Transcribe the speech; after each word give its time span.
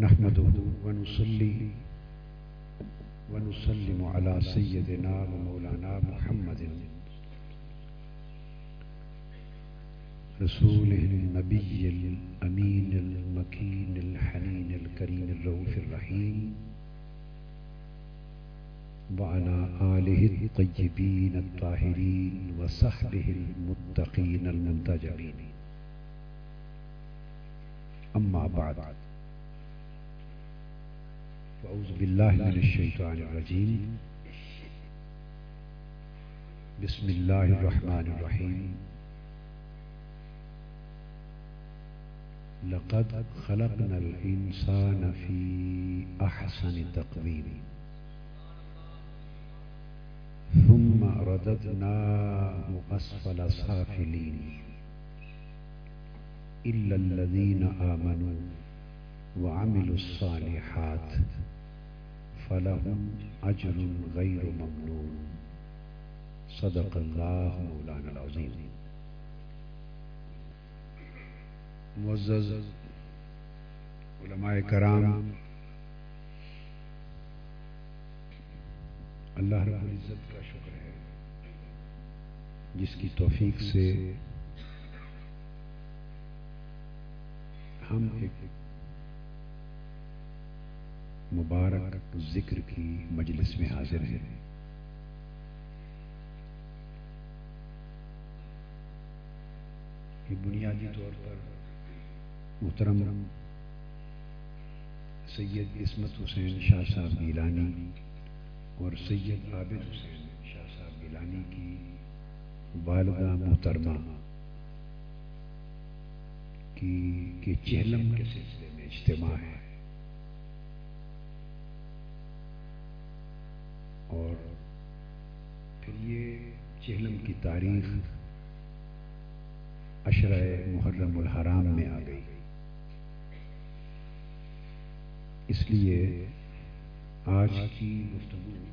نحمده 0.00 0.52
ونصلي 0.84 1.56
ونسلم 3.32 4.04
على 4.04 4.40
سيدنا 4.40 5.14
ومولانا 5.22 6.00
محمد 6.10 6.62
رسوله 10.42 11.02
النبي 11.20 11.80
الأمين 11.88 12.90
المكين 13.04 13.96
الحنين 13.96 14.70
الكريم 14.80 15.28
الرؤوف 15.36 15.72
الرحيم 15.78 16.54
وعلى 19.18 19.56
آله 19.98 20.22
الطيبين 20.48 21.34
الطاهرين 21.44 22.54
وصحبه 22.58 23.26
المتقين 23.36 24.46
المنتجبين. 24.46 25.38
أما 28.16 28.46
بعد. 28.46 29.09
فأعوذ 31.62 31.98
بالله 31.98 32.30
من 32.32 32.56
الشيطان 32.58 33.16
الرجيم 33.16 33.98
بسم 36.82 37.08
الله 37.08 37.44
الرحمن 37.44 38.06
الرحيم 38.16 38.74
لقد 42.70 43.24
خلقنا 43.46 43.98
الإنسان 43.98 45.12
في 45.12 45.40
أحسن 46.24 46.84
تقويم 46.94 47.44
ثم 50.68 51.04
رددناه 51.04 52.64
أسفل 52.92 53.52
سافلين 53.52 54.38
إلا 56.66 56.96
الذين 56.96 57.62
آمنوا 57.80 58.40
وعملوا 59.40 59.94
الصالحات۔ 59.94 61.08
فلهم 62.50 63.00
أجر 63.42 63.76
غير 64.14 64.44
ممنون. 64.44 65.10
صدق 66.50 66.96
الله 66.96 67.58
مولانا 67.62 68.10
العظيم 68.10 68.54
معزز 71.98 72.50
علماء 74.22 74.54
کرام، 74.70 75.30
اللہ 79.36 79.62
رب 79.68 79.82
العزت 79.82 80.32
کا 80.32 80.40
شکر 80.42 80.72
ہے، 80.72 80.92
جس 82.74 82.94
کی 83.00 83.08
توفیق 83.16 83.62
سے 83.62 83.86
ہم 87.90 88.08
ایک 88.20 88.44
مبارک 91.32 92.16
ذکر 92.34 92.60
کی 92.60 93.04
مجلس 93.10 93.58
میں 93.58 93.68
حاضر 93.68 94.02
ہیں۔ 94.02 94.40
یہ 100.30 100.36
بنیادی 100.44 100.86
طور 100.96 101.10
پر 101.24 101.34
محترم 102.62 103.22
سید 105.36 105.66
عصمت 105.80 106.10
حسین 106.20 106.60
شاہ 106.60 106.82
صاحب 106.94 107.20
گیلانی 107.20 107.90
اور 108.78 108.92
سید 109.08 109.54
عابد 109.54 109.90
حسین 109.90 110.26
شاہ 110.52 110.66
صاحب 110.78 111.02
گیلانی 111.02 111.42
کی 111.50 111.76
والدہ 112.84 113.44
محترمہ 113.44 113.96
کی 116.74 117.32
کے 117.44 117.54
چہلم 117.54 118.14
کے 118.14 118.24
سلسلے 118.24 118.68
میں 118.74 118.84
اجتماع 118.84 119.36
ہے۔ 119.36 119.59
اور 124.10 124.34
پھر 125.80 126.08
یہ 126.08 126.38
چہلم 126.86 127.16
کی 127.26 127.32
تاریخ 127.42 127.84
عشرہ 130.06 130.42
محرم 130.66 131.18
الحرام 131.18 131.66
میں 131.66 131.86
آ 131.86 131.98
گئی۔ 132.06 132.20
اس 135.48 135.70
لیے 135.70 136.26
آج 137.26 137.50
کی 137.78 138.06
گفتگو 138.14 138.64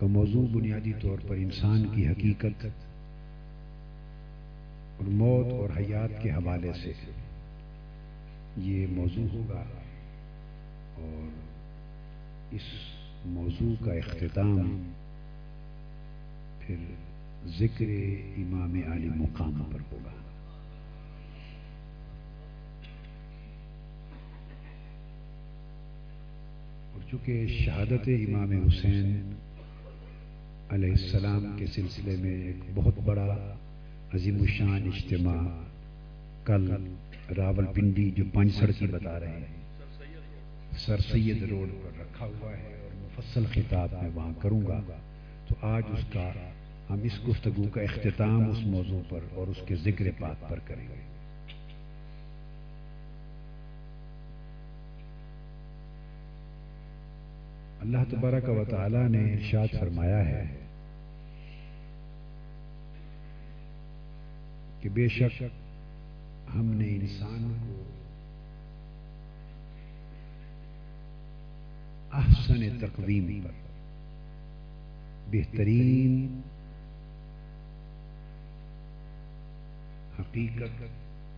کا 0.00 0.06
موضوع 0.06 0.46
بنیادی 0.52 0.92
طور 0.92 1.18
پر 1.28 1.34
انسان 1.34 1.84
کی 1.94 2.08
حقیقت 2.08 2.64
اور 4.98 5.08
موت 5.08 5.52
اور 5.52 5.68
حیات 5.76 6.22
کے 6.22 6.30
حوالے 6.30 6.72
سے 6.72 6.92
یہ 8.58 8.86
موضوع 8.90 9.26
ہوگا 9.32 9.64
اور 10.94 11.28
اس 12.52 12.62
موضوع 13.24 13.84
کا 13.84 13.92
اختتام 13.92 14.92
پھر 16.58 16.76
ذکر 17.46 17.84
امام 18.36 18.92
علی 18.92 19.08
مقام 19.08 19.62
پر 19.72 19.80
ہوگا۔ 19.92 20.12
اور 26.92 27.10
چونکہ 27.10 27.46
شہادت 27.46 28.08
امام 28.08 28.52
حسین 28.66 29.34
علیہ 30.70 30.90
السلام 30.90 31.56
کے 31.58 31.66
سلسلے 31.66 32.16
میں 32.16 32.42
ایک 32.42 32.56
بہت 32.74 32.94
بڑا 33.04 33.54
عظیم 34.14 34.40
الشان 34.40 34.90
اجتماع 34.94 35.64
کل 36.44 36.70
راول 37.36 37.66
پنڈی 37.66 38.10
جو 38.10 38.24
پانچ 38.34 38.54
سڑکی 38.54 38.86
بتا 38.86 39.20
رہے 39.20 39.28
ہیں، 39.28 39.56
سر 40.78 40.98
سید 40.98 41.42
روڈ 41.42 41.68
پر 41.82 42.00
رکھا 42.00 42.26
ہوا 42.26 42.50
ہے 42.50 42.74
اور 42.74 42.94
مفصل 42.94 43.44
خطاب 43.52 43.92
میں 44.02 44.10
وہاں 44.14 44.32
کروں 44.42 44.60
گا۔ 44.66 44.80
تو 45.48 45.54
آج 45.60 45.82
اس 45.88 46.04
کا 46.12 46.32
ہم 46.90 46.98
اس 47.02 47.28
گفتگو 47.28 47.68
کا 47.68 47.80
اختتام 47.80 48.50
اس 48.50 48.58
موضوع 48.66 49.00
پر 49.08 49.18
اور 49.32 49.46
اس 49.48 49.56
کے 49.66 49.74
ذکر 49.74 50.04
پاک 50.18 50.50
پر 50.50 50.58
کریں 50.58 50.88
گے۔ 50.88 51.02
اللہ 57.80 57.98
تبارک 58.10 58.48
و 58.48 58.64
تعالی 58.64 59.08
نے 59.08 59.32
ارشاد 59.32 59.80
فرمایا 59.80 60.24
ہے 60.28 60.44
کہ 64.80 64.88
بے 64.88 65.08
شک 65.08 65.42
ہم 66.54 66.64
نے 66.64 66.88
انسان 66.88 67.56
کو 67.62 67.82
احسن 72.12 72.78
تقویم 72.80 73.40
پر 73.44 73.50
بہترین 75.30 76.40
حقیقت 80.18 80.82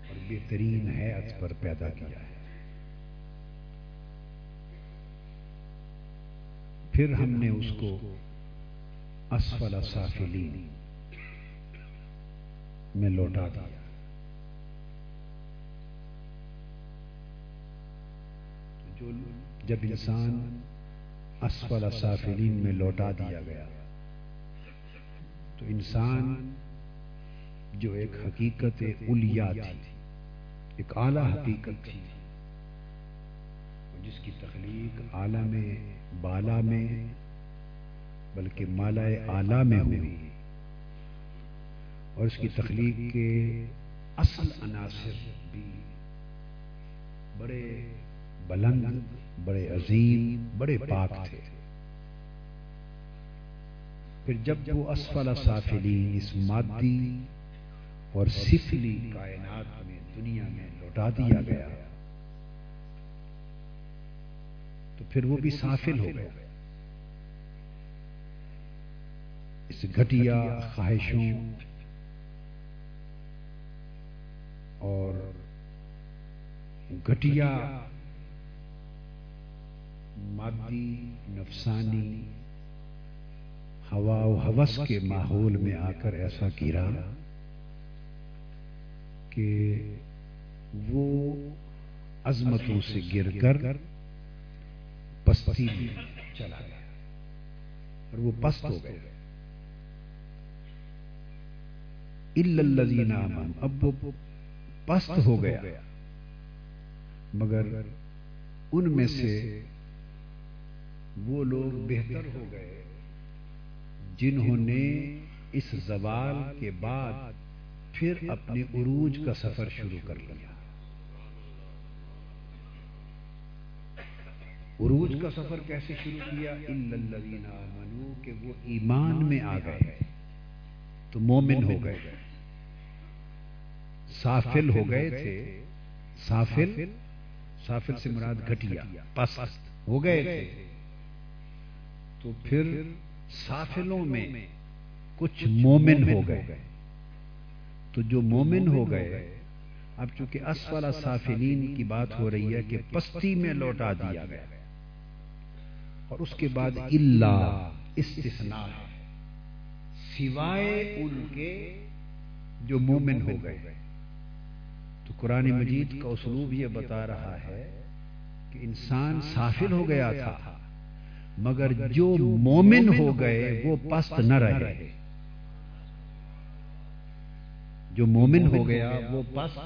اور 0.08 0.18
بہترین 0.28 0.90
حیات 0.90 1.40
پر 1.40 1.52
پیدا 1.60 1.88
کیا 1.88 2.20
ہے۔ 2.20 2.40
پھر 6.92 7.12
ہم 7.12 7.30
نے 7.30 7.48
اس 7.48 7.66
کو 7.80 8.14
اسفل 9.30 9.82
سافلین 9.92 10.68
میں 12.94 13.10
لوٹا 13.10 13.48
دیا۔ 13.48 13.79
جب 19.66 19.76
انسان 19.82 20.60
اسفل 21.42 21.84
سافلین 21.90 22.52
میں 22.52 22.72
لوٹا 22.72 23.10
دیا 23.10 23.40
گیا، 23.46 23.64
تو 25.58 25.66
انسان 25.68 26.50
جو 27.74 27.92
ایک 27.92 28.16
حقیقت 28.26 28.82
الیا 28.82 29.50
تھی، 29.52 29.78
ایک 30.76 30.96
اعلی 30.96 31.20
حقیقت 31.32 31.84
تھی، 31.84 32.00
جس 34.02 34.18
کی 34.24 34.30
تخلیق 34.40 35.14
عالم 35.14 35.54
بالا 36.20 36.60
میں، 36.60 36.88
بلکہ 38.34 38.66
مالا 38.70 39.06
اعلی 39.36 39.62
میں 39.64 39.80
ہوئی، 39.80 40.28
اور 42.14 42.26
اس 42.26 42.36
کی 42.36 42.48
تخلیق 42.54 43.12
کے 43.12 43.30
اصل 44.16 44.48
عناصر 44.62 45.16
بھی 45.50 45.70
بڑے 47.38 47.64
بلند، 48.50 49.00
بڑے 49.44 49.66
عظیم، 49.68 50.48
بڑے 50.58 50.76
پاک 50.88 51.12
تھے۔ 51.28 51.40
پھر 54.24 54.34
جب 54.44 54.56
وہ 54.72 54.90
اسفل 54.90 55.34
سافلین 55.44 56.16
اس 56.16 56.34
مادی 56.48 57.18
اور 58.12 58.26
سفلی 58.26 58.98
کائنات 59.12 59.84
میں 59.86 59.98
دنیا 60.16 60.44
میں 60.48 60.68
لوٹا 60.80 61.08
دیا 61.18 61.40
گیا، 61.46 61.68
تو 64.98 65.04
پھر 65.10 65.24
وہ 65.24 65.36
بھی 65.36 65.50
سافل 65.50 65.98
ہو 65.98 66.08
گیا 66.16 66.28
اس 69.68 69.84
گھٹیا 69.96 70.42
خواہشوں 70.74 71.30
اور 74.80 75.14
گھٹیا 77.06 77.48
مادی، 80.20 80.96
نفسانی، 81.28 82.22
ہوا 83.92 84.24
و 84.24 84.36
حوث 84.36 84.78
کے 84.88 84.98
ماحول 84.98 85.56
میں 85.56 85.74
آ 85.74 85.92
کر 85.92 86.12
ایسا 86.12 86.46
گرا 86.62 86.90
کہ 89.30 89.78
وہ 90.88 91.34
عظمتوں 92.24 92.80
سے 92.80 93.00
گر 93.14 93.30
کر 93.40 93.56
پستی 95.24 95.64
میں 95.64 95.88
چلا 96.34 96.56
گیا 96.60 96.76
اور 98.10 98.18
وہ 98.18 98.32
پست 98.40 98.64
ہو 98.64 98.78
گئے 98.82 98.98
الذین 102.36 103.12
آمنوا۔ 103.12 103.52
اب 103.60 103.84
وہ 103.84 104.10
پست 104.86 105.26
ہو 105.26 105.42
گیا۔ 105.42 105.60
مگر 107.34 107.62
ان 108.72 108.96
میں 108.96 109.06
سے 109.06 109.62
وہ 111.26 111.44
لوگ 111.44 111.88
بہتر 111.88 112.24
ہو 112.34 112.44
گئے 112.52 112.82
جنہوں 114.16 114.56
نے 114.56 115.18
اس 115.52 115.64
زوال 115.72 116.60
کے 116.60 116.70
بعد 116.80 117.12
پھر 117.92 118.14
اپنے 118.28 118.60
عروج 118.60 119.18
کا 119.26 119.34
سفر 119.34 119.68
شروع 119.68 119.98
کر 120.04 120.14
لیا۔ 120.14 120.50
عروج 124.80 125.12
کا 125.22 125.30
سفر 125.30 125.56
کیسے 125.66 125.94
شروع 126.04 126.30
کیا؟ 126.30 126.52
آمنو 126.52 128.12
کہ 128.22 128.32
وہ 128.42 128.52
ایمان 128.64 129.26
میں 129.26 129.40
آ 129.40 129.58
گئے۔ 129.58 129.98
تو 131.10 131.20
مومن 131.20 131.64
ہو 131.64 131.84
گئے۔ 131.84 131.98
سافل 134.22 134.68
ہو 134.68 134.90
گئے 134.90 135.10
تھے۔ 135.10 135.60
سافل؟ 136.28 136.84
سافل 137.66 137.96
سے 137.96 138.10
مراد 138.10 138.34
گھٹیا، 138.48 138.82
پست 139.14 139.88
ہو 139.88 140.04
گئے 140.04 140.22
تھے۔ 140.22 140.69
تو 142.22 142.30
پھر 142.42 142.82
سافلوں 143.30 144.04
میں 144.04 144.46
کچھ 145.16 145.48
مومن 145.48 146.12
ہو 146.12 146.28
گئے۔ 146.28 146.56
تو 147.92 148.02
جو 148.02 148.22
مومن 148.22 148.68
ہو 148.68 148.90
گئے 148.90 149.36
اب 149.96 150.06
چونکہ 150.18 150.38
اسفل 150.46 150.84
سافلین 151.02 151.74
کی 151.74 151.84
بات 151.84 152.20
ہو 152.20 152.30
رہی 152.30 152.54
ہے 152.54 152.62
کہ 152.62 152.78
پستی 152.92 153.34
میں 153.34 153.54
لوٹا 153.54 153.92
دیا 153.92 154.24
گیا۔ 154.30 154.44
اور 156.08 156.18
اس 156.18 156.34
کے 156.36 156.48
بعد 156.48 156.70
اللہ 156.76 157.70
استثناء۔ 157.96 158.66
ہے 158.66 158.90
سوائے 160.18 160.80
ان 160.80 161.26
کے 161.34 161.84
جو 162.66 162.78
مومن 162.78 163.22
ہو 163.22 163.36
گئے۔ 163.42 163.58
تو 165.06 165.12
قرآن 165.20 165.50
مجید 165.50 166.02
کا 166.02 166.08
اسلوب 166.08 166.52
یہ 166.52 166.66
بتا 166.66 167.06
رہا 167.06 167.36
ہے 167.44 167.82
کہ 168.52 168.58
انسان 168.62 169.20
سافل 169.20 169.72
ہو 169.72 169.88
گیا 169.88 170.12
تھا۔ 170.12 170.56
مگر 171.38 171.72
جو 171.92 172.16
مومن 172.36 172.88
ہو 172.98 173.20
گئے، 173.20 173.62
وہ 173.64 173.76
پست 173.90 174.20
نہ 174.20 174.34
رہے۔ 174.34 174.90
جو 177.94 178.06
مومن 178.06 178.46
ہو 178.46 178.68
گیا، 178.68 178.90
وہ 179.10 179.22
پست 179.34 179.58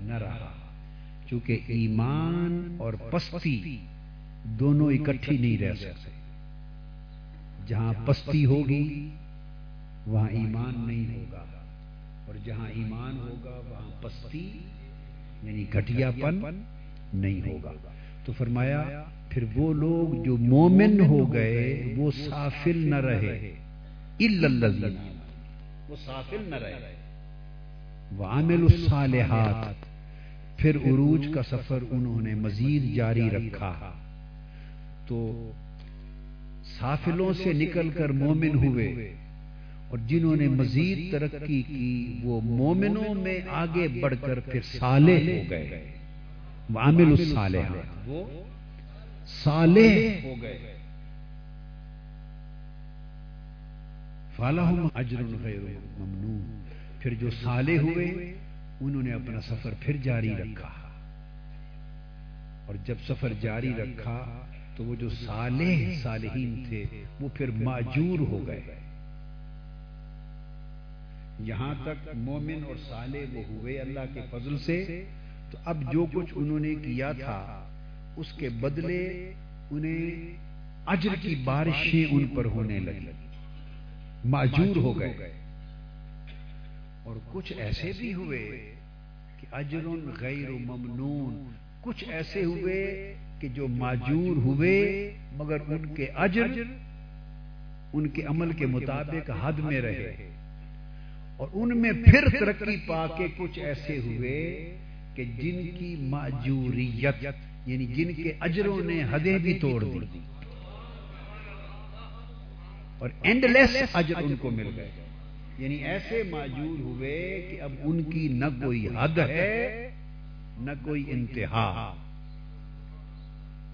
نہ 0.00 0.14
رہا۔ 0.14 0.52
چونکہ 1.26 1.58
ایمان 1.66 2.76
اور 2.78 2.92
پستی 3.10 3.78
دونوں 4.44 4.92
اکٹھی 4.92 5.38
نہیں 5.38 5.58
رہ 5.58 5.74
سکتے۔ 5.74 6.10
جہاں 7.66 7.92
پستی 8.06 8.44
ہوگی، 8.44 9.08
وہاں 10.06 10.28
ایمان 10.28 10.74
نہیں 10.86 11.14
ہوگا۔ 11.14 11.44
اور 12.26 12.34
جہاں 12.44 12.68
ایمان 12.68 13.18
ہوگا، 13.18 13.60
وہاں 13.70 14.02
پستی 14.02 14.58
یعنی 15.42 15.64
گٹیا 15.74 16.10
پن 16.10 16.62
نہیں 17.14 17.48
ہوگا۔ 17.48 17.72
تو 18.24 18.32
فرمایا 18.32 18.82
پھر 19.38 19.46
وہ 19.54 19.74
لوگ 19.74 20.24
جو 20.24 20.36
مومن 20.36 21.00
ہو 21.00 21.32
گئے، 21.32 21.94
وہ 21.96 22.10
سافل 22.10 22.90
نہ 22.90 22.94
رہے۔ 22.94 23.52
وہ 25.88 25.96
سافل 26.06 26.44
نہ 26.46 26.54
رہے۔ 26.54 26.94
وعمل 28.18 28.62
الصالحات۔ 28.62 29.74
پھر 30.58 30.76
عروج 30.76 31.26
کا 31.34 31.42
سفر 31.42 31.78
انہوں 31.90 32.20
نے 32.20 32.34
مزید 32.34 32.96
جاری 32.96 33.30
رکھا۔ 33.30 33.92
تو 35.06 35.50
سافلوں 36.78 37.32
سے 37.32 37.52
نکل 37.52 37.88
کر 37.88 38.08
مومن 38.08 38.66
ہوئے۔ 38.66 39.12
اور 39.88 39.98
جنہوں 40.06 40.36
نے 40.36 40.48
مزید 40.48 41.12
ترقی 41.12 41.62
کی، 41.62 42.18
وہ 42.22 42.40
مومنوں 42.40 43.14
میں 43.14 43.40
آگے 43.48 43.88
بڑھ 44.00 44.14
کر 44.20 44.40
پھر 44.40 44.60
صالح 44.78 45.12
ہو 45.12 45.50
گئے۔ 45.50 45.92
وعمل 46.74 47.04
الصالحات۔ 47.20 48.08
وہ 48.08 48.24
صالح 49.28 50.24
ہو 50.24 50.34
گئے۔ 50.42 50.76
فالحم 54.36 54.88
اجر 54.94 55.22
غیر 55.42 55.60
ممنون۔ 55.98 56.64
پھر 57.00 57.14
جو 57.14 57.30
صالح 57.30 57.78
ہوئے، 57.78 58.34
انہوں 58.80 59.02
نے 59.02 59.12
اپنا 59.12 59.40
سفر 59.40 59.74
پھر 59.80 59.96
جاری 59.96 60.34
رکھا۔ 60.34 60.68
اور 62.66 62.74
جب 62.84 62.94
سفر 63.08 63.32
جاری 63.40 63.72
رکھا، 63.78 64.40
تو 64.76 64.84
وہ 64.84 64.94
جو 64.94 65.10
صالح 65.10 65.92
صالحین 66.02 66.64
تھے، 66.68 66.84
وہ 67.20 67.28
پھر 67.34 67.50
معجور 67.50 68.18
ہو 68.18 68.46
گئے۔ 68.46 68.60
یہاں 71.40 71.74
تک 71.82 72.08
مومن 72.14 72.64
اور 72.68 72.76
صالح 72.88 73.18
وہ 73.32 73.42
ہوئے 73.48 73.78
اللہ 73.78 74.00
کے 74.14 74.20
فضل 74.30 74.58
سے۔ 74.58 75.04
تو 75.50 75.58
اب 75.64 75.92
جو 75.92 76.06
کچھ 76.12 76.32
انہوں 76.36 76.60
نے 76.60 76.74
کیا 76.74 77.12
تھا 77.12 77.67
اس 78.18 78.32
کے 78.32 78.48
بدلے 78.48 79.32
انہیں 79.70 80.36
اجر 80.86 81.14
کی 81.22 81.34
بارشیں 81.34 82.14
ان 82.14 82.26
پر 82.26 82.44
ہونے 82.44 82.78
لگی 82.78 83.10
معجور 84.24 84.76
ہو 84.76 84.98
گئے۔ 84.98 85.32
اور 87.04 87.16
کچھ 87.32 87.52
ایسے 87.56 87.92
بھی 87.98 88.14
ہوئے 88.14 88.74
کہ 89.40 89.46
اجر 89.52 89.80
غیر 90.20 90.50
ممنون، 90.50 91.52
کچھ 91.80 92.04
ایسے 92.08 92.44
ہوئے 92.44 93.14
کہ 93.40 93.48
جو 93.48 93.68
معجور 93.68 94.36
ہوئے، 94.36 95.12
مگر 95.32 95.56
ان 95.68 95.94
کے 95.94 96.04
اجر 96.04 96.62
ان 97.92 98.08
کے 98.08 98.22
عمل 98.22 98.52
کے 98.52 98.66
مطابق 98.66 99.30
حد 99.42 99.52
میں 99.52 99.80
رہے۔ 99.80 100.28
اور 101.36 101.48
ان 101.52 101.78
میں 101.78 101.92
پھر 101.92 102.24
ترقی 102.40 102.76
پا 102.86 103.06
کے 103.06 103.26
کچھ 103.36 103.58
ایسے 103.58 103.98
ہوئے 103.98 104.76
کہ 105.14 105.24
جن 105.24 105.78
کی 105.78 105.96
معجوریت 105.98 107.24
یعنی 107.68 107.86
جن 107.86 108.14
کے 108.14 108.32
اجروں 108.40 108.84
نے 108.84 109.02
حدیں 109.10 109.38
بھی 109.38 109.58
توڑ 109.58 109.84
دی 109.84 109.98
اور 112.98 113.10
اینڈ 113.22 113.44
لیس 113.44 113.76
اجر 113.94 114.14
ان 114.22 114.36
کو 114.36 114.50
مل 114.50 114.70
گئے۔ 114.76 114.90
یعنی 115.58 115.74
ایسے 115.74 116.22
معجور 116.30 116.80
ہوئے 116.80 117.48
کہ 117.50 117.62
اب 117.62 117.72
ان 117.84 118.02
کی 118.02 118.28
نہ 118.28 118.44
کوئی 118.44 118.88
حد 118.88 119.18
ہے، 119.18 119.90
نہ 120.58 120.70
کوئی 120.84 121.04
انتہا۔ 121.08 121.94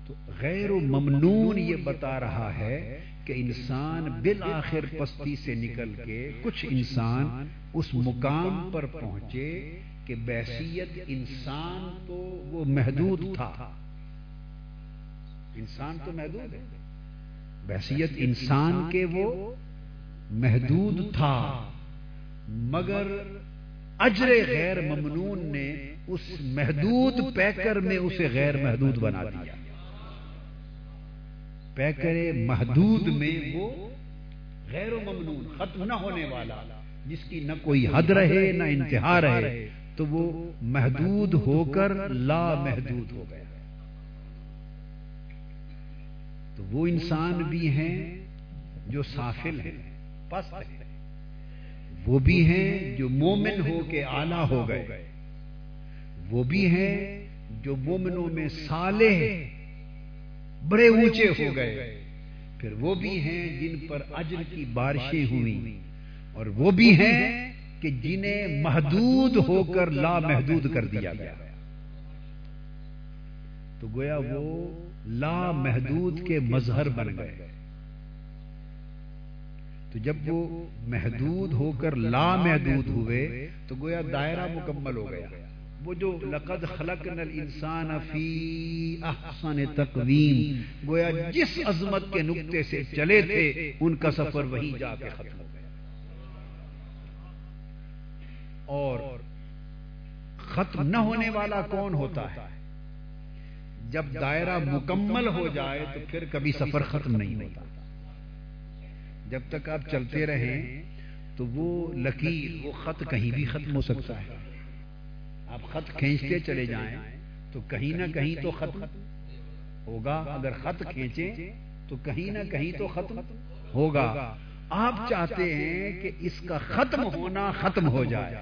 تو 0.06 0.14
غیر 0.40 0.70
و 0.70 0.80
ممنون 0.80 1.58
یہ 1.58 1.76
بتا 1.76 2.20
رہا 2.20 2.58
ہے 2.58 3.00
کہ 3.24 3.32
انسان 3.36 4.04
بالآخر 4.22 4.84
پستی 4.98 5.36
سے 5.36 5.54
نکل 5.54 5.92
کے 6.04 6.32
کچھ 6.42 6.66
انسان 6.70 7.46
اس 7.74 7.94
مقام 7.94 8.70
پر 8.72 8.86
پہنچے 8.86 9.78
کہ 10.06 10.14
بحثیت 10.14 10.88
انسان 11.06 12.04
تو 12.06 12.14
وہ 12.52 12.64
محدود 12.64 13.20
تھا۔ 13.36 13.70
انسان 15.56 15.96
تو 16.04 16.12
محدود 16.12 16.54
ہے۔ 16.54 16.58
بحثیت 17.66 18.11
انسان 18.16 18.88
کے 18.92 19.04
وہ 19.04 19.54
محدود 20.30 21.14
تھا۔ 21.14 21.68
مگر 22.49 23.06
اجر 23.99 24.26
غیر 24.49 24.80
ممنون 24.80 25.46
نے 25.46 25.76
اس 26.06 26.20
محدود 26.40 27.34
پیکر 27.34 27.76
میں 27.76 27.96
اسے 27.96 28.28
غیر 28.32 28.56
محدود 28.56 28.99
بنا 28.99 29.25
دیا۔ 29.25 29.52
پیکر 31.75 32.32
محدود 32.34 33.06
میں 33.06 33.56
وہ 33.56 33.88
غیر 34.73 34.92
و 34.92 35.00
ممنون، 35.00 35.44
ختم 35.58 35.84
نہ 35.84 35.92
ہونے 35.92 36.25
والا، 36.25 36.82
جس 37.06 37.25
کی 37.25 37.40
نہ 37.40 37.52
کوئی 37.62 37.87
حد 37.87 38.11
رہے، 38.11 38.52
نہ 38.52 38.62
انتہا 38.62 39.20
رہے، 39.20 39.68
تو 39.96 40.06
وہ 40.06 40.50
محدود 40.62 41.34
ہو 41.34 41.64
کر 41.64 42.08
لا 42.08 42.54
محدود 42.54 43.12
ہو 43.12 43.25
گیا۔ 43.30 43.43
تو 46.64 46.78
وہ 46.78 46.87
انسان 46.87 47.33
بھی 47.33 47.68
ہیں 47.68 48.14
جو 48.87 49.02
سافل 49.02 49.61
ہیں، 49.61 49.90
پست 50.30 50.54
ہیں۔ 50.54 50.85
وہ 52.06 52.18
بھی 52.18 52.47
ہیں 52.47 52.97
جو 52.97 53.09
مومن 53.09 53.71
ہو 53.71 53.80
کے 53.90 54.04
آلہ 54.04 54.35
ہو 54.35 54.68
گئے۔ 54.68 54.87
وہ 56.30 56.44
بھی 56.44 56.66
ہیں 56.66 57.26
جو 57.62 57.76
مومنوں 57.76 58.28
میں 58.33 58.49
سالے 58.49 59.44
بڑے 60.68 60.88
اونچے 60.88 61.28
ہو 61.28 61.56
گئے۔ 61.56 62.00
پھر 62.59 62.73
وہ 62.73 62.94
بھی 62.94 63.21
ہیں 63.21 63.61
جن 63.61 63.87
پر 63.88 64.02
اجر 64.14 64.42
کی 64.54 64.64
بارشیں 64.73 65.25
ہوئی 65.30 65.78
اور 66.33 66.47
وہ 66.47 66.71
بھی 66.71 66.99
ہیں 66.99 67.52
کہ 67.80 67.90
جنہیں 67.90 68.62
محدود 68.62 69.37
ہو 69.49 69.64
کر 69.64 69.90
لا 69.90 70.18
محدود 70.18 70.75
کر 70.75 70.85
دیا 70.85 71.12
گیا۔ 71.14 71.35
تو 73.80 73.88
گویا 73.94 74.18
وہ 74.30 74.68
لا 75.06 75.50
محدود 75.52 76.26
کے 76.26 76.40
مظہر 76.40 76.88
بن 76.88 77.16
گئے۔ 77.18 77.46
تو 79.92 79.99
جب 79.99 80.16
وہ 80.26 80.66
محدود 80.87 81.52
ہو 81.52 81.73
کر 81.78 81.96
لا 81.96 82.37
محدود 82.37 82.87
ہوئے، 82.87 83.49
تو 83.68 83.75
گویا 83.80 84.00
دائرہ 84.12 84.46
مکمل 84.46 84.96
ہو 84.96 85.11
گیا۔ 85.11 85.26
وہ 85.84 85.94
جو 85.94 86.18
لقد 86.23 86.76
خلقنا 86.76 87.23
الانسان 87.23 87.99
فی 88.12 88.96
احسن 89.02 89.64
تقویم، 89.76 90.62
گویا 90.88 91.11
جس 91.30 91.58
عظمت 91.66 92.12
کے 92.12 92.23
نقطے 92.23 92.62
سے 92.62 92.82
چلے 92.96 93.23
تھے، 93.23 93.73
ان 93.80 93.96
کا 93.96 94.11
سفر 94.11 94.44
وہی 94.44 94.73
جا 94.78 94.94
کے 94.94 95.08
ختم 95.14 95.38
ہو 95.38 95.44
گیا۔ 95.52 95.68
اور 98.66 98.99
ختم 100.38 100.82
نہ 100.82 100.96
ہونے 100.96 101.30
والا 101.30 101.61
کون 101.61 101.94
ہوتا 101.94 102.34
ہے؟ 102.34 102.53
جب 103.90 104.04
دائرہ 104.20 104.58
مکمل 104.58 105.28
ہو 105.28 105.48
جائے 105.48 105.84
تو 105.94 106.00
پھر 106.10 106.24
کبھی 106.32 106.52
سفر 106.52 106.82
ختم 106.82 107.16
نہیں 107.16 107.34
ہوتا۔ 107.34 107.60
جب 109.30 109.40
تک 109.50 109.68
آپ 109.68 109.90
چلتے 109.90 110.26
رہیں 110.26 110.82
تو 111.36 111.46
وہ 111.46 111.92
لکیر، 111.92 112.66
وہ 112.66 112.72
خط 112.72 113.10
کہیں 113.10 113.30
بھی 113.30 113.44
ختم 113.44 113.74
ہو 113.76 113.80
سکتا 113.80 114.20
ہے۔ 114.20 114.36
آپ 115.48 115.72
خط 115.72 115.96
کھینچتے 115.98 116.38
چلے 116.38 116.66
جائیں 116.66 116.96
تو 117.52 117.60
کہیں 117.68 117.96
نہ 117.96 118.12
کہیں 118.12 118.42
تو 118.42 118.50
ختم 118.50 118.84
ہوگا۔ 119.86 120.24
اگر 120.30 120.50
خط 120.62 120.82
کھینچیں 120.90 121.34
تو 121.88 121.96
کہیں 121.96 122.30
نہ 122.30 122.50
کہیں 122.50 122.78
تو 122.78 122.86
ختم 122.86 123.20
ہوگا۔ 123.74 124.36
آپ 124.70 124.94
چاہتے 125.08 125.54
ہیں 125.54 126.02
کہ 126.02 126.10
اس 126.20 126.40
کا 126.40 126.58
ختم 126.58 127.04
ہونا 127.14 127.52
ختم 127.60 127.88
ہو 127.88 128.04
جائے۔ 128.04 128.34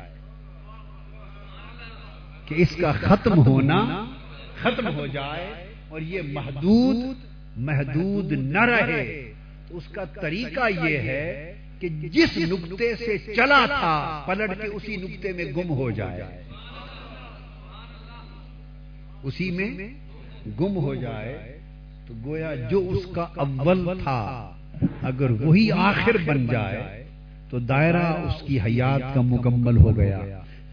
کہ 2.46 2.54
اس 2.58 2.76
کا 2.80 2.92
ختم 2.92 3.38
ہونا 3.38 4.04
ختم 4.62 4.94
ہو 4.94 5.06
جائے 5.06 5.46
اور 5.88 6.00
یہ 6.00 6.20
محدود 6.32 7.24
محدود 7.56 8.32
نہ 8.32 8.64
رہے، 8.64 9.32
تو 9.68 9.76
اس 9.76 9.88
کا 9.88 10.04
طریقہ 10.04 10.86
یہ 10.86 10.98
ہے 10.98 11.52
کہ 11.80 11.88
جس 11.88 12.38
نقطے 12.38 12.94
سے 12.96 13.18
چلا 13.34 13.66
تھا، 13.66 14.24
پلٹ 14.26 14.50
کے 14.62 14.68
اسی 14.68 14.96
نقطے 14.96 15.32
میں 15.32 15.44
گم 15.44 15.70
ہو 15.70 15.90
جائے۔ 15.90 16.22
اسی 19.22 19.50
میں 19.50 19.88
گم 20.60 20.76
ہو 20.76 20.94
جائے، 20.94 21.58
تو 22.06 22.14
گویا 22.24 22.54
جو 22.54 22.78
اس 22.88 23.04
کا 23.14 23.26
اول 23.36 23.88
تھا، 24.02 24.20
اگر 25.02 25.30
وہی 25.30 25.70
آخر 25.72 26.16
بن 26.26 26.46
جائے، 26.46 27.04
تو 27.50 27.58
دائرہ 27.58 28.06
اس 28.26 28.42
کی 28.46 28.60
حیات 28.60 29.14
کا 29.14 29.20
مکمل 29.20 29.76
ہو 29.76 29.96
گیا۔ 29.96 30.20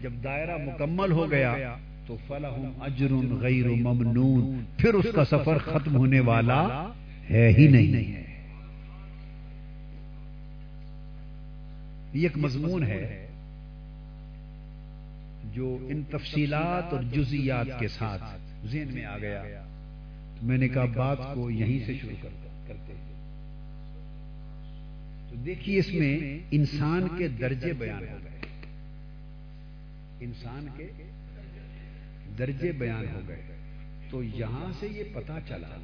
جب 0.00 0.12
دائرہ 0.24 0.56
مکمل 0.56 1.12
ہو 1.12 1.30
گیا 1.30 1.76
تو 2.10 2.16
فلحم 2.26 2.72
اجر 2.80 3.12
غیر 3.40 3.68
ممنون، 3.68 4.64
پھر 4.76 4.94
اس 4.94 5.06
کا 5.14 5.24
سفر 5.24 5.58
ختم 5.58 5.96
ہونے 5.96 6.20
والا 6.20 6.88
ہے 7.30 7.52
ہی 7.58 7.68
نہیں۔ 7.68 8.14
ہے 8.14 8.24
یہ 12.14 12.22
ایک 12.22 12.36
مضمون 12.36 12.82
ہے 12.82 13.26
جو 15.54 15.78
ان 15.90 16.02
تفصیلات 16.10 16.92
اور 16.92 17.02
جزیات 17.02 17.80
کے 17.80 17.88
ساتھ 17.88 18.22
ذہن 18.66 18.88
میں 18.92 19.04
آ 19.04 19.18
گیا۔ 19.18 19.42
میں 20.42 20.58
نے 20.58 20.68
کہا، 20.68 20.84
بات 20.84 21.18
کو 21.34 21.50
یہیں 21.50 21.86
سے 21.86 21.94
شروع 21.94 22.28
کرتے 22.68 22.92
تو 25.30 25.36
دیکھیے، 25.36 25.78
اس 25.78 25.94
میں 25.94 26.38
انسان 26.50 27.06
کے 27.18 27.28
درجے 27.28 27.72
بیان 27.72 28.02
ہو 28.02 28.18
گئے۔ 28.24 28.40
انسان 30.20 30.66
کے 30.76 31.09
درجے 32.40 32.72
بیان 32.72 33.04
ہو 33.14 33.20
گئے۔ 33.28 33.42
تو 34.10 34.22
یہاں 34.22 34.72
سے 34.80 34.88
یہ 34.90 35.04
پتا 35.12 35.38
چلا، 35.48 35.76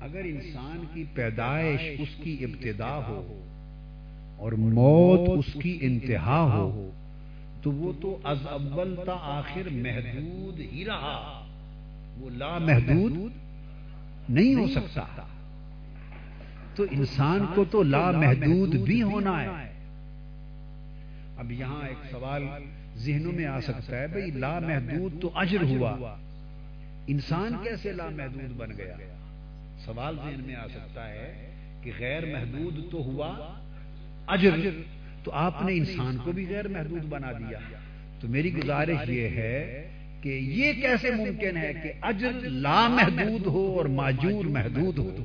اگر 0.00 0.20
انسان 0.24 0.84
کی 0.94 1.04
پیدائش 1.14 2.00
اس 2.00 2.08
کی 2.22 2.44
ابتدا 2.44 2.96
ہو 3.08 3.46
اور 4.36 4.52
موت 4.52 5.30
اس 5.38 5.62
کی 5.62 5.78
انتہا 5.80 6.40
ہو، 6.40 6.90
تو 7.62 7.72
وہ 7.72 7.92
تو 8.02 8.18
از 8.24 8.46
اول 8.46 8.96
تا 9.06 9.16
آخر 9.20 9.68
محدود 9.70 10.60
ہی 10.60 10.84
رہا۔ 10.84 11.46
وہ 12.18 12.30
لا 12.30 12.58
محدود 12.58 13.30
نہیں 14.28 14.54
ہو 14.54 14.66
سکتا۔ 14.66 15.26
تو 16.74 16.82
انسان 16.90 17.46
کو 17.54 17.64
تو 17.70 17.82
لا 17.82 18.10
محدود 18.10 18.74
بھی 18.74 19.02
ہونا 19.02 19.42
ہے۔ 19.42 19.72
اب 21.36 21.52
یہاں 21.52 21.88
ایک 21.88 22.10
سوال 22.10 22.42
ذہنوں 22.96 23.32
میں 23.32 23.46
آ 23.46 23.60
سکتا 23.60 23.98
ہے 24.00 24.06
بھائی 24.06 24.30
لا 24.30 24.58
محدود 24.58 25.22
تو 25.22 25.30
اجر 25.34 25.62
ہوا۔ 25.62 26.16
انسان 27.06 27.56
کیسے 27.62 27.92
لا 27.92 28.08
محدود 28.08 28.56
بن 28.56 28.70
گیا؟ 28.78 28.96
سوال 29.84 30.16
ذہن 30.16 30.40
میں 30.46 30.54
آ 30.54 30.66
سکتا 30.66 31.08
ہے 31.08 31.50
کہ 31.82 31.90
غیر 31.98 32.24
محدود 32.24 32.90
تو 32.90 32.98
ہوا، 32.98 33.54
اجر 34.26 34.50
تو 35.24 35.30
آپ 35.32 35.62
نے 35.62 35.72
انسان 35.72 36.16
کو 36.24 36.32
بھی 36.32 36.46
غیر 36.48 36.68
محدود 36.68 37.04
بنا 37.04 37.32
دیا۔ 37.32 37.58
تو 38.20 38.28
میری 38.28 38.54
گزارش 38.54 39.08
یہ 39.08 39.28
ہے 39.28 39.88
کہ 40.22 40.28
یہ 40.28 40.72
کیسے 40.72 41.10
ممکن 41.10 41.56
ہے 41.56 41.72
کہ 41.82 41.92
اجر 42.02 42.32
لا 42.42 42.88
محدود 42.88 43.46
ہو 43.46 43.74
اور 43.76 43.84
ماجور 43.84 44.44
محدود 44.44 44.98
ہو؟ 44.98 45.16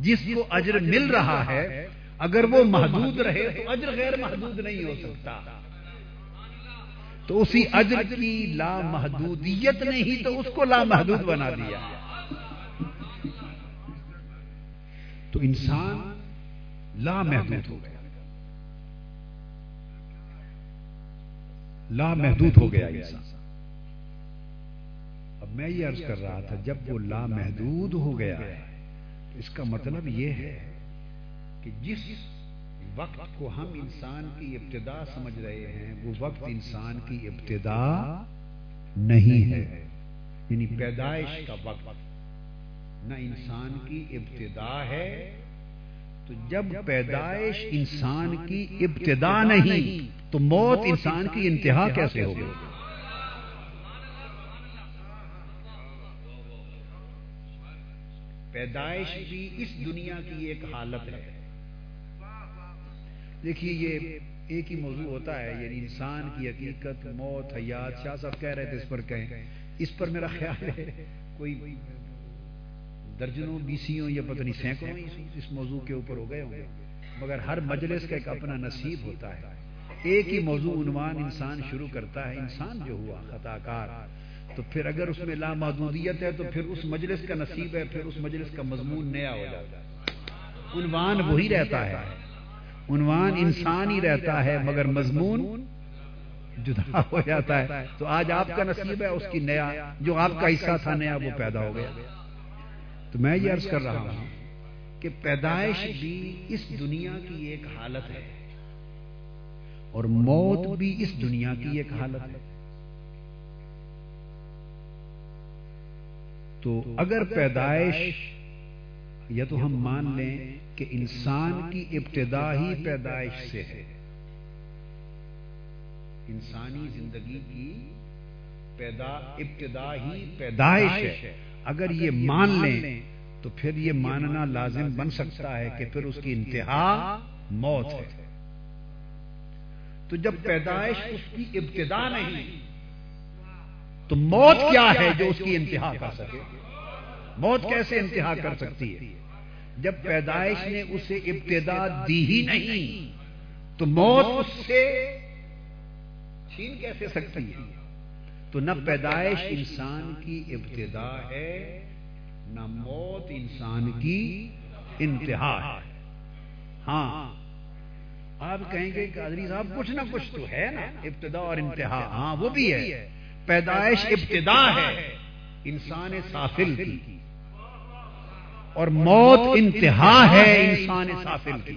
جس 0.00 0.18
کو 0.34 0.46
اجر 0.50 0.78
مل 0.78 1.10
رہا 1.10 1.46
ہے 1.46 1.86
اگر 2.20 2.44
وہ 2.44 2.64
محدود 2.64 3.20
رہے 3.20 3.48
تو 3.48 3.70
اجر 3.70 3.90
غیر 3.96 4.16
محدود 4.16 4.58
نہیں 4.58 4.84
ہو 4.84 4.94
سکتا۔ 5.02 5.40
تو 7.26 7.40
اسی 7.40 7.64
اجر 7.72 8.16
کی 8.16 8.52
لا 8.56 8.80
محدودیت 8.80 9.82
نے 9.82 9.96
ہی 9.96 10.22
تو 10.22 10.40
اس 10.40 10.46
کو 10.54 10.64
لا 10.64 10.84
محدود 10.84 11.20
بنا 11.20 11.50
دیا۔ 11.50 11.78
تو 15.32 15.40
انسان 15.42 16.20
لا 16.94 17.22
محدود 17.22 17.68
ہو 17.68 17.78
گیا۔ 17.82 18.00
لا 21.90 22.14
محدود 22.14 22.56
ہو 22.56 22.72
گیا 22.72 22.86
انسان۔ 22.86 23.22
اب 25.42 25.48
میں 25.48 25.68
یہ 25.68 25.86
عرض 25.86 26.02
کر 26.08 26.18
رہا 26.18 26.40
تھا، 26.40 26.56
جب 26.64 26.76
وہ 26.88 26.98
لا 26.98 27.26
محدود 27.26 27.94
ہو 27.94 28.18
گیا، 28.18 28.36
اس 29.34 29.50
کا 29.50 29.62
مطلب 29.64 30.08
یہ 30.08 30.30
ہے 30.30 30.69
کہ 31.62 31.70
جس 31.82 31.98
وقت 32.94 33.38
کو 33.38 33.48
ہم 33.48 33.66
انسان 33.74 34.28
کی 34.38 34.56
ابتدا 34.56 35.04
سمجھ 35.14 35.38
رہے 35.38 35.66
ہیں، 35.66 35.94
وہ 36.04 36.12
وقت 36.18 36.42
انسان 36.46 36.98
کی 37.08 37.26
ابتدا 37.26 38.22
نہیں 38.96 39.52
ہے۔ 39.52 39.88
یعنی 40.50 40.66
پیدائش 40.66 41.46
کا 41.46 41.56
وقت۔ 41.64 41.88
نہ 43.04 43.14
انسان 43.18 43.78
کی 43.88 44.04
ابتدا 44.10 44.84
ہے۔ 44.84 45.36
تو 46.26 46.34
جب 46.48 46.64
پیدائش 46.86 47.56
انسان 47.70 48.46
کی 48.46 48.66
ابتدا 48.80 49.42
نہیں، 49.42 50.08
تو 50.32 50.38
موت 50.38 50.78
انسان 50.84 51.26
کی 51.34 51.46
انتہا 51.46 51.88
کیسے 51.88 52.24
ہوگی؟ 52.24 52.42
پیدائش 58.52 59.28
بھی 59.28 59.50
اس 59.56 59.86
دنیا 59.86 60.14
کی 60.14 60.44
ایک 60.44 60.64
حالت 60.72 61.08
ہے۔ 61.08 61.39
دیکھیے، 63.42 63.72
یہ 63.72 64.18
ایک 64.48 64.72
ہی 64.72 64.76
موضوع 64.76 65.04
ہوتا 65.04 65.42
ہے 65.42 65.64
یعنی 65.64 65.78
انسان 65.78 66.30
کی 66.36 66.48
حقیقت، 66.48 67.06
موت، 67.06 67.54
حیات، 67.54 67.92
شاہ 68.02 68.16
صاحب 68.16 68.40
کہہ 68.40 68.48
رہے 68.48 68.64
تھے 68.64 68.76
اس 68.76 68.88
پر 68.88 69.00
کہیں۔ 69.00 69.44
اس 69.78 69.98
پر 69.98 70.06
میرا 70.06 70.26
خیال 70.26 70.70
ہے، 70.78 71.04
کوئی 71.36 71.74
درجنوں 73.20 73.58
بیسیوں 73.58 74.10
یا 74.10 74.22
پتہ 74.28 74.42
نہیں، 74.42 74.62
سینکڑوں 74.62 75.20
اس 75.34 75.52
موضوع 75.52 75.80
کے 75.80 75.92
اوپر 75.94 76.16
ہو 76.16 76.30
گئے 76.30 76.42
ہوں 76.42 76.52
گے۔ 76.52 76.66
مگر 77.18 77.38
ہر 77.38 77.60
مجلس 77.60 78.08
کا 78.08 78.16
ایک 78.16 78.28
اپنا 78.28 78.56
نصیب 78.56 78.98
ہوتا 79.02 79.36
ہے۔ 79.36 79.42
ایک 80.02 80.28
ہی 80.28 80.38
موضوع 80.38 80.82
عنوان 80.82 81.16
انسان 81.16 81.60
شروع 81.70 81.88
کرتا 81.92 82.30
ہے، 82.30 82.36
انسان 82.36 82.78
جو 82.86 82.94
ہوا 82.94 83.20
خطا 83.30 83.58
کار 83.64 83.88
تو 84.56 84.62
پھر 84.72 84.86
اگر 84.86 85.08
اس 85.08 85.18
میں 85.18 85.36
لامحدودیت 85.36 86.22
ہے، 86.22 86.32
تو 86.32 86.44
پھر 86.52 86.64
اس 86.64 86.84
مجلس 86.84 87.20
کا 87.28 87.34
نصیب 87.34 87.76
ہے، 87.76 87.84
پھر 87.92 88.00
اس 88.00 88.14
مجلس 88.16 88.46
کا 88.56 88.62
مضمون 88.62 89.06
نیا 89.06 89.32
ہو 89.32 89.44
جاتا 89.52 89.80
ہے۔ 89.80 89.86
عنوان 90.74 91.20
وہی 91.20 91.48
رہتا 91.48 91.86
ہے۔ 91.86 92.29
عنوان 92.88 93.32
انسان 93.38 93.90
ہی 93.90 94.00
رہتا 94.00 94.44
ہے 94.44 94.58
مگر 94.58 94.84
مضمون 94.84 95.64
جدا 96.64 97.00
ہو 97.12 97.20
جاتا 97.26 97.62
ہے۔ 97.62 97.86
تو 97.98 98.06
آج 98.06 98.32
آپ 98.32 98.46
کا 98.56 98.64
نصیب 98.64 99.02
ہے، 99.02 99.06
اس 99.06 99.22
کی 99.32 99.38
نیا، 99.38 99.94
جو 100.00 100.18
آپ 100.18 100.30
کا 100.40 100.46
حصہ 100.46 100.70
تھا 100.82 100.94
نیا، 100.94 101.16
وہ 101.16 101.30
پیدا 101.36 101.60
ہو 101.60 101.74
گیا۔ 101.74 101.90
تو 103.12 103.18
میں 103.18 103.36
یہ 103.36 103.52
عرض 103.52 103.66
کر 103.66 103.82
رہا 103.82 104.00
ہوں 104.00 104.26
کہ 105.00 105.08
پیدائش 105.22 106.00
بھی 106.00 106.44
اس 106.48 106.80
دنیا 106.80 107.12
کی 107.28 107.44
ایک 107.44 107.62
حالت 107.76 108.10
ہے 108.10 108.22
اور 109.92 110.04
موت 110.04 110.78
بھی 110.78 111.02
اس 111.02 111.22
دنیا 111.22 111.54
کی 111.54 111.76
ایک 111.76 111.92
حالت 112.00 112.28
ہے۔ 112.28 112.50
تو 116.62 116.82
اگر 116.96 117.24
پیدائش 117.24 117.94
یا 119.30 119.44
تو 119.48 119.66
ہم 119.66 119.76
مان 119.76 120.16
لیں 120.16 120.38
کہ 120.80 120.86
انسان 120.90 121.70
کی 121.72 121.84
ابتدا 121.92 122.52
ہی 122.52 122.84
پیدائش 122.84 123.50
سے 123.50 123.62
ہے۔ 123.62 123.82
انسانی 126.28 126.88
زندگی 126.88 127.40
کی 127.52 127.90
پیدا 128.76 129.34
ابتدا 129.38 129.94
ہی 129.94 130.34
پیدائش 130.38 130.90
ہے۔ 130.90 131.36
اگر 131.64 131.90
یہ 131.90 132.10
مان 132.10 132.48
لیں 132.48 133.00
تو 133.42 133.50
پھر 133.56 133.76
یہ 133.76 133.92
ماننا 133.92 134.44
لازم 134.44 134.88
بن 134.96 135.10
سکتا 135.10 135.58
ہے 135.58 135.68
کہ 135.78 135.84
پھر 135.92 136.04
اس 136.04 136.18
کی 136.22 136.32
انتہا 136.32 137.18
موت 137.50 137.86
ہے۔ 137.86 138.24
تو 140.08 140.16
جب 140.16 140.34
پیدائش 140.42 140.96
اس 141.06 141.36
کی 141.36 141.58
ابتدا 141.58 142.08
نہیں، 142.08 142.60
تو 144.08 144.16
موت 144.16 144.56
کیا 144.56 144.92
ہے 145.00 145.08
جو 145.18 145.24
اس 145.28 145.38
کی 145.44 145.56
انتہا 145.56 145.92
کر 146.00 146.10
سکے؟ 146.14 146.38
موت 147.38 147.62
کیسے 147.62 147.98
انتہا 147.98 148.34
کر 148.42 148.54
سکتی 148.54 148.94
ہے؟ 148.94 149.19
جب 149.78 149.92
پیدائش 150.02 150.66
نے 150.66 150.80
اسے 150.80 151.14
ابتدا 151.14 152.04
دی 152.08 152.26
ہی 152.26 152.46
نہیں 152.46 153.18
تو 153.78 153.86
موت 153.86 154.26
اس 154.26 154.66
سے 154.66 155.18
چھین 156.54 156.78
کیسے 156.78 157.06
سکتی 157.08 157.50
ہے؟ 157.50 157.80
تو 158.52 158.60
نہ 158.60 158.70
پیدائش 158.86 159.38
انسان 159.48 160.14
کی 160.24 160.44
ابتدا 160.48 161.30
ہے 161.30 161.84
نہ 162.46 162.66
موت 162.66 163.26
انسان 163.30 164.00
کی 164.00 164.48
انتہا 164.98 165.80
ہے۔ 165.84 165.90
ہاں۔ 166.86 167.40
آپ 168.40 168.72
کہیں 168.72 168.90
گے 168.94 169.06
کہ 169.06 169.48
صاحب 169.48 169.66
کچھ 169.78 169.90
نہ 169.90 170.00
کچھ 170.10 170.32
تو 170.32 170.46
ہے 170.52 170.70
نا 170.74 170.80
ابتدا 170.80 171.38
اور 171.38 171.56
انتہا۔ 171.56 172.04
ہاں 172.04 172.36
وہ 172.36 172.48
بھی 172.48 172.72
ہے۔ 172.72 173.08
پیدائش 173.46 174.06
ابتدا 174.06 174.76
ہے۔ 174.76 175.16
انسان 175.64 176.20
سافل 176.32 176.74
کی۔ 176.76 177.19
اور 178.74 178.86
موت 178.86 179.40
انتہا 179.56 180.30
ہے 180.30 180.70
انسان 180.70 181.08
سافل 181.22 181.60
کی۔ 181.64 181.76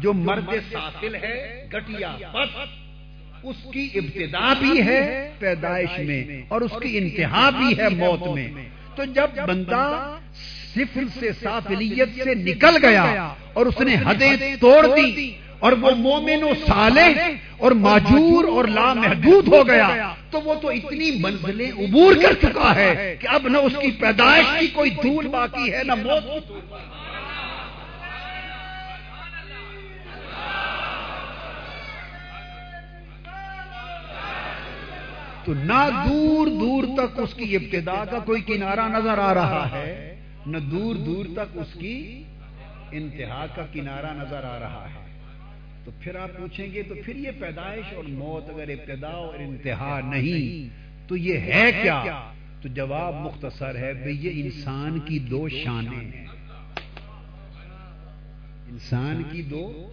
جو 0.00 0.12
مرد 0.12 0.54
سافل 0.72 1.14
ہے 1.14 1.68
گٹیا 1.74 2.16
اس 3.42 3.56
کی 3.72 3.88
ابتدا 3.94 4.52
بھی 4.52 4.82
ہے 4.82 5.30
پیدائش 5.38 5.98
میں 5.98 6.42
اور 6.48 6.60
اس 6.60 6.72
کی 6.82 6.98
انتہا 6.98 7.50
بھی 7.50 7.78
ہے 7.78 7.88
موت 7.88 8.28
میں۔ 8.28 8.48
تو 8.96 9.04
جب 9.04 9.30
بندہ 9.48 9.84
صفر 10.74 11.04
سے 11.20 11.32
سافلیت 11.32 12.08
سے 12.24 12.34
نکل 12.34 12.84
گیا 12.84 13.02
اور 13.52 13.66
اس 13.66 13.80
نے 13.80 13.96
حدیں 14.06 14.56
توڑ 14.60 14.86
دی 14.96 15.36
اور 15.64 15.72
وہ 15.72 15.90
مومن 15.96 16.42
و 16.42 16.52
صالح 16.66 17.18
اور 17.56 17.72
ماجور 17.72 18.48
اور 18.48 18.64
لامحدود 18.68 19.48
ہو 19.48 19.66
گیا، 19.66 19.88
تو 20.30 20.40
وہ 20.40 20.54
تو 20.54 20.68
اتنی 20.68 21.10
منزلیں 21.20 21.70
عبور 21.72 22.14
کر 22.22 22.34
چکا 22.42 22.74
ہے 22.74 23.16
کہ 23.20 23.26
اب 23.26 23.48
نہ 23.48 23.58
اس 23.58 23.72
کی 23.80 23.90
پیدائش 24.00 24.46
کی 24.58 24.66
کوئی 24.74 24.90
دھول 25.02 25.26
باقی 25.26 25.72
ہے، 25.72 25.82
نہ 25.84 25.94
موت۔ 25.94 26.52
تو 35.44 35.54
نہ 35.54 35.80
دور 36.04 36.46
دور 36.60 36.84
تک 36.96 37.18
اس 37.20 37.34
کی 37.34 37.56
ابتدا 37.56 38.04
کا 38.10 38.18
کوئی 38.18 38.42
کنارہ 38.42 38.88
نظر 38.88 39.18
آ 39.18 39.32
رہا 39.34 39.64
ہے، 39.72 39.90
نہ 40.46 40.58
دور 40.70 40.94
دور 41.06 41.24
تک 41.34 41.58
اس 41.58 41.72
کی 41.80 41.98
انتہا 42.92 43.44
کا 43.56 43.64
کنارہ 43.72 44.12
نظر 44.14 44.44
آ 44.44 44.58
رہا 44.60 44.86
ہے۔ 44.94 45.03
تو 45.84 45.90
پھر 46.00 46.14
آپ 46.16 46.28
پوچھیں 46.36 46.72
گے 46.72 46.82
تو 46.82 46.94
پھر 47.04 47.16
یہ 47.16 47.30
پیدائش 47.40 47.94
اور 47.94 48.04
موت 48.04 48.50
اگر 48.50 48.68
ابتدا 48.68 49.08
اور 49.08 49.34
انتہا 49.34 50.00
نہیں، 50.04 50.68
تو 51.08 51.16
یہ 51.16 51.38
ہے 51.38 51.72
کیا؟ 51.82 52.32
تو 52.62 52.68
جواب 52.68 53.14
مختصر 53.14 53.74
ہے 53.76 53.92
بھئی 53.94 54.26
یہ 54.26 54.44
انسان 54.44 55.00
کی 55.00 55.18
دو 55.18 55.48
شانیں 55.48 56.12
ہیں۔ 56.12 56.26
انسان 58.68 59.22
کی 59.32 59.42
دو 59.42 59.92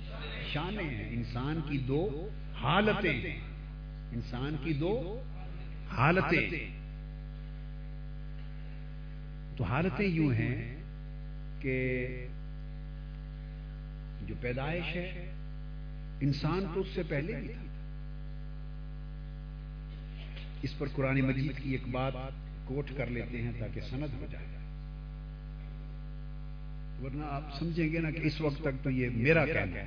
شانیں 0.54 0.90
ہیں۔ 0.90 1.10
انسان 1.10 1.60
کی 1.70 1.78
دو 1.78 2.30
حالتیں۔ 2.62 3.38
انسان 4.14 4.56
کی 4.64 4.74
دو 4.74 5.22
حالتیں۔ 5.92 6.50
تو 9.58 9.64
حالتیں 9.64 10.08
یوں 10.08 10.34
ہیں 10.34 10.76
کہ 11.60 12.08
جو 14.28 14.36
پیدائش 14.42 14.96
ہے 14.96 15.31
انسان 16.22 16.66
تو 16.74 16.80
اس 16.80 16.88
سے 16.96 17.04
پہلے 17.04 17.34
بھی 17.36 17.48
تھا۔ 17.48 17.62
اس 20.62 20.78
پر 20.78 20.88
قرآن 20.96 21.22
مجید 21.22 21.52
کی 21.64 21.72
ایک 21.72 21.88
بات 21.92 22.14
کوٹ 22.66 22.92
کر 22.98 23.08
لیتے 23.08 23.42
ہیں 23.42 23.52
تاکہ 23.60 23.82
سند 23.82 24.14
ہو 24.14 24.26
جائے۔ 24.32 24.46
ورنہ 27.04 27.24
آپ 27.30 27.60
سمجھیں 27.60 27.92
گے 27.92 28.00
نا 28.00 28.12
کہ 28.12 28.22
اس 28.22 28.42
وقت 28.42 28.62
تک 28.62 28.84
تو 28.84 28.90
یہ 28.90 29.10
میرا 29.14 29.46
کہنا 29.46 29.76
ہے 29.76 29.86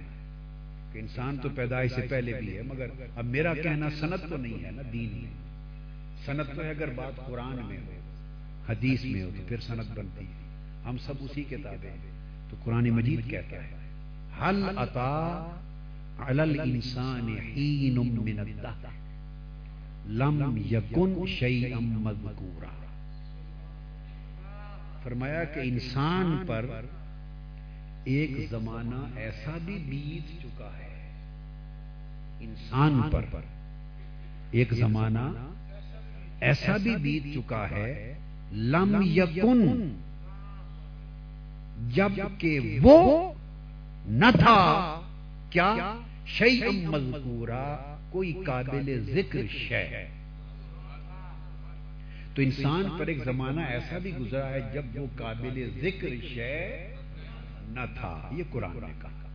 کہ 0.92 0.98
انسان 0.98 1.36
تو 1.42 1.48
پیدائش 1.48 1.92
سے 1.92 2.06
پہلے 2.10 2.32
بھی 2.40 2.56
ہے، 2.56 2.62
مگر 2.62 2.86
اب 3.16 3.24
میرا 3.24 3.54
کہنا 3.54 3.90
سند 3.90 4.30
تو 4.30 4.36
نہیں 4.36 4.64
ہے 4.64 4.70
نا 4.70 4.82
دین 4.92 5.10
میں۔ 5.12 5.32
سند 6.26 6.56
تو 6.56 6.64
ہے 6.64 6.70
اگر 6.70 6.90
بات 6.90 7.26
قرآن 7.26 7.56
میں 7.66 7.78
ہو، 7.78 8.00
حدیث 8.68 9.04
میں 9.04 9.22
ہو، 9.22 9.30
تو 9.36 9.42
پھر 9.48 9.60
سند 9.60 9.98
بنتی 9.98 10.24
ہے۔ 10.26 10.32
ہم 10.84 10.96
سب 10.98 11.14
اسی 11.20 11.44
کتابیں 11.44 11.96
تو 12.50 12.56
قرآن 12.64 12.90
مجید 12.90 13.30
کہتا 13.30 13.56
ہے 13.64 13.70
حل 14.40 14.78
عطا 14.78 15.12
علی 16.18 16.42
الانسان 16.42 17.36
حین 17.38 17.94
من 17.94 18.40
الدہر 18.40 18.88
لم 20.06 20.56
یکن 20.56 21.26
شیئا 21.26 21.78
مذکورا. 21.80 22.86
فرمایا 25.02 25.44
کہ 25.44 25.60
انسان 25.60 26.36
پر 26.46 26.66
ایک 28.04 28.30
زمانہ 28.50 29.18
ایسا 29.18 29.58
بھی 29.64 29.78
بیت 29.78 30.42
چکا 30.42 30.70
ہے۔ 30.78 31.10
انسان 32.40 33.00
پر 33.10 33.24
ایک 34.50 34.72
زمانہ 34.72 35.52
ایسا 36.40 36.76
بھی 36.82 36.96
بیت 36.96 37.34
چکا 37.34 37.70
ہے۔ 37.70 38.18
لم 38.52 39.02
یکن 39.02 39.98
جبکہ 41.94 42.78
وہ 42.82 43.32
نہ 44.06 44.26
تھا۔ 44.38 44.93
کیا 45.54 45.94
شیء 46.26 46.88
مذکورا 46.88 47.96
کوئی 48.10 48.32
قابل 48.46 49.04
ذکر 49.12 49.46
شے۔ 49.48 50.08
تو 52.34 52.42
انسان 52.42 52.96
پر 52.98 53.06
ایک 53.06 53.24
زمانہ 53.24 53.60
ایسا 53.60 53.98
بھی 53.98 54.16
گزرا 54.16 54.48
ہے 54.50 54.60
جب 54.74 54.82
وہ 54.94 55.06
قابل 55.16 55.70
ذکر 55.80 56.08
شے 56.34 56.94
نہ 57.68 57.80
تھا۔ 58.00 58.28
یہ 58.32 58.42
قرآن 58.50 58.76
نے 58.76 58.92
کہا۔ 59.02 59.28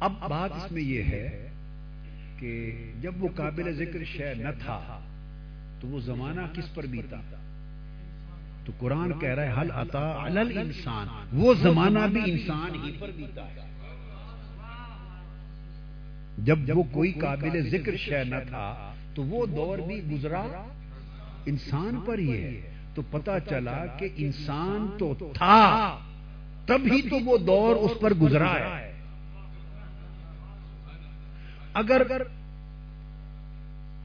اب 0.00 0.12
بات 0.28 0.50
اس 0.52 0.72
میں 0.72 0.82
یہ 0.82 1.02
ہے 1.02 1.48
کہ 2.38 2.84
جب 3.00 3.22
وہ 3.22 3.28
قابل 3.34 3.72
ذکر 3.72 4.04
شے 4.04 4.34
نہ 4.34 4.48
تھا 4.58 5.00
تو 5.80 5.88
وہ 5.88 6.00
زمانہ 6.00 6.40
کس 6.52 6.74
پر 6.74 6.86
بیتا؟ 6.86 7.20
تو 8.64 8.72
قرآن 8.78 9.12
کہہ 9.18 9.28
رہا 9.28 9.42
ہے 9.42 9.60
حل 9.60 9.70
عطا 9.70 10.26
علل 10.26 10.58
انسان 10.58 11.06
وہ 11.32 11.54
زمانہ 11.54 11.98
بھی 12.12 12.20
انسان 12.32 12.84
ہی 12.84 12.92
پر 12.98 13.10
بیتا 13.16 13.46
ہے۔ 13.46 13.68
جب 16.38 16.58
وہ 16.74 16.82
کوئی 16.92 17.12
قابل 17.12 17.68
ذکر 17.70 17.96
شے 17.96 18.24
نہ 18.24 18.36
تھا 18.48 18.92
تو 19.14 19.22
وہ 19.22 19.46
دور 19.46 19.78
بھی 19.78 20.00
گزرا 20.12 20.42
انسان 21.46 22.00
پر 22.06 22.18
ہی 22.18 22.32
ہے۔ 22.32 22.60
تو 22.94 23.02
پتا 23.10 23.40
چلا 23.40 23.86
کہ 23.86 24.08
انسان 24.16 24.86
تو 24.98 25.14
تھا 25.34 25.98
تبھی 26.66 27.02
تو 27.02 27.16
وہ 27.24 27.38
دور 27.38 27.76
اس 27.76 28.00
پر 28.00 28.14
گزرا 28.14 28.54
ہے۔ 28.54 28.92
اگر 31.74 32.02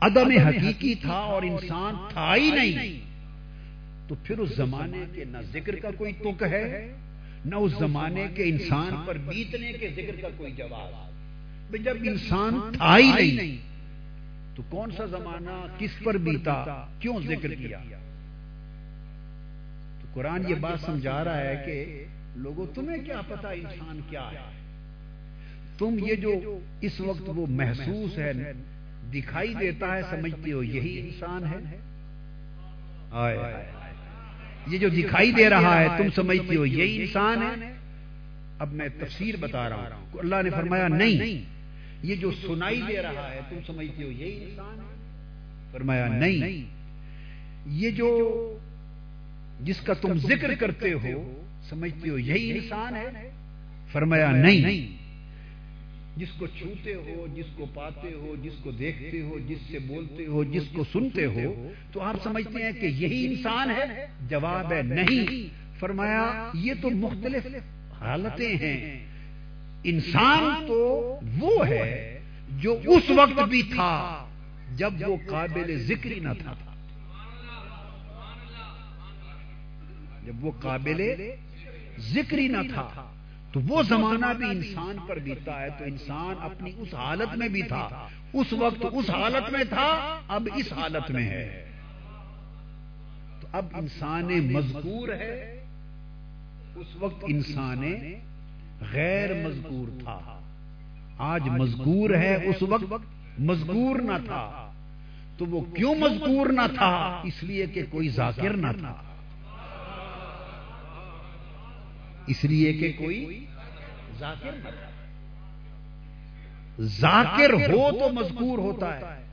عدم 0.02 0.32
حقیقی 0.48 0.96
تھا 0.96 1.20
اور 1.34 1.44
انسان 1.44 1.96
تھا 2.14 2.36
ہی 2.36 2.52
نہیں 2.52 3.05
تو 4.08 4.16
پھر 4.24 4.38
اس 4.38 4.56
زمانے 4.56 5.06
کے 5.14 5.24
نہ 5.24 5.38
ذکر 5.54 5.76
کا 5.76 5.90
کوئی 5.98 6.14
تک 6.14 6.44
ہے، 6.44 6.94
نہ 7.46 7.56
اس 7.56 7.72
زمانے 7.80 8.28
کے 8.36 8.44
انسان 8.44 9.04
پر 9.06 9.18
بیتنے 9.18 9.74
کے 9.74 9.90
ذکر 9.96 10.22
کا 10.22 10.28
کوئی 10.38 10.52
جواب 10.52 11.06
جب 11.84 11.98
انسان 12.04 12.60
تھا 12.78 12.98
ہی 12.98 13.32
نہیں، 13.32 13.58
تو 14.56 14.64
کون 14.70 14.92
سا 14.92 15.06
زمانہ 15.06 15.68
کس 15.78 15.90
پر 16.04 16.18
بیتا، 16.18 16.86
کیوں 17.00 17.20
ذکر 17.28 17.54
کیا؟ 17.54 17.78
تو 20.02 20.08
قرآن 20.14 20.44
یہ 20.50 20.56
بات 20.56 20.86
سمجھا 20.86 21.24
رہا 21.24 21.38
ہے 21.38 21.64
کہ 21.66 22.06
لوگوں، 22.36 22.66
تمہیں 22.76 23.06
کیا 23.06 23.22
پتا 23.28 23.50
انسان 23.50 24.00
کیا 24.10 24.30
ہے؟ 24.32 24.62
تم 25.78 25.96
یہ 26.00 26.16
جو 26.16 26.60
اس 26.82 27.02
وقت 27.02 27.24
وہ 27.26 27.48
محسوس 27.50 28.18
ہے، 28.18 28.34
دکھائی 29.14 29.54
دیتا 29.54 29.98
ہے، 29.98 30.02
سمجھتے 30.10 30.52
ہو 30.52 30.64
یہی 30.64 31.00
انسان 31.00 31.46
ہے۔ 31.46 31.78
آئے۔ 33.12 33.85
یہ 34.68 34.78
جو 34.78 34.90
دکھائی 34.90 35.32
دے 35.32 35.50
رہا 35.50 35.82
ہے 35.82 35.88
تم 35.98 36.08
سمجھتے 36.16 36.56
ہو 36.56 36.66
یہی 36.66 37.02
انسان 37.02 37.42
ہے۔ 37.42 37.74
اب 38.60 38.74
میں 38.74 38.88
تفسیر 39.00 39.36
بتا 39.40 39.70
رہا 39.70 39.76
ہوں۔ 39.76 40.20
اللہ 40.20 40.36
نے 40.44 40.50
فرمایا 40.50 40.88
نہیں 40.88 41.44
یہ 42.04 42.16
جو 42.16 42.32
سنائی 42.32 42.82
دے 42.88 43.02
رہا 43.02 43.32
ہے 43.32 43.40
تم 43.50 43.74
سمجھتے 43.74 44.04
ہو 44.04 44.12
یہی 44.12 44.44
انسان 44.44 44.80
ہے۔ 44.80 44.96
فرمایا 45.72 46.08
نہیں۔ 46.08 46.66
یہ 47.66 47.90
جو 47.90 48.32
جس 49.62 49.82
کا 49.82 49.94
تم 49.94 50.14
ذکر 50.14 50.54
کرتے 50.56 50.94
ہو 50.94 51.42
سمجھتے 51.70 52.10
ہو 52.10 52.18
یہی 52.18 52.52
انسان 52.52 52.96
ہے۔ 52.96 53.32
فرمایا 53.92 54.32
نہیں۔ 54.32 55.05
جس 56.18 56.28
کو 56.38 56.48
چھوتے 56.48 56.94
ہو، 56.96 57.28
جس 57.36 57.46
کو 57.58 57.66
پاتے 57.74 58.14
ہو، 58.14 58.36
جس 58.44 58.54
کو 58.64 58.72
دیکھتے 58.72 59.22
ہو، 59.22 59.40
جس 59.40 59.58
سے 59.72 59.80
بولتے 59.80 60.26
ہو، 60.26 60.44
جس 60.44 60.64
کو 60.74 60.84
سنتے 60.84 61.26
ہو، 61.26 61.72
تو 61.92 62.02
آپ 62.02 62.16
سمجھتے 62.24 62.64
ہیں 62.64 62.72
کہ 62.72 62.86
یہی 62.86 63.26
انسان 63.26 63.70
ہے؟ 63.70 64.08
جواب 64.30 64.74
ہے 64.74 64.82
نہیں۔ 64.82 65.48
فرمایا، 65.80 66.52
یہ 66.54 66.74
تو 66.82 66.90
مختلف 66.90 67.48
حالتیں 68.00 68.56
ہیں۔ 68.56 69.06
انسان 69.84 70.66
تو 70.68 71.20
وہ 71.40 71.68
ہے 71.68 72.20
جو 72.52 72.80
اس 72.86 73.10
وقت 73.10 73.50
بھی 73.50 73.62
تھا، 73.62 74.26
جب 74.76 74.94
وہ 75.08 75.18
قابل 75.28 75.78
ذکر 75.78 76.10
نہ 76.22 76.30
تھا۔ 76.44 76.56
جب 80.26 80.46
وہ 80.46 80.52
قابل 80.60 81.02
ذکری 82.00 82.48
نہ 82.48 82.58
تھا۔ 82.74 83.15
تو 83.56 83.62
وہ 83.68 83.84
زمانہ 83.84 84.26
بھی 84.38 84.46
انسان 84.46 84.98
پر 85.08 85.20
بیتا 85.20 85.62
ہے 85.62 85.70
تو 85.70 85.84
انسان 85.86 86.36
اپنی 86.42 86.72
اس 86.78 86.94
حالت 86.94 87.38
میں 87.38 87.48
بھی 87.48 87.62
تھا۔ 87.62 88.08
اس 88.34 88.54
وقت 88.54 88.86
اس 88.92 89.10
حالت 89.10 89.52
میں 89.52 89.64
تھا 89.64 90.20
اب 90.28 90.48
اس 90.56 90.74
حالت 90.74 91.12
میں 91.12 91.24
ہے۔ 91.24 91.72
تو 93.42 93.48
اب 93.52 93.66
انسان 93.74 94.54
مذکور 94.54 95.10
ہے۔ 95.10 95.64
اس 96.76 96.96
وقت 97.00 97.26
انسان 97.28 97.82
غیر 98.94 99.48
مذکور 99.48 100.00
تھا۔ 100.04 100.40
آج 101.18 101.42
مذکور 101.50 102.10
ہے 102.10 102.36
اس 102.36 102.64
وقت 102.64 102.94
مذکور 103.40 103.96
نہ 103.96 104.26
تھا۔ 104.26 104.72
تو 105.38 105.46
وہ 105.46 105.62
کیوں 105.62 105.96
مذکور 105.96 106.48
نہ 106.48 106.68
تھا؟ 106.76 107.22
اس 107.24 107.44
لیے 107.44 107.66
کہ 107.66 107.82
کوئی 107.90 108.10
ذاکر 108.10 108.54
نہ 108.54 108.68
تھا۔ 108.80 109.15
اس 112.28 112.44
لیے 112.44 112.74
کہ 112.74 112.94
کوئی 112.98 113.46
ذاکر 114.20 114.52
نہ 114.52 114.70
ذاکر 116.82 117.54
ہو 117.54 117.92
تو 117.92 118.14
مذکور 118.14 118.58
ہوتا 118.58 119.00
ہے۔ 119.00 119.24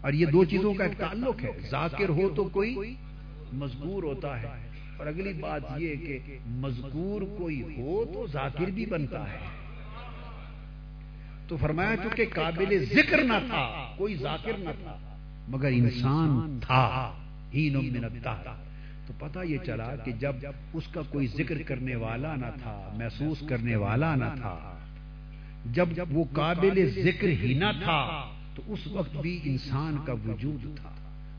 اور 0.00 0.12
یہ 0.12 0.26
دو 0.26 0.44
چیزوں 0.44 0.74
کا 0.74 0.84
ایک 0.84 0.98
تعلق 0.98 1.44
ہے۔ 1.44 1.68
ذاکر 1.70 2.08
ہو 2.08 2.28
تو 2.36 2.44
کوئی 2.44 2.94
مذکور 3.52 4.02
ہوتا 4.02 4.42
ہے۔ 4.42 4.46
اور 4.98 5.06
اگلی 5.06 5.32
بات 5.32 5.62
یہ 5.78 5.94
کہ 6.06 6.18
مذکور 6.46 7.22
کوئی 7.38 7.62
ہو 7.62 8.04
تو 8.14 8.26
ذاکر 8.26 8.70
بھی 8.70 8.86
بنتا 8.86 9.30
ہے۔ 9.32 9.38
تو 11.48 11.56
فرمایا 11.56 11.96
چونکہ 11.96 12.24
قابل 12.34 12.84
ذکر 12.84 13.24
نہ 13.24 13.32
تھا، 13.46 13.94
کوئی 13.96 14.14
ذاکر 14.14 14.52
نہ 14.58 14.70
تھا، 14.82 14.96
مگر 15.48 15.68
انسان 15.68 16.58
تھا۔ 16.62 17.12
ہی 17.54 17.68
نمتا 17.70 18.64
تو 19.08 19.14
پتا 19.18 19.42
یہ 19.42 19.58
چلا 19.66 19.96
کہ 19.96 20.12
جب 20.12 20.36
اس 20.72 20.88
کا 20.88 21.00
کوئی 21.08 21.26
ذکر 21.26 21.62
کرنے 21.62 21.96
والا 21.96 22.36
نہ 22.36 22.46
تھا، 22.62 22.94
محسوس 22.98 23.42
کرنے 23.48 23.76
والا 23.76 24.14
نہ 24.14 24.24
تھا 24.36 24.78
جب 25.72 25.88
جب 25.90 26.06
وہ 26.10 26.24
قابل 26.32 26.90
ذکر 27.02 27.28
ہی 27.28 27.54
نہ 27.54 27.72
تھا، 27.84 28.30
تو 28.54 28.62
اس 28.66 28.86
وقت 28.86 29.16
بھی 29.16 29.40
انسان 29.44 29.96
کا 30.06 30.12
وجود 30.12 30.76
تھا۔ 30.76 30.90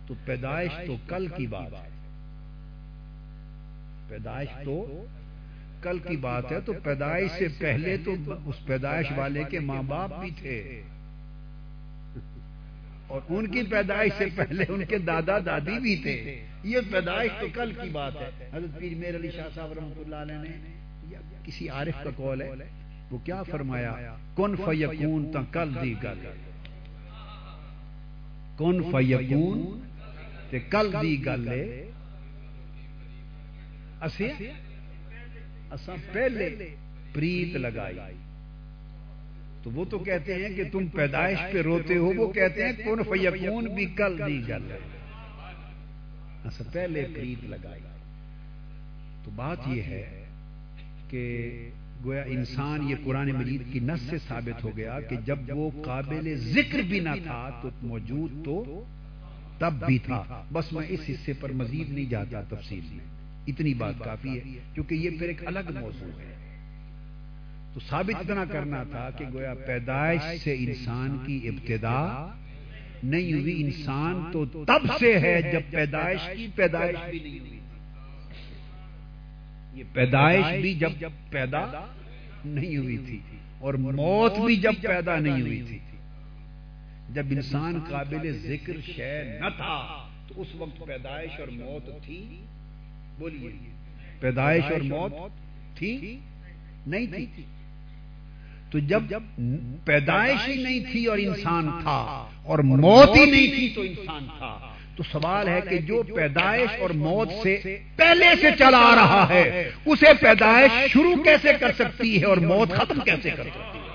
تو 0.08 0.13
پیدائش 0.25 0.71
تو 0.88 0.95
کل 1.08 1.27
کی 1.38 1.47
بات 1.47 1.73
ہے۔ 1.73 1.89
پیدائش 4.08 4.49
تو 4.65 5.05
کل 5.82 5.99
کی 5.99 6.17
بات 6.17 6.51
ہے، 6.51 6.62
تو 6.62 6.73
پیدائش 6.84 7.32
سے 7.32 7.47
پہلے 7.60 7.97
تو 7.97 8.15
اس 8.45 8.65
پیدائش 8.65 9.08
والے 9.15 9.43
کے 9.49 9.60
ماں 9.60 9.84
باپ 9.84 10.19
بھی 10.19 10.32
تھے۔ 10.32 10.82
اور 13.09 13.21
ان 13.29 13.47
کی 13.47 13.61
پیدائش 13.63 14.11
سے 14.17 14.25
پہلے 14.35 14.65
ان 14.69 14.85
کے 14.85 14.97
دادا 14.97 15.39
دادی 15.45 15.79
بھی 15.79 15.95
تھے۔ 15.95 16.45
یہ 16.63 16.79
پیدائش 16.91 17.31
تو 17.39 17.47
کل 17.53 17.73
کی 17.81 17.89
بات 17.89 18.15
ہے۔ 18.15 18.49
حضرت 18.53 18.79
پیر 18.79 18.95
میر 18.95 19.15
علی 19.15 19.31
شاہ 19.31 19.47
صاحب 19.55 19.73
رحمۃ 19.73 19.97
اللہ 19.97 20.15
علیہ 20.15 20.35
نے 20.35 21.17
کسی 21.43 21.69
عارف 21.69 22.03
کا 22.03 22.09
قول 22.15 22.41
ہے۔ 22.41 22.49
وہ 23.11 23.17
کیا 23.17 23.43
فرمایا؟ 23.43 24.15
کن 24.35 24.55
فیقون 24.65 25.31
تا 25.31 25.41
کل 25.51 25.69
دی 25.81 25.93
گل 26.03 26.27
کن 28.57 28.83
فیقون 28.91 29.79
تے 30.49 30.59
کل 30.59 30.93
دی 31.01 31.25
گل 31.25 31.49
اسی 34.01 34.27
اساں 35.71 35.95
پہلے 36.13 36.75
پریت 37.13 37.55
لگائی۔ 37.55 37.97
تو 39.69 39.75
وہ 39.75 39.86
تو 39.86 39.99
کہتے 39.99 40.34
ہیں 40.34 40.55
کہ 40.55 40.63
تم 40.71 40.88
پیدائش 40.88 41.39
پہ 41.51 41.62
روتے 41.62 41.97
ہو 41.97 42.13
وہ 42.17 42.34
کہتے 42.34 42.65
ہیں 42.65 42.71
کون 42.86 43.03
فیقون 43.03 43.65
بھی 43.75 43.86
کل 43.86 44.17
دی 44.27 44.41
گل 44.47 44.71
پہلے 46.73 47.08
پریت 47.15 47.45
لگائی۔ 47.45 47.82
تو 49.25 49.32
بات 49.36 49.58
یہ 49.67 49.82
ہے 49.82 50.25
کہ 51.10 51.49
گویا 52.05 52.21
انسان 52.21 52.89
یہ 52.89 52.95
قرآن 53.03 53.32
مجید 53.32 53.62
کی 53.73 53.79
نس 53.79 54.01
سے 54.01 54.17
ثابت 54.17 54.63
ہو 54.63 54.77
گیا 54.77 54.99
کہ 55.01 55.15
جب 55.25 55.39
وہ 55.49 55.71
قابل 55.86 56.36
ذکر 56.36 56.79
بھی 56.79 56.99
نہ 56.99 57.10
تھا 57.23 57.60
تو 57.63 57.69
موجود 57.82 58.45
تو 58.45 58.84
تب 59.58 59.73
بھی 59.86 59.97
تھا۔ 59.97 60.43
بس 60.53 60.73
میں 60.73 60.88
اس 60.89 60.99
حصے 61.10 61.34
پر 61.34 61.51
مزید 61.51 61.89
نہیں 61.89 62.05
جاتا 62.05 62.41
تفصیل 62.41 62.82
میں۔ 62.91 63.05
اتنی 63.47 63.73
بات 63.73 63.93
کافی 64.03 64.29
ہے 64.29 64.60
کیونکہ 64.73 64.95
یہ 64.95 65.10
پھر 65.19 65.27
ایک 65.27 65.47
الگ 65.47 65.71
موضوع 65.79 66.19
ہے۔ 66.19 66.38
تو 67.73 67.79
ثابت 67.79 68.15
اتنا 68.15 68.45
کرنا 68.45 68.84
تھا 68.84 69.10
کہ 69.17 69.25
گویا 69.34 69.53
پیدائش 69.53 70.41
سے 70.41 70.53
انسان 70.53 71.17
کی 71.25 71.47
ابتدا 71.47 72.27
نہیں 73.03 73.34
ہوئی۔ 73.34 73.63
انسان 73.63 74.23
تو 74.34 74.45
تب 74.45 74.97
سے 74.99 75.19
ہے 75.19 75.41
جب 75.41 75.62
پیدائش 75.71 76.19
کی 76.38 76.47
پیدائش 76.55 76.95
بھی 77.10 77.19
نہیں 77.19 77.39
ہوئی۔ 77.39 77.60
یہ 79.73 79.84
پیدائش 79.93 80.62
بھی 80.62 80.73
جب 80.73 80.91
جب 80.99 81.10
پیدا 81.29 81.86
نہیں 82.45 82.77
ہوئی 82.77 82.97
تھی 82.97 83.19
اور 83.60 83.73
موت 83.73 84.39
بھی 84.45 84.55
جب 84.55 84.73
پیدا 84.82 85.19
نہیں 85.19 85.41
ہوئی 85.41 85.62
تھی۔ 85.62 85.79
جب 87.10 87.25
انسان 87.29 87.79
قابل 87.89 88.32
ذکر 88.32 88.73
شے 88.86 89.39
نہ 89.39 89.49
تھا، 89.49 90.08
تو 90.27 90.41
اس 90.41 90.47
وقت 90.55 90.88
پیدائش 90.88 91.39
اور 91.39 91.47
موت 91.47 92.03
تھی۔ 92.05 92.41
بولیے، 93.17 93.49
پیدائش 94.19 94.63
اور 94.63 94.82
موت 94.82 95.13
تھی؟ 95.77 96.19
نہیں 96.88 97.05
تھی۔ 97.05 97.43
تو 98.71 98.79
جب 98.79 99.03
جب 99.10 99.23
پیدائش 99.86 100.47
ہی 100.47 100.62
نہیں 100.63 100.79
تھی 100.91 101.05
اور 101.05 101.17
انسان 101.17 101.69
تھا 101.82 101.99
اور 102.45 102.60
موت 102.65 103.15
ہی 103.15 103.25
نہیں 103.25 103.47
تھی 103.49 103.69
تو 103.75 103.82
انسان 103.82 104.27
تھا۔ 104.38 104.58
تو 104.97 105.03
سوال 105.03 105.47
ہے 105.47 105.60
کہ 105.62 105.77
جو 105.88 106.01
پیدائش 106.05 106.79
اور 106.79 106.89
موت 106.97 107.29
سے 107.43 107.55
پہلے 107.95 108.34
سے 108.41 108.49
چلا 108.60 108.77
آ 108.84 108.95
رہا 108.95 109.25
ہے 109.29 109.43
اسے 109.86 110.13
پیدائش 110.21 110.71
شروع 110.91 111.15
کیسے 111.23 111.53
کر 111.60 111.71
سکتی 111.73 112.19
ہے 112.19 112.25
اور 112.25 112.38
موت 112.45 112.71
ختم 112.71 112.99
کیسے 113.01 113.29
کر 113.32 113.43
سکتی 113.45 113.79
ہے؟ 113.79 113.88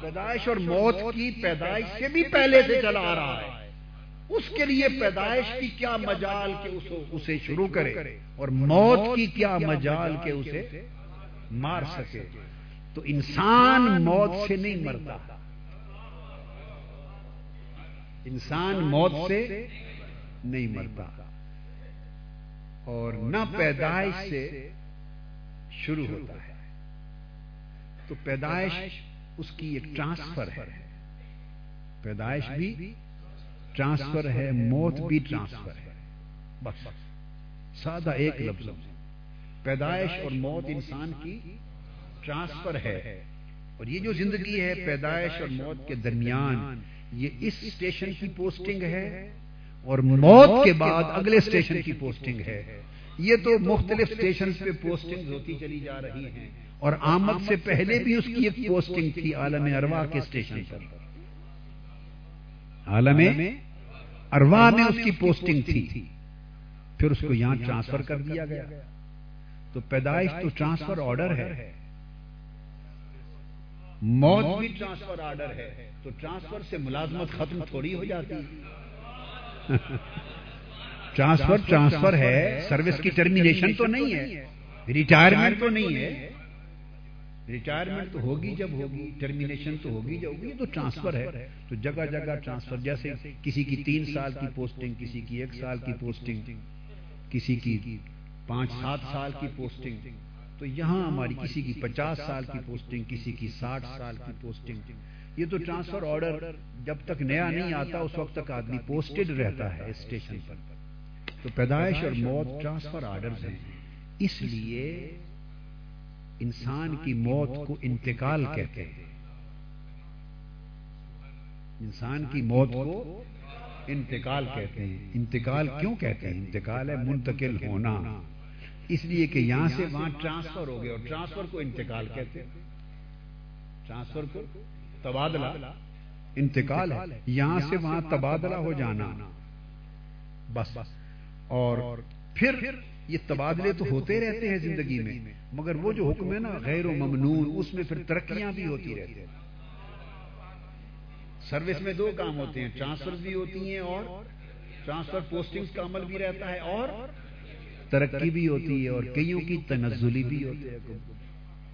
پیدائش 0.00 0.48
اور 0.48 0.56
موت 0.64 0.96
کی 1.14 1.30
پیدائش 1.42 1.84
سے 1.98 2.08
بھی 2.08 2.22
پہلے 2.32 2.62
سے 2.62 2.80
چلا 2.82 3.00
آ 3.02 3.14
رہا 3.14 3.40
ہے 3.42 3.66
اس 4.30 4.48
کے 4.48 4.64
لیے 4.64 4.88
پیدائش 5.00 5.46
کی 5.60 5.68
کیا 5.78 5.96
مجال 6.00 6.52
کہ 6.62 6.76
اسے 7.12 7.36
شروع 7.38 7.66
کرے 7.68 7.92
اور 8.36 8.48
موت 8.64 9.14
کی 9.16 9.26
کیا 9.28 9.56
مجال 9.60 10.14
کہ 10.24 10.30
اسے 10.32 10.62
مار 11.50 11.82
سکے۔ 11.82 12.22
تو 12.94 13.02
انسان 13.04 14.02
موت 14.04 14.48
سے 14.48 14.56
نہیں 14.56 14.76
مرتا۔ 14.76 15.34
انسان 18.24 18.84
موت 18.84 19.12
سے 19.28 19.66
نہیں 20.44 20.66
مرتا۔ 20.68 21.22
اور 22.84 23.12
نہ 23.12 23.36
پیدائش 23.56 24.30
سے 24.30 24.68
شروع 25.70 26.06
ہوتا 26.06 26.34
ہے۔ 26.34 26.52
تو 28.08 28.14
پیدائش 28.24 28.72
اس 29.38 29.50
کی 29.50 29.66
ایک 29.66 29.84
ٹرانسفر 29.96 30.48
ہے۔ 30.56 30.86
پیدائش 32.02 32.44
بھی 32.56 32.94
ٹرانسفر 33.72 34.28
ہے 34.28 34.50
موت 34.52 35.00
بھی 35.00 35.18
ٹرانسفر 35.18 35.70
ہے۔ 35.70 35.92
بس۔ 36.64 36.88
سادہ 37.82 38.10
ایک 38.10 38.40
لفظ۔ 38.40 38.87
پیدائش 39.68 40.10
اور 40.22 40.30
موت 40.30 40.64
انسان 40.68 41.12
کی 41.22 41.38
ٹرانسفر 42.20 42.74
ہے۔ 42.84 43.22
اور 43.76 43.86
یہ 43.86 43.98
جو 43.98 44.12
زندگی 44.12 44.60
ہے 44.60 44.74
پیدائش 44.74 45.40
اور 45.40 45.48
موت 45.48 45.88
کے 45.88 45.94
درمیان، 45.94 46.80
یہ 47.12 47.28
اس 47.40 47.52
اسٹیشن 47.62 48.12
کی 48.20 48.26
پوسٹنگ 48.36 48.82
ہے 48.82 49.30
اور 49.84 49.98
موت 49.98 50.64
کے 50.64 50.72
بعد 50.72 51.04
اگلے 51.06 51.36
اسٹیشن 51.36 51.82
کی 51.82 51.92
پوسٹنگ 51.92 52.40
ہے۔ 52.40 52.82
یہ 53.18 53.36
تو 53.44 53.58
مختلف 53.58 54.08
اسٹیشن 54.10 54.52
پہ 54.52 54.70
پوسٹنگ 54.82 55.32
ہوتی 55.32 55.54
چلی 55.60 55.80
جا 55.80 56.02
رہی 56.02 56.24
ہیں۔ 56.24 56.48
اور 56.78 56.92
آمد 57.00 57.48
سے 57.48 57.56
پہلے 57.56 57.98
بھی 57.98 58.14
اس 58.14 58.24
کی 58.24 58.46
ایک 58.46 58.68
پوسٹنگ 58.68 59.10
تھی 59.14 59.34
عالم 59.34 59.64
اروا 59.76 60.06
کے 60.06 60.18
اسٹیشن 60.18 60.62
پر۔ 60.68 60.78
عالم 62.86 63.40
اروا 64.32 64.70
میں 64.70 64.84
اس 64.84 65.04
کی 65.04 65.10
پوسٹنگ 65.10 65.60
تھی۔ 65.66 66.04
پھر 66.98 67.10
اس 67.10 67.18
کو 67.28 67.34
یہاں 67.34 67.54
ٹرانسفر 67.54 68.02
کر 68.02 68.18
دیا 68.18 68.44
گیا۔ 68.44 68.62
تو 69.72 69.80
پیدائش 69.88 70.30
تو 70.42 70.48
ٹرانسفر 70.48 70.98
آرڈر 71.02 71.36
ہے۔ 71.36 71.72
موت 74.02 74.58
بھی 74.58 74.68
ٹرانسفر 74.78 75.20
آرڈر 75.20 75.50
ہے۔ 75.56 75.90
تو 76.02 76.10
ٹرانسفر 76.20 76.58
سے 76.70 76.78
ملازمت 76.78 77.30
ختم 77.30 77.64
تھوڑی 77.70 77.94
ہو 77.94 78.04
جاتی۔ 78.04 78.34
ٹرانسفر 81.14 81.56
ٹرانسفر 81.68 82.14
ہے 82.14 82.66
سروس 82.68 83.00
کی 83.02 83.10
ٹرمینیشن 83.10 83.72
تو 83.72 83.86
نہیں 83.86 84.14
ہے۔ 84.14 84.44
ریٹائرمنٹ 84.88 85.60
تو 85.60 85.68
نہیں 85.68 85.96
ہے۔ 85.96 86.28
ریٹائرمنٹ 87.48 88.12
تو 88.12 88.20
ہوگی 88.20 88.54
جب 88.54 88.68
ہوگی 88.72 89.10
ٹرمینیشن 89.20 89.76
تو 89.82 89.88
ہوگی 89.88 90.16
جب 90.16 90.28
ہوگی 90.28 90.52
تو 90.58 90.64
ٹرانسفر 90.64 91.14
ہے۔ 91.14 91.48
تو 91.68 91.74
جگہ 91.74 92.06
جگہ 92.10 92.34
ٹرانسفر 92.44 92.76
جیسے 92.76 93.12
کسی 93.42 93.64
کی 93.64 93.76
تین 93.76 94.04
سال 94.04 94.32
کی 94.40 94.46
پوسٹنگ 94.54 94.94
کسی 94.98 95.20
کی 95.20 95.40
ایک 95.40 95.54
سال 95.54 95.78
کی 95.78 95.92
پوسٹنگ 96.00 96.40
کسی 97.30 97.56
کی 97.56 97.96
پانچ 98.48 98.72
سات 98.72 98.98
سال 99.12 99.30
کی 99.40 99.46
پوسٹنگ 99.56 99.96
تو 100.58 100.66
یہاں 100.66 101.06
ہماری 101.06 101.34
کسی 101.34 101.62
کی 101.62 101.72
پچاس 101.80 102.18
سال 102.26 102.44
کی 102.52 102.58
پوسٹنگ 102.66 103.02
کسی 103.08 103.32
کی 103.32 103.48
ساٹھ 103.48 103.84
سال 103.98 104.16
کی 104.26 104.32
پوسٹنگ 104.40 104.76
یہ 105.36 105.44
تو 105.50 105.56
ٹرانسفر 105.56 106.02
آرڈر 106.02 106.52
جب 106.84 106.94
تک 107.04 107.22
نیا 107.22 107.50
نہیں 107.50 107.72
آتا، 107.72 107.98
اس 107.98 108.18
وقت 108.18 108.34
تک 108.34 108.50
آدمی 108.50 108.78
پوسٹڈ 108.86 109.30
رہتا 109.30 109.76
ہے 109.76 109.90
اسٹیشن 109.90 110.38
پر۔ 110.46 110.54
تو 111.42 111.48
پیدائش 111.54 111.96
اور 112.04 112.12
موت 112.18 112.62
ٹرانسفر 112.62 113.02
آرڈر 113.02 113.28
ہیں۔ 113.28 113.58
اس 114.18 114.42
لیے 114.42 115.10
انسان 116.40 116.96
کی 117.04 117.14
موت 117.14 117.66
کو 117.66 117.76
انتقال 117.82 118.44
کہتے 118.54 118.84
ہیں۔ 118.84 119.04
انسان 121.80 122.24
کی 122.32 122.42
موت 122.42 122.72
کو 122.72 123.22
انتقال 123.86 124.46
کہتے 124.54 124.84
ہیں۔ 124.84 125.10
انتقال 125.14 125.68
کیوں 125.80 125.96
کہتے 125.96 126.28
ہیں؟ 126.28 126.38
انتقال 126.38 126.90
ہے 126.90 126.96
منتقل 126.96 127.66
ہونا۔ 127.66 128.22
اس 128.88 129.04
لیے 129.04 129.26
کہ 129.26 129.38
یہاں 129.38 129.68
سے 129.76 129.86
وہاں 129.92 130.08
ٹرانسفر 130.20 130.68
ہو 130.68 130.82
گیا 130.82 130.92
اور 130.92 131.06
ٹرانسفر 131.08 131.42
کو 131.50 131.58
انتقال 131.58 132.08
کہتے 132.14 132.42
ہیں۔ 132.42 132.48
ٹرانسفر 133.86 134.22
کو 134.32 134.42
تبادلہ 135.02 135.46
انتقال 136.36 136.92
ہے۔ 136.92 137.20
یہاں 137.26 137.60
سے 137.60 137.76
وہاں 137.82 138.00
تبادلہ 138.10 138.54
ہو 138.54 138.72
جانا۔ 138.72 139.08
بس۔ 140.52 140.78
اور 141.48 141.78
پھر 142.34 142.54
یہ 143.08 143.18
تبادلے 143.26 143.72
تو 143.72 143.84
ہوتے 143.90 144.20
رہتے 144.20 144.48
ہیں 144.48 144.58
زندگی 144.58 144.98
میں، 144.98 145.32
مگر 145.52 145.74
وہ 145.74 145.92
جو 145.92 146.10
حکم 146.10 146.34
ہے 146.34 146.38
نا، 146.38 146.48
غیر 146.64 146.86
و 146.86 146.92
ممنون، 146.92 147.52
اس 147.56 147.74
میں 147.74 147.82
پھر 147.82 148.02
ترقیاں 148.06 148.52
بھی 148.52 148.66
ہوتی 148.66 149.00
رہتی 149.00 149.14
ہیں۔ 149.14 149.26
سروس 151.50 151.80
میں 151.80 151.92
دو 151.92 152.10
کام 152.16 152.38
ہوتے 152.38 152.60
ہیں، 152.60 152.68
ٹرانسفر 152.76 153.12
بھی 153.22 153.34
ہوتی 153.34 153.70
ہیں 153.70 153.78
اور 153.78 154.24
ٹرانسفر 154.84 155.20
پوسٹنگ 155.20 155.64
کا 155.74 155.82
عمل 155.82 156.04
بھی 156.04 156.18
رہتا 156.18 156.50
ہے 156.50 156.58
اور 156.58 156.88
ترقی 157.90 158.30
بھی 158.30 158.48
ہوتی 158.48 158.84
ہے 158.84 158.88
اور 158.88 159.02
کئیوں 159.02 159.40
کی 159.40 159.56
تنزلی 159.68 160.22
بھی 160.22 160.44
ہوتی 160.44 160.68
ہے۔ 160.68 160.78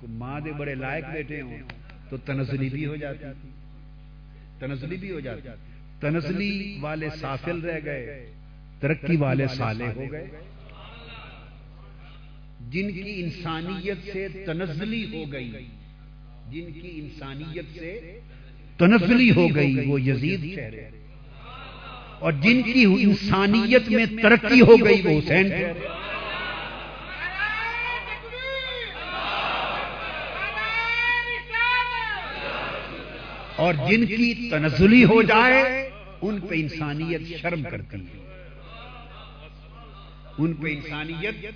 ماں 0.08 0.40
دے 0.40 0.52
بڑے 0.52 0.74
لائق 0.74 1.04
بیٹے 1.12 1.40
ہوں 1.40 1.58
تو 2.10 2.16
تنزلی 2.16 2.68
بھی 2.68 2.86
ہو 2.86 2.96
جاتی۔ 2.96 3.48
تنزلی 4.58 4.96
بھی 4.96 5.10
ہو 5.10 5.20
جاتی۔ 5.20 5.48
تنزلی 6.00 6.78
والے 6.80 7.08
سافل 7.20 7.60
رہ 7.60 7.80
گئے، 7.84 8.32
ترقی 8.80 9.16
والے 9.16 9.46
سالے 9.46 9.86
ہو 9.96 10.04
گئے۔ 10.12 10.26
جن 12.70 12.92
کی 12.92 13.22
انسانیت 13.24 14.12
سے 14.12 14.28
تنزلی 14.46 15.04
ہو 15.04 15.32
گئی، 15.32 15.52
جن 16.50 16.80
کی 16.80 16.90
انسانیت 16.94 17.64
سے 17.78 18.18
تنزلی 18.78 19.30
ہو 19.30 19.54
گئی، 19.54 19.86
وہ 19.86 20.00
یزید 20.00 20.58
اور 22.18 22.32
جن 22.32 22.62
کی 22.62 22.84
انسانیت 22.84 23.90
میں 23.90 24.06
ترقی 24.22 24.60
ہو 24.60 24.84
گئی، 24.84 25.00
وہ 25.04 25.18
حسین 25.18 25.48
اور 33.56 33.74
جن 33.74 34.06
کی 34.06 34.50
تنزلی 34.50 35.04
ہو 35.04 35.22
جائے، 35.22 35.90
ان 36.22 36.40
پہ 36.40 36.54
انسانیت 36.54 37.20
شرم 37.40 37.62
کرتی 37.62 37.98
ہے۔ 37.98 38.42
ان 40.38 40.54
پہ 40.54 40.68
انسانیت 40.74 41.46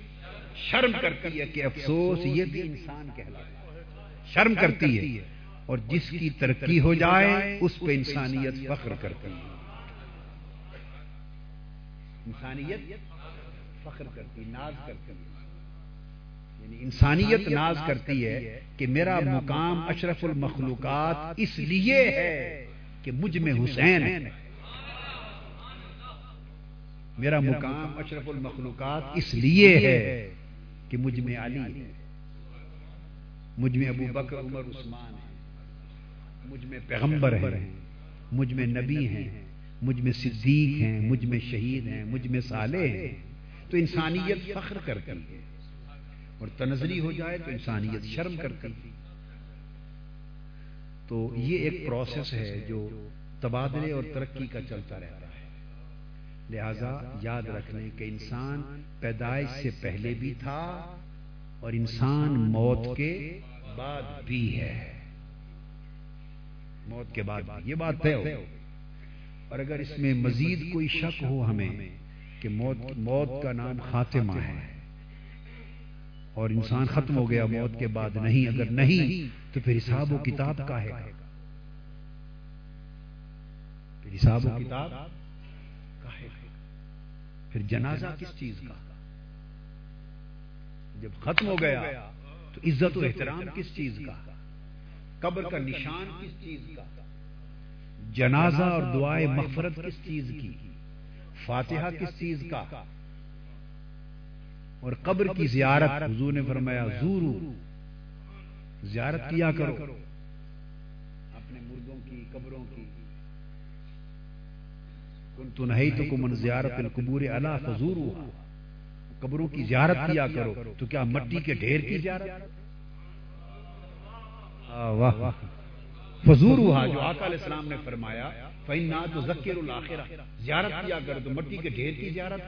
شرم 0.55 0.91
کرتی 1.01 1.41
ہے 1.41 1.45
کہ 1.45 1.63
افسوس، 1.63 2.19
یہ 2.23 2.45
بھی 2.45 2.61
انسان 2.61 3.09
کہلاتا 3.15 3.79
شرم 4.33 4.53
کرتی 4.55 5.17
ہے۔ 5.17 5.23
اور 5.65 5.77
جس 5.77 6.09
کی 6.09 6.29
ترقی 6.29 6.79
ہو 6.79 6.93
جائے، 6.93 7.57
اس 7.61 7.79
پہ 7.79 7.95
انسانیت 7.95 8.53
فخر 8.67 8.93
کرتی 9.01 9.27
ہے۔ 9.27 9.55
انسانیت 12.25 12.79
فخر 13.83 14.05
کرتی 14.15 14.43
ناز 14.47 14.73
کرتی 14.87 15.13
یعنی 16.61 16.77
انسانیت 16.79 17.47
ناز 17.47 17.77
کرتی 17.87 18.25
ہے 18.25 18.59
کہ 18.77 18.87
میرا 18.87 19.19
مقام 19.19 19.87
اشرف 19.87 20.23
المخلوقات 20.23 21.39
اس 21.39 21.57
لیے 21.59 22.03
ہے 22.09 22.65
کہ 23.03 23.11
مجھ 23.11 23.37
میں 23.37 23.53
حسین 23.53 24.03
ہے 24.03 24.19
میرا 27.17 27.39
مقام 27.39 27.97
اشرف 27.97 28.29
المخلوقات 28.29 29.03
اس 29.15 29.33
لیے 29.33 29.75
ہے 29.77 30.29
کہ 30.89 30.97
مجھ 30.97 31.19
میں 31.19 31.37
علی 31.37 31.59
ہے 31.59 31.91
مجھ 33.57 33.77
میں 33.77 33.87
ابو 33.89 34.05
بکر 34.13 34.39
عمر 34.39 34.59
عثمان 34.59 35.13
ہے 35.13 35.27
مجھ 36.45 36.65
میں 36.65 36.79
پیغمبر 36.87 37.33
ہیں 37.33 37.69
مجھ 38.31 38.53
میں 38.53 38.65
نبی 38.67 39.07
ہیں 39.07 39.27
مجھ 39.81 40.01
میں 40.01 40.11
صدیق 40.11 40.81
ہیں 40.81 40.99
مجھ 40.99 41.25
میں 41.25 41.39
شہید 41.39 41.87
ہیں 41.87 42.03
مجھ 42.05 42.27
میں 42.27 42.41
صالح 42.41 42.85
ہیں 42.87 43.07
تو 43.69 43.77
انسانیت 43.77 44.53
فخر 44.53 44.77
کرتی 44.85 45.33
ہے 45.33 45.41
اور 46.39 46.47
تنظری 46.57 46.99
ہو 46.99 47.11
جائے 47.11 47.37
تو 47.37 47.51
انسانیت 47.51 48.03
شرم 48.03 48.35
کرتی۔ 48.37 48.89
تو 51.07 51.33
یہ 51.37 51.57
ایک 51.57 51.87
پروسیس 51.87 52.33
ہے 52.33 52.65
جو 52.67 53.07
تبادلے 53.41 53.91
اور 53.91 54.03
ترقی 54.13 54.47
کا 54.47 54.61
چلتا 54.61 54.99
رہتا 54.99 55.15
ہے۔ 55.15 55.47
لہذا 56.49 57.17
یاد 57.21 57.41
رکھنے 57.41 57.89
کہ 57.97 58.03
انسان 58.03 58.81
پیدائش 58.99 59.49
سے 59.63 59.69
پہلے 59.81 60.13
بھی 60.19 60.33
تھا 60.39 60.95
اور 61.59 61.73
انسان 61.73 62.51
موت 62.51 62.97
کے 62.97 63.39
بعد 63.77 64.23
بھی 64.25 64.61
ہے۔ 64.61 64.93
موت 66.87 67.15
کے 67.15 67.23
بعد 67.23 67.41
یہ 67.65 67.75
بات 67.75 67.95
طے 68.03 68.13
ہو۔ 68.13 68.23
اور 69.49 69.59
اگر 69.59 69.79
اس 69.79 69.99
میں 69.99 70.13
مزید 70.13 70.73
کوئی 70.73 70.87
شک 70.87 71.23
ہو 71.23 71.45
ہمیں 71.45 71.69
کہ 72.41 72.49
موت 72.49 72.77
موت 72.97 73.43
کا 73.43 73.51
نام 73.51 73.77
خاتمہ 73.91 74.33
ہے 74.33 74.78
اور 76.39 76.49
انسان 76.49 76.85
ختم 76.85 77.17
ہو 77.17 77.29
گیا، 77.29 77.45
موت 77.45 77.79
کے 77.79 77.87
بعد 77.87 78.09
نہیں، 78.15 78.47
اگر 78.47 78.71
نہیں، 78.71 79.27
تو 79.53 79.59
پھر 79.65 79.77
حساب 79.77 80.13
و 80.13 80.17
کتاب 80.17 80.61
کا 80.67 80.81
ہے۔ 80.81 81.11
پھر 84.03 84.15
حساب 84.15 84.45
و 84.45 84.49
کتاب 84.59 84.93
پھر 87.51 87.61
جنازہ 87.61 88.07
کس 88.19 88.27
چیز 88.39 88.55
کا؟ 88.67 88.73
جب 91.01 91.09
ختم 91.23 91.47
ہو 91.47 91.55
گیا، 91.61 92.11
تو 92.53 92.61
عزت 92.67 92.97
و 92.97 93.01
احترام 93.03 93.41
کس 93.55 93.75
چیز 93.75 93.99
کا؟ 94.05 94.31
قبر 95.19 95.43
کا 95.43 95.57
نشان 95.57 96.21
کس 96.21 96.43
چیز 96.43 96.59
کا؟ 96.75 96.83
جنازہ 98.13 98.63
اور 98.63 98.83
دعائے 98.93 99.27
مغفرت 99.27 99.75
کس 99.75 100.05
چیز 100.05 100.31
کی؟ 100.41 100.51
فاتحہ 101.45 101.89
کس 101.99 102.19
چیز 102.19 102.43
کا؟ 102.51 102.83
اور 104.79 104.93
قبر 105.03 105.27
کی 105.37 105.47
زیارت 105.47 105.89
حضور 106.03 106.33
نے 106.33 106.41
فرمایا 106.47 106.85
زورو 107.01 107.53
زیارت 108.83 109.29
کیا 109.29 109.51
کرو۔ 109.51 109.75
اپنے 111.35 111.59
مردوں 111.61 111.95
کی، 112.09 112.23
قبروں 112.31 112.65
کی۔ 112.75 112.85
تو 115.55 115.65
نہیں 115.65 115.89
تو 115.97 116.03
کمن 116.09 116.35
زیارت 116.35 116.71
القبور 116.77 117.21
اللہ 117.21 117.57
فضور 117.65 117.97
قبروں 119.19 119.47
کی 119.47 119.63
زیارت 119.63 119.97
کیا 120.11 120.27
کرو۔ 120.27 120.53
تو 120.77 120.85
کیا 120.85 121.03
مٹی 121.03 121.39
کے 121.39 121.53
ڈھیر 121.53 121.79
کی 121.79 121.97
زیارت؟ 121.97 122.29
واہ۔ 124.71 125.31
فضور 126.25 126.57
جو 126.57 126.73
آقا 126.99 127.25
علیہ 127.25 127.37
السلام 127.37 127.67
نے 127.67 127.75
فرمایا 127.83 128.29
فینا 128.65 129.05
تو 129.13 129.21
ذکر 129.21 129.57
الاخرہ 129.57 130.03
زیارت 130.39 130.85
کیا 130.85 130.99
کرو 131.05 131.19
تو 131.23 131.29
مٹی 131.29 131.57
کے 131.57 131.69
ڈھیر 131.69 131.93
کی 131.93 132.09
زیارت 132.09 132.41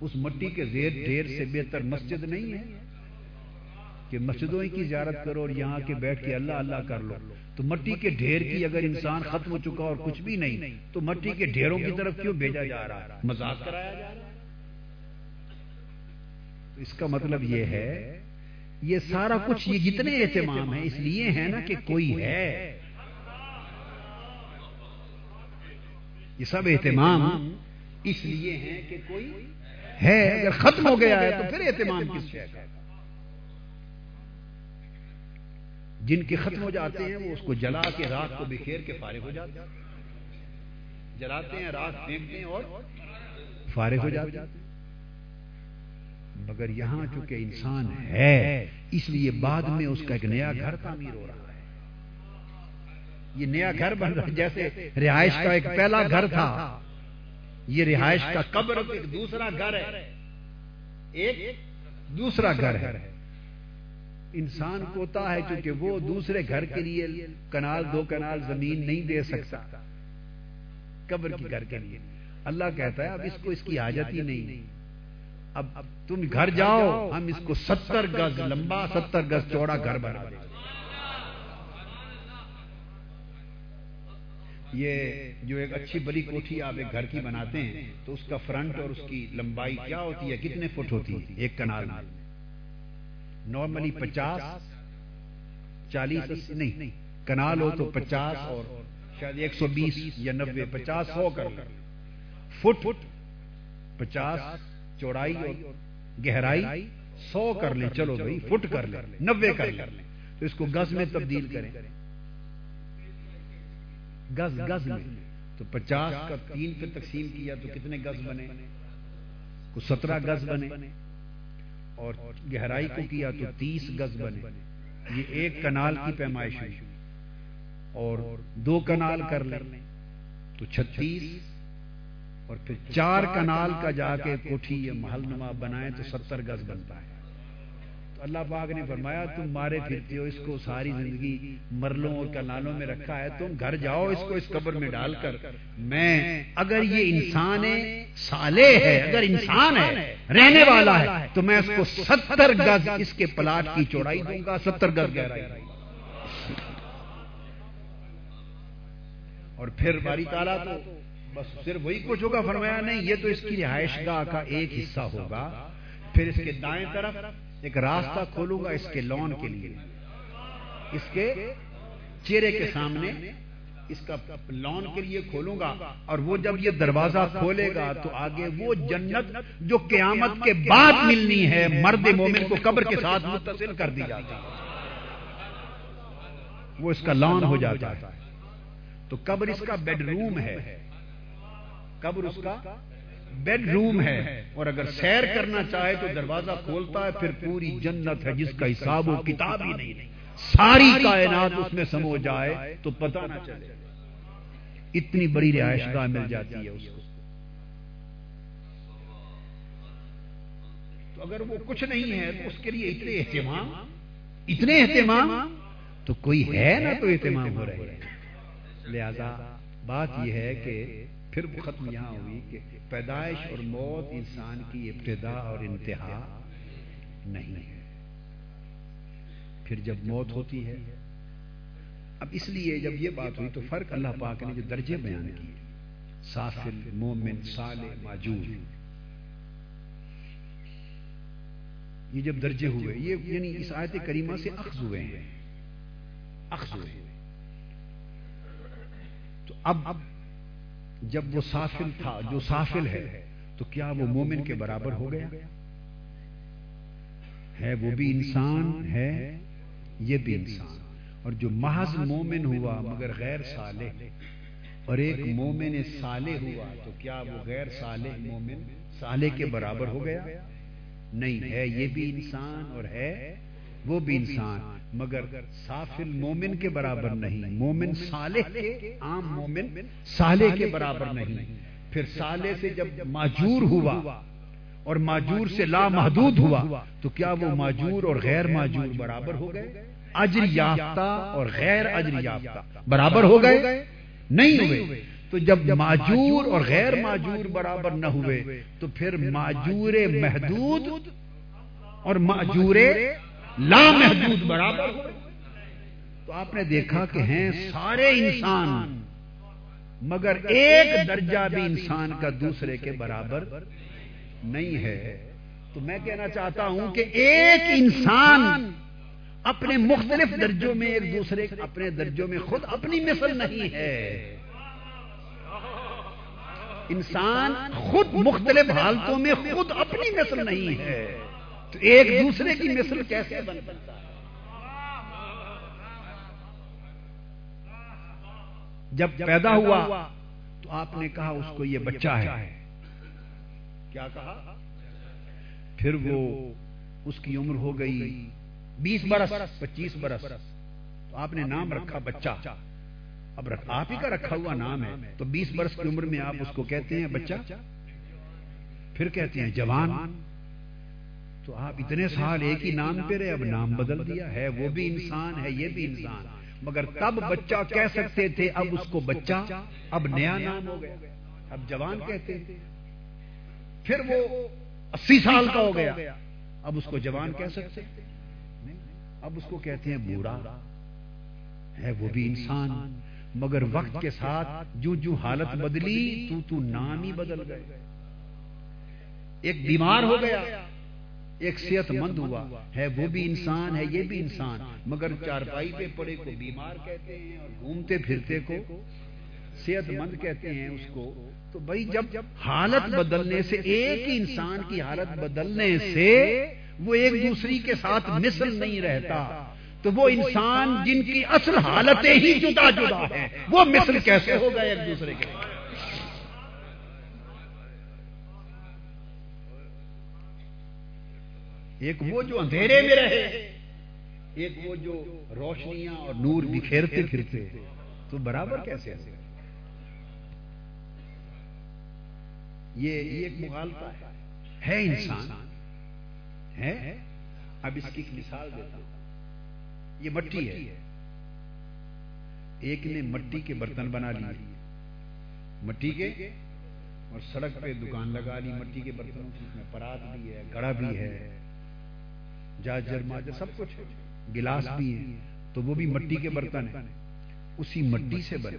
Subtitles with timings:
[0.00, 2.62] اس مٹی کے زیر ڈھیر سے بہتر مسجد نہیں ہے
[4.10, 7.14] کہ مسجدوں کی زیارت کرو اور یہاں کے بیٹھ کے اللہ اللہ کر لو۔
[7.56, 11.00] تو مٹی کے ڈھیر کی اگر انسان ختم ہو چکا اور کچھ بھی نہیں، تو
[11.00, 14.28] مٹی کے ڈھیروں کی طرف کیوں بھیجا جا رہا ہے؟ مزاق کرایا جا رہا
[16.76, 18.20] اس کا مطلب یہ ہے،
[18.82, 22.78] یہ سارا کچھ یہ جتنے اہتمام ہیں، اس لیے ہے نا کہ کوئی ہے۔
[26.38, 27.54] یہ سب اہتمام
[28.04, 29.32] اس لیے ہیں کہ کوئی
[30.02, 32.60] ہے اگر ختم ہو گیا ہے تو پھر اہتمام کس شے کا
[36.00, 38.92] جن کے ختم ہو جاتے ہیں وہ اس کو جلا کے رات کو بکھیر کے
[38.92, 39.66] فارغ ہو جاتے ہیں۔
[41.18, 42.62] جلاتے ہیں رات پھینکتے ہیں اور
[43.74, 44.46] فارغ ہو جاتے ہیں۔
[46.36, 51.14] مگر یہاں چونکہ انسان ہے اس لیے بعد میں اس کا ایک نیا گھر تعمیر
[51.14, 51.58] ہو رہا ہے۔
[53.36, 56.80] یہ نیا گھر بن رہا ہے جیسے رہائش کا ایک پہلا گھر تھا۔
[57.70, 60.12] یہ رہائش کا قبر ایک دوسرا گھر ہے۔
[61.12, 61.56] ایک
[62.18, 63.08] دوسرا گھر ہے۔
[64.32, 67.06] انسان کوتا ہے چونکہ وہ دوسرے گھر کے لیے
[67.50, 69.56] کنال دو کنال زمین نہیں دے سکتا۔
[71.08, 71.98] قبر کی گھر کے لیے۔
[72.44, 74.62] اللہ کہتا ہے، اب اس کو اس کی حاجت ہی نہیں۔
[75.54, 75.66] اب
[76.08, 80.49] تم گھر جاؤ، ہم اس کو ستر گز لمبا، ستر گز چوڑا گھر بنا دیں
[84.72, 88.36] یہ جو ایک اچھی بڑی کوٹھی آپ ایک گھر کی بناتے ہیں، تو اس کا
[88.36, 91.84] فرنٹ اور اس کی لمبائی کیا ہوتی ہے؟ کتنے فٹ ہوتی ہے؟ ایک کنال
[93.46, 94.42] نارملی پچاس،
[95.92, 96.90] چالیس نہیں،
[97.26, 98.82] کنال ہو تو پچاس اور
[99.20, 101.44] شاید ایک سو بیس یا نبے پچاس سو کر۔
[102.60, 103.04] فٹ فٹ
[103.98, 104.40] پچاس،
[105.00, 105.72] چوڑائی اور
[106.26, 106.64] گہرائی
[107.32, 109.86] سو کر لیں۔ چلو بھائی، فٹ کر لیں نبے کر لیں۔
[110.38, 111.70] تو اس کو گز میں تبدیل کریں۔
[114.38, 118.46] گز گز میں۔ تو پچاس کا تین پہ تقسیم کیا تو کتنے گز بنے؟
[119.74, 120.68] کو سترہ گز بنے۔
[121.94, 122.14] اور
[122.52, 124.40] گہرائی کو کیا تو تیس گز بنے۔
[125.16, 126.76] یہ ایک کنال کی پیمائش ہوئی۔
[127.92, 128.18] اور
[128.54, 129.58] دو کنال کر لیں۔
[130.58, 131.22] تو چھتیس
[132.46, 136.70] اور پھر چار کنال کا جا کے کوٹھی یا محل نما بنائے تو ستر گز
[136.70, 137.09] بنتا ہے۔
[138.20, 142.72] اللہ پاک نے فرمایا، تم مارے پھرتے ہو، اس کو ساری زندگی مرلوں اور کنالوں
[142.72, 145.36] میں رکھا ہے۔ تم گھر جاؤ، اس کو اس قبر میں ڈال کر۔
[145.78, 147.64] میں، اگر یہ انسان
[148.14, 153.12] سالے ہے، اگر انسان ہے، رہنے والا ہے، تو میں اس کو ستر گز اس
[153.12, 155.42] کے پلاٹ کی چوڑائی دوں گا، ستر گز گہرائی۔
[159.56, 161.00] اور پھر باری تالا تو
[161.34, 164.72] بس صرف وہی کچھ ہوگا۔ فرمایا، نہیں، یہ تو اس کی رہائش گاہ کا ایک
[164.78, 165.68] حصہ ہوگا۔
[166.14, 167.16] پھر اس کے دائیں طرف
[167.62, 169.76] ایک راستہ کھولوں گا اس کے لون کے لیے۔
[170.92, 171.54] اس کے
[172.24, 173.30] چہرے کے سامنے
[173.88, 174.16] اس کا
[174.48, 175.74] لون کے لیے کھولوں گا
[176.06, 180.92] اور وہ جب یہ دروازہ کھولے گا تو آگے وہ جنت جو قیامت کے بعد
[181.04, 184.38] ملنی ہے، مرد مومن کو قبر کے ساتھ متصل کر دی جاتی ہے۔
[186.80, 188.20] وہ اس کا لون ہو جاتا ہے۔
[189.08, 190.88] تو قبر اس کا بیڈ روم ہے۔
[192.00, 192.56] قبر اس کا
[193.32, 198.26] بیڈ روم ہے اور اگر سیر کرنا چاہے تو دروازہ کھولتا ہے، پھر پوری جنت
[198.26, 202.90] ہے، جس کا حساب و کتاب ہی نہیں۔ ساری کائنات اس میں سمو جائے تو
[202.90, 203.74] پتہ نہ چلے۔
[204.94, 207.00] اتنی بڑی رہائش گاہ مل جاتی ہے اس کو۔
[211.14, 213.70] تو اگر وہ کچھ نہیں ہے تو اس کے لیے اتنے اہتمام
[214.48, 215.56] اتنے اہتمام
[216.04, 218.00] تو کوئی ہے نا تو اہتمام ہو رہے۔ ہیں
[218.86, 224.62] لہذا بات یہ ہے کہ پھر وہ ختم یہاں ہوئی کہ پیدائش اور موت انسان
[224.72, 226.40] کی ابتدا اور انتہا
[227.26, 227.80] نہیں ہے۔
[229.64, 230.76] پھر جب موت ہوتی ہے،
[232.20, 235.28] اب اس لیے جب یہ بات ہوئی تو فرق اللہ پاک نے جو درجے بیان
[235.40, 235.54] کیے۔
[236.22, 238.50] سافل، مومن، صالح، ماجور۔
[242.12, 245.30] یہ جب درجے ہوئے، یہ یعنی اس آیت کریمہ سے اخذ ہوئے ہیں۔
[246.50, 247.02] اخذ ہوئے۔
[249.46, 249.96] تو اب اب
[251.02, 253.24] جب وہ سافل تھا، جو سافل ہے،
[253.58, 255.28] تو کیا وہ مومن کے برابر ہو گیا؟
[257.60, 259.38] ہے وہ بھی انسان، ہے
[260.00, 260.76] یہ بھی انسان۔
[261.22, 264.02] اور جو محض مومن ہوا مگر غیر صالح،
[264.84, 268.62] اور ایک مومن صالح ہوا، تو کیا وہ غیر صالح مومن
[269.00, 270.24] صالح کے برابر ہو گیا؟
[271.12, 273.34] نہیں، ہے یہ بھی انسان اور ہے
[273.86, 275.20] وہ بھی انسان، مگر
[275.66, 279.66] سافل مومن کے برابر نہیں، مومن صالح کے عام مومن
[280.16, 281.54] صالح کے برابر نہیں۔
[281.92, 284.20] پھر صالح سے جب ماجور ہوا
[284.84, 289.54] اور ماجور سے لا محدود ہوا، تو کیا وہ ماجور اور غیر ماجور برابر ہو
[289.54, 293.84] گئے؟ اجر یافتہ اور غیر اجر یافتہ برابر ہو گئے؟
[294.30, 295.00] نہیں ہوئے۔
[295.30, 301.08] تو جب ماجور اور غیر ماجور برابر نہ ہوئے، تو پھر ماجور محدود
[302.02, 302.76] اور ماجور
[303.58, 305.02] لامحدود برابر ہو
[306.26, 309.02] تو آپ نے دیکھا کہ ہیں سارے انسان،
[310.02, 313.44] مگر ایک درجہ بھی انسان کا دوسرے کے برابر
[314.44, 315.30] نہیں ہے۔
[315.74, 318.72] تو میں کہنا چاہتا ہوں کہ ایک انسان
[319.42, 324.36] اپنے مختلف درجوں میں ایک دوسرے اپنے درجوں میں خود اپنی مثل نہیں ہے۔
[326.88, 331.18] انسان خود مختلف حالتوں میں خود اپنی مثل نہیں ہے۔
[331.72, 334.00] تو ایک دوسرے کی مثل کیسے بن سکتا ہے؟
[338.92, 340.08] جب پیدا ہوا
[340.62, 342.64] تو آپ نے کہا اس کو یہ بچہ ہے۔
[343.92, 344.56] کیا کہا؟
[345.78, 346.52] پھر وہ
[347.04, 348.30] اس کی عمر ہو گئی
[348.78, 350.22] بیس برس، پچیس برس۔
[351.10, 352.28] تو آپ نے نام رکھا بچہ۔
[353.36, 356.34] اب آپ ہی کا رکھا ہوا نام ہے۔ تو بیس برس کی عمر میں آپ
[356.40, 357.34] اس کو کہتے ہیں بچہ۔
[358.94, 359.90] پھر کہتے ہیں جوان۔
[361.50, 364.68] تو آپ اتنے سال ایک ہی نام پہ رہے، اب نام بدل دیا ہے، وہ
[364.68, 366.26] بھی انسان ہے، یہ بھی انسان۔
[366.62, 369.46] مگر تب بچہ کہہ سکتے تھے، اب اس کو بچہ،
[369.90, 370.94] اب نیا نام ہو گیا۔
[371.50, 372.56] اب جوان کہتے تھے
[373.84, 374.48] پھر وہ
[374.92, 375.94] اسی سال کا ہو گیا۔
[376.62, 377.80] اب اس کو جوان کہہ سکتے
[379.22, 380.60] اب اس کو کہتے ہیں بوڑھا۔
[381.82, 383.00] ہے، وہ بھی انسان۔
[383.34, 387.62] مگر وقت کے ساتھ جو جو حالت بدلی، تو تو نام ہی بدل گئے۔
[389.42, 390.44] ایک بیمار ہو گیا۔
[391.40, 395.86] ایک صحت مند ہوا ہے، وہ بھی انسان ہے، یہ بھی انسان۔ مگر چارپائی پہ
[395.96, 398.82] پڑے کو بیمار کہتے ہیں اور گھومتے پھرتے کو
[399.66, 402.04] صحت مند کہتے ہیں اس کو۔ تو بھائی، جب
[402.44, 406.46] حالت بدلنے سے، ایک ہی انسان کی حالت بدلنے سے
[406.80, 409.46] وہ ایک دوسری کے ساتھ مثل نہیں رہتا۔
[409.82, 414.62] تو وہ انسان جن کی اصل حالتیں ہی جدا جدا ہیں، وہ مثل کیسے ہوگا
[414.62, 415.49] ایک دوسرے کے؟
[421.80, 423.56] ایک وہ جو اندھیرے میں رہے
[424.34, 427.48] ایک وہ جو روشنیاں اور نور بکھیرتے پھرتے
[428.10, 428.94] تو برابر کیسے
[432.76, 435.46] یہ ایک مغالطہ ہے۔ انسان۔
[436.58, 436.96] ہے؟
[437.62, 440.76] اب اس کی مثال دیتا ہوں۔ یہ مٹی ہے۔
[442.60, 444.54] ایک نے مٹی کے برتن بنا لیے۔
[445.62, 446.30] مٹی کے؟
[447.10, 450.98] اور سڑک پہ دکان لگا لی مٹی کے برتنوں میں پرات بھی ہے گڑا بھی
[450.98, 451.39] ہے۔
[452.62, 453.80] جاجر ماجر سب کچھ
[454.36, 455.04] گلاس بھی ہے
[455.54, 456.94] تو وہ بھی مٹی کے برتن ہیں۔
[457.58, 458.56] اسی مٹی سے بنے۔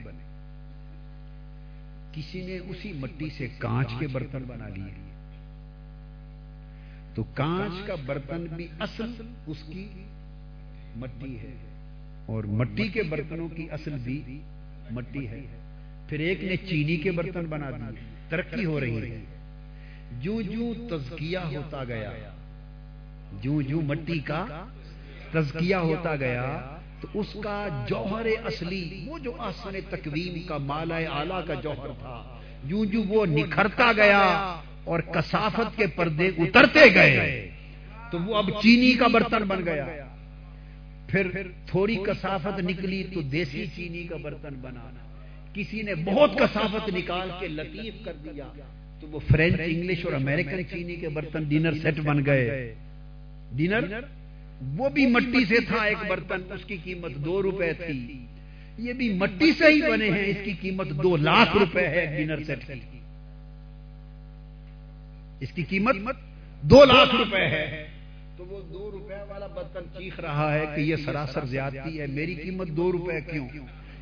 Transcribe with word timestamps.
کسی 2.11 2.45
نے 2.45 2.57
اسی 2.57 2.93
مٹی 2.93 3.29
سے 3.37 3.47
کانچ 3.57 3.87
کے 3.99 4.07
برتن 4.07 4.43
بنا 4.47 4.67
لیے۔ 4.67 5.11
تو 7.15 7.23
کانچ 7.23 7.87
کا 7.87 7.95
برتن 8.05 8.45
بھی 8.55 8.67
اصل 8.79 9.31
اس 9.47 9.57
کی 9.63 9.89
مٹی 10.95 11.39
ہے۔ 11.39 11.53
اور 12.25 12.43
مٹی 12.43 12.87
کے 12.87 13.03
برتنوں 13.03 13.49
کی 13.49 13.67
اصل 13.71 13.97
بھی 14.03 14.41
مٹی 14.91 15.27
ہے۔ 15.27 15.41
پھر 16.09 16.19
ایک 16.19 16.43
نے 16.43 16.55
چینی 16.57 16.97
کے 16.97 17.11
برتن 17.11 17.45
بنا 17.45 17.69
دی 17.71 18.05
ترقی 18.29 18.65
ہو 18.65 18.79
رہی 18.79 19.11
ہے۔ 19.11 19.19
جو 20.19 20.41
جو 20.41 20.73
تزکیہ 20.89 21.37
ہوتا 21.37 21.83
گیا 21.83 22.30
جو 23.31 23.61
جو 23.61 23.81
مٹی 23.81 24.19
کا 24.19 24.65
تزکیہ 25.31 25.75
ہوتا 25.75 26.15
گیا، 26.15 26.77
تو 27.01 27.07
اس 27.13 27.37
کا 27.43 27.85
جوہر 27.89 28.25
اصلی، 28.45 29.05
وہ 29.07 29.17
جو 29.19 29.31
آسان 29.37 29.75
تقویم 29.89 30.47
کا 30.47 30.57
مالا 30.57 30.99
آلہ 31.09 31.39
کا 31.47 31.53
جوہر 31.53 31.87
تھا 31.99 32.39
جو 32.63 32.85
جو 32.85 33.01
وہ 33.07 33.25
نکھرتا 33.25 33.91
گیا 33.97 34.21
اور 34.83 34.99
کسافت 34.99 35.77
کے 35.77 35.87
پردے 35.87 36.27
اترتے 36.27 36.93
گئے، 36.95 37.49
تو 38.11 38.19
وہ 38.19 38.35
اب 38.35 38.49
چینی 38.61 38.93
کا 38.93 39.07
برتن 39.07 39.43
بن 39.43 39.65
گیا۔ 39.65 39.85
پھر 41.07 41.47
تھوڑی 41.65 41.95
کسافت 41.95 42.59
نکلی 42.59 43.03
تو 43.03 43.21
دیسی 43.21 43.65
چینی 43.75 44.03
کا 44.03 44.15
برتن 44.15 44.53
بنا۔ 44.61 44.89
کسی 45.53 45.81
نے 45.81 45.95
بہت 45.95 46.31
کسافت 46.37 46.89
نکال 46.89 47.29
کے 47.39 47.47
لطیف 47.47 47.93
کر 48.05 48.13
دیا، 48.13 48.47
تو 49.01 49.07
وہ 49.07 49.19
فرینچ، 49.19 49.59
انگلش 49.65 50.05
اور 50.05 50.13
امریکن 50.13 50.67
چینی 50.69 50.95
کے 50.95 51.09
برتن 51.09 51.43
ڈنر 51.43 51.73
سیٹ 51.73 51.99
بن 51.99 52.25
گئے۔ 52.25 52.75
ڈنر 53.55 53.99
وہ 54.61 54.89
بھی 54.89 55.05
مٹی 55.05 55.45
سے 55.45 55.59
تھا 55.67 55.83
ایک 55.83 55.97
برتن 56.07 56.41
اس 56.51 56.65
کی 56.65 56.77
قیمت 56.83 57.11
دو 57.15 57.41
روپے 57.41 57.73
تھی۔ 57.73 58.25
یہ 58.77 58.93
بھی 58.93 59.13
مٹی 59.13 59.51
سے 59.51 59.65
ہی 59.65 59.81
بنے 59.81 60.09
ہیں 60.09 60.25
اس 60.25 60.37
کی 60.43 60.53
قیمت 60.61 60.87
دو 61.03 61.17
لاکھ 61.17 61.57
روپے 61.57 61.87
ہے 61.87 62.17
ڈنر 62.17 62.43
سیٹ 62.43 62.67
کی 62.67 62.99
اس 65.39 65.51
کی 65.51 65.63
قیمت 65.63 65.95
دو 66.61 66.85
لاکھ 66.85 67.15
روپے 67.15 67.47
ہے۔ 67.47 67.87
تو 68.37 68.45
وہ 68.45 68.61
دو 68.73 68.91
روپے 68.91 69.15
والا 69.29 69.47
برتن 69.47 69.83
چیخ 69.97 70.19
رہا 70.19 70.53
ہے 70.53 70.65
کہ 70.75 70.81
یہ 70.81 70.95
سراسر 70.95 71.45
زیادتی 71.45 71.99
ہے 71.99 72.07
میری 72.07 72.35
قیمت 72.35 72.67
دو 72.67 72.91
روپے 72.91 73.31
کیوں؟ 73.31 73.47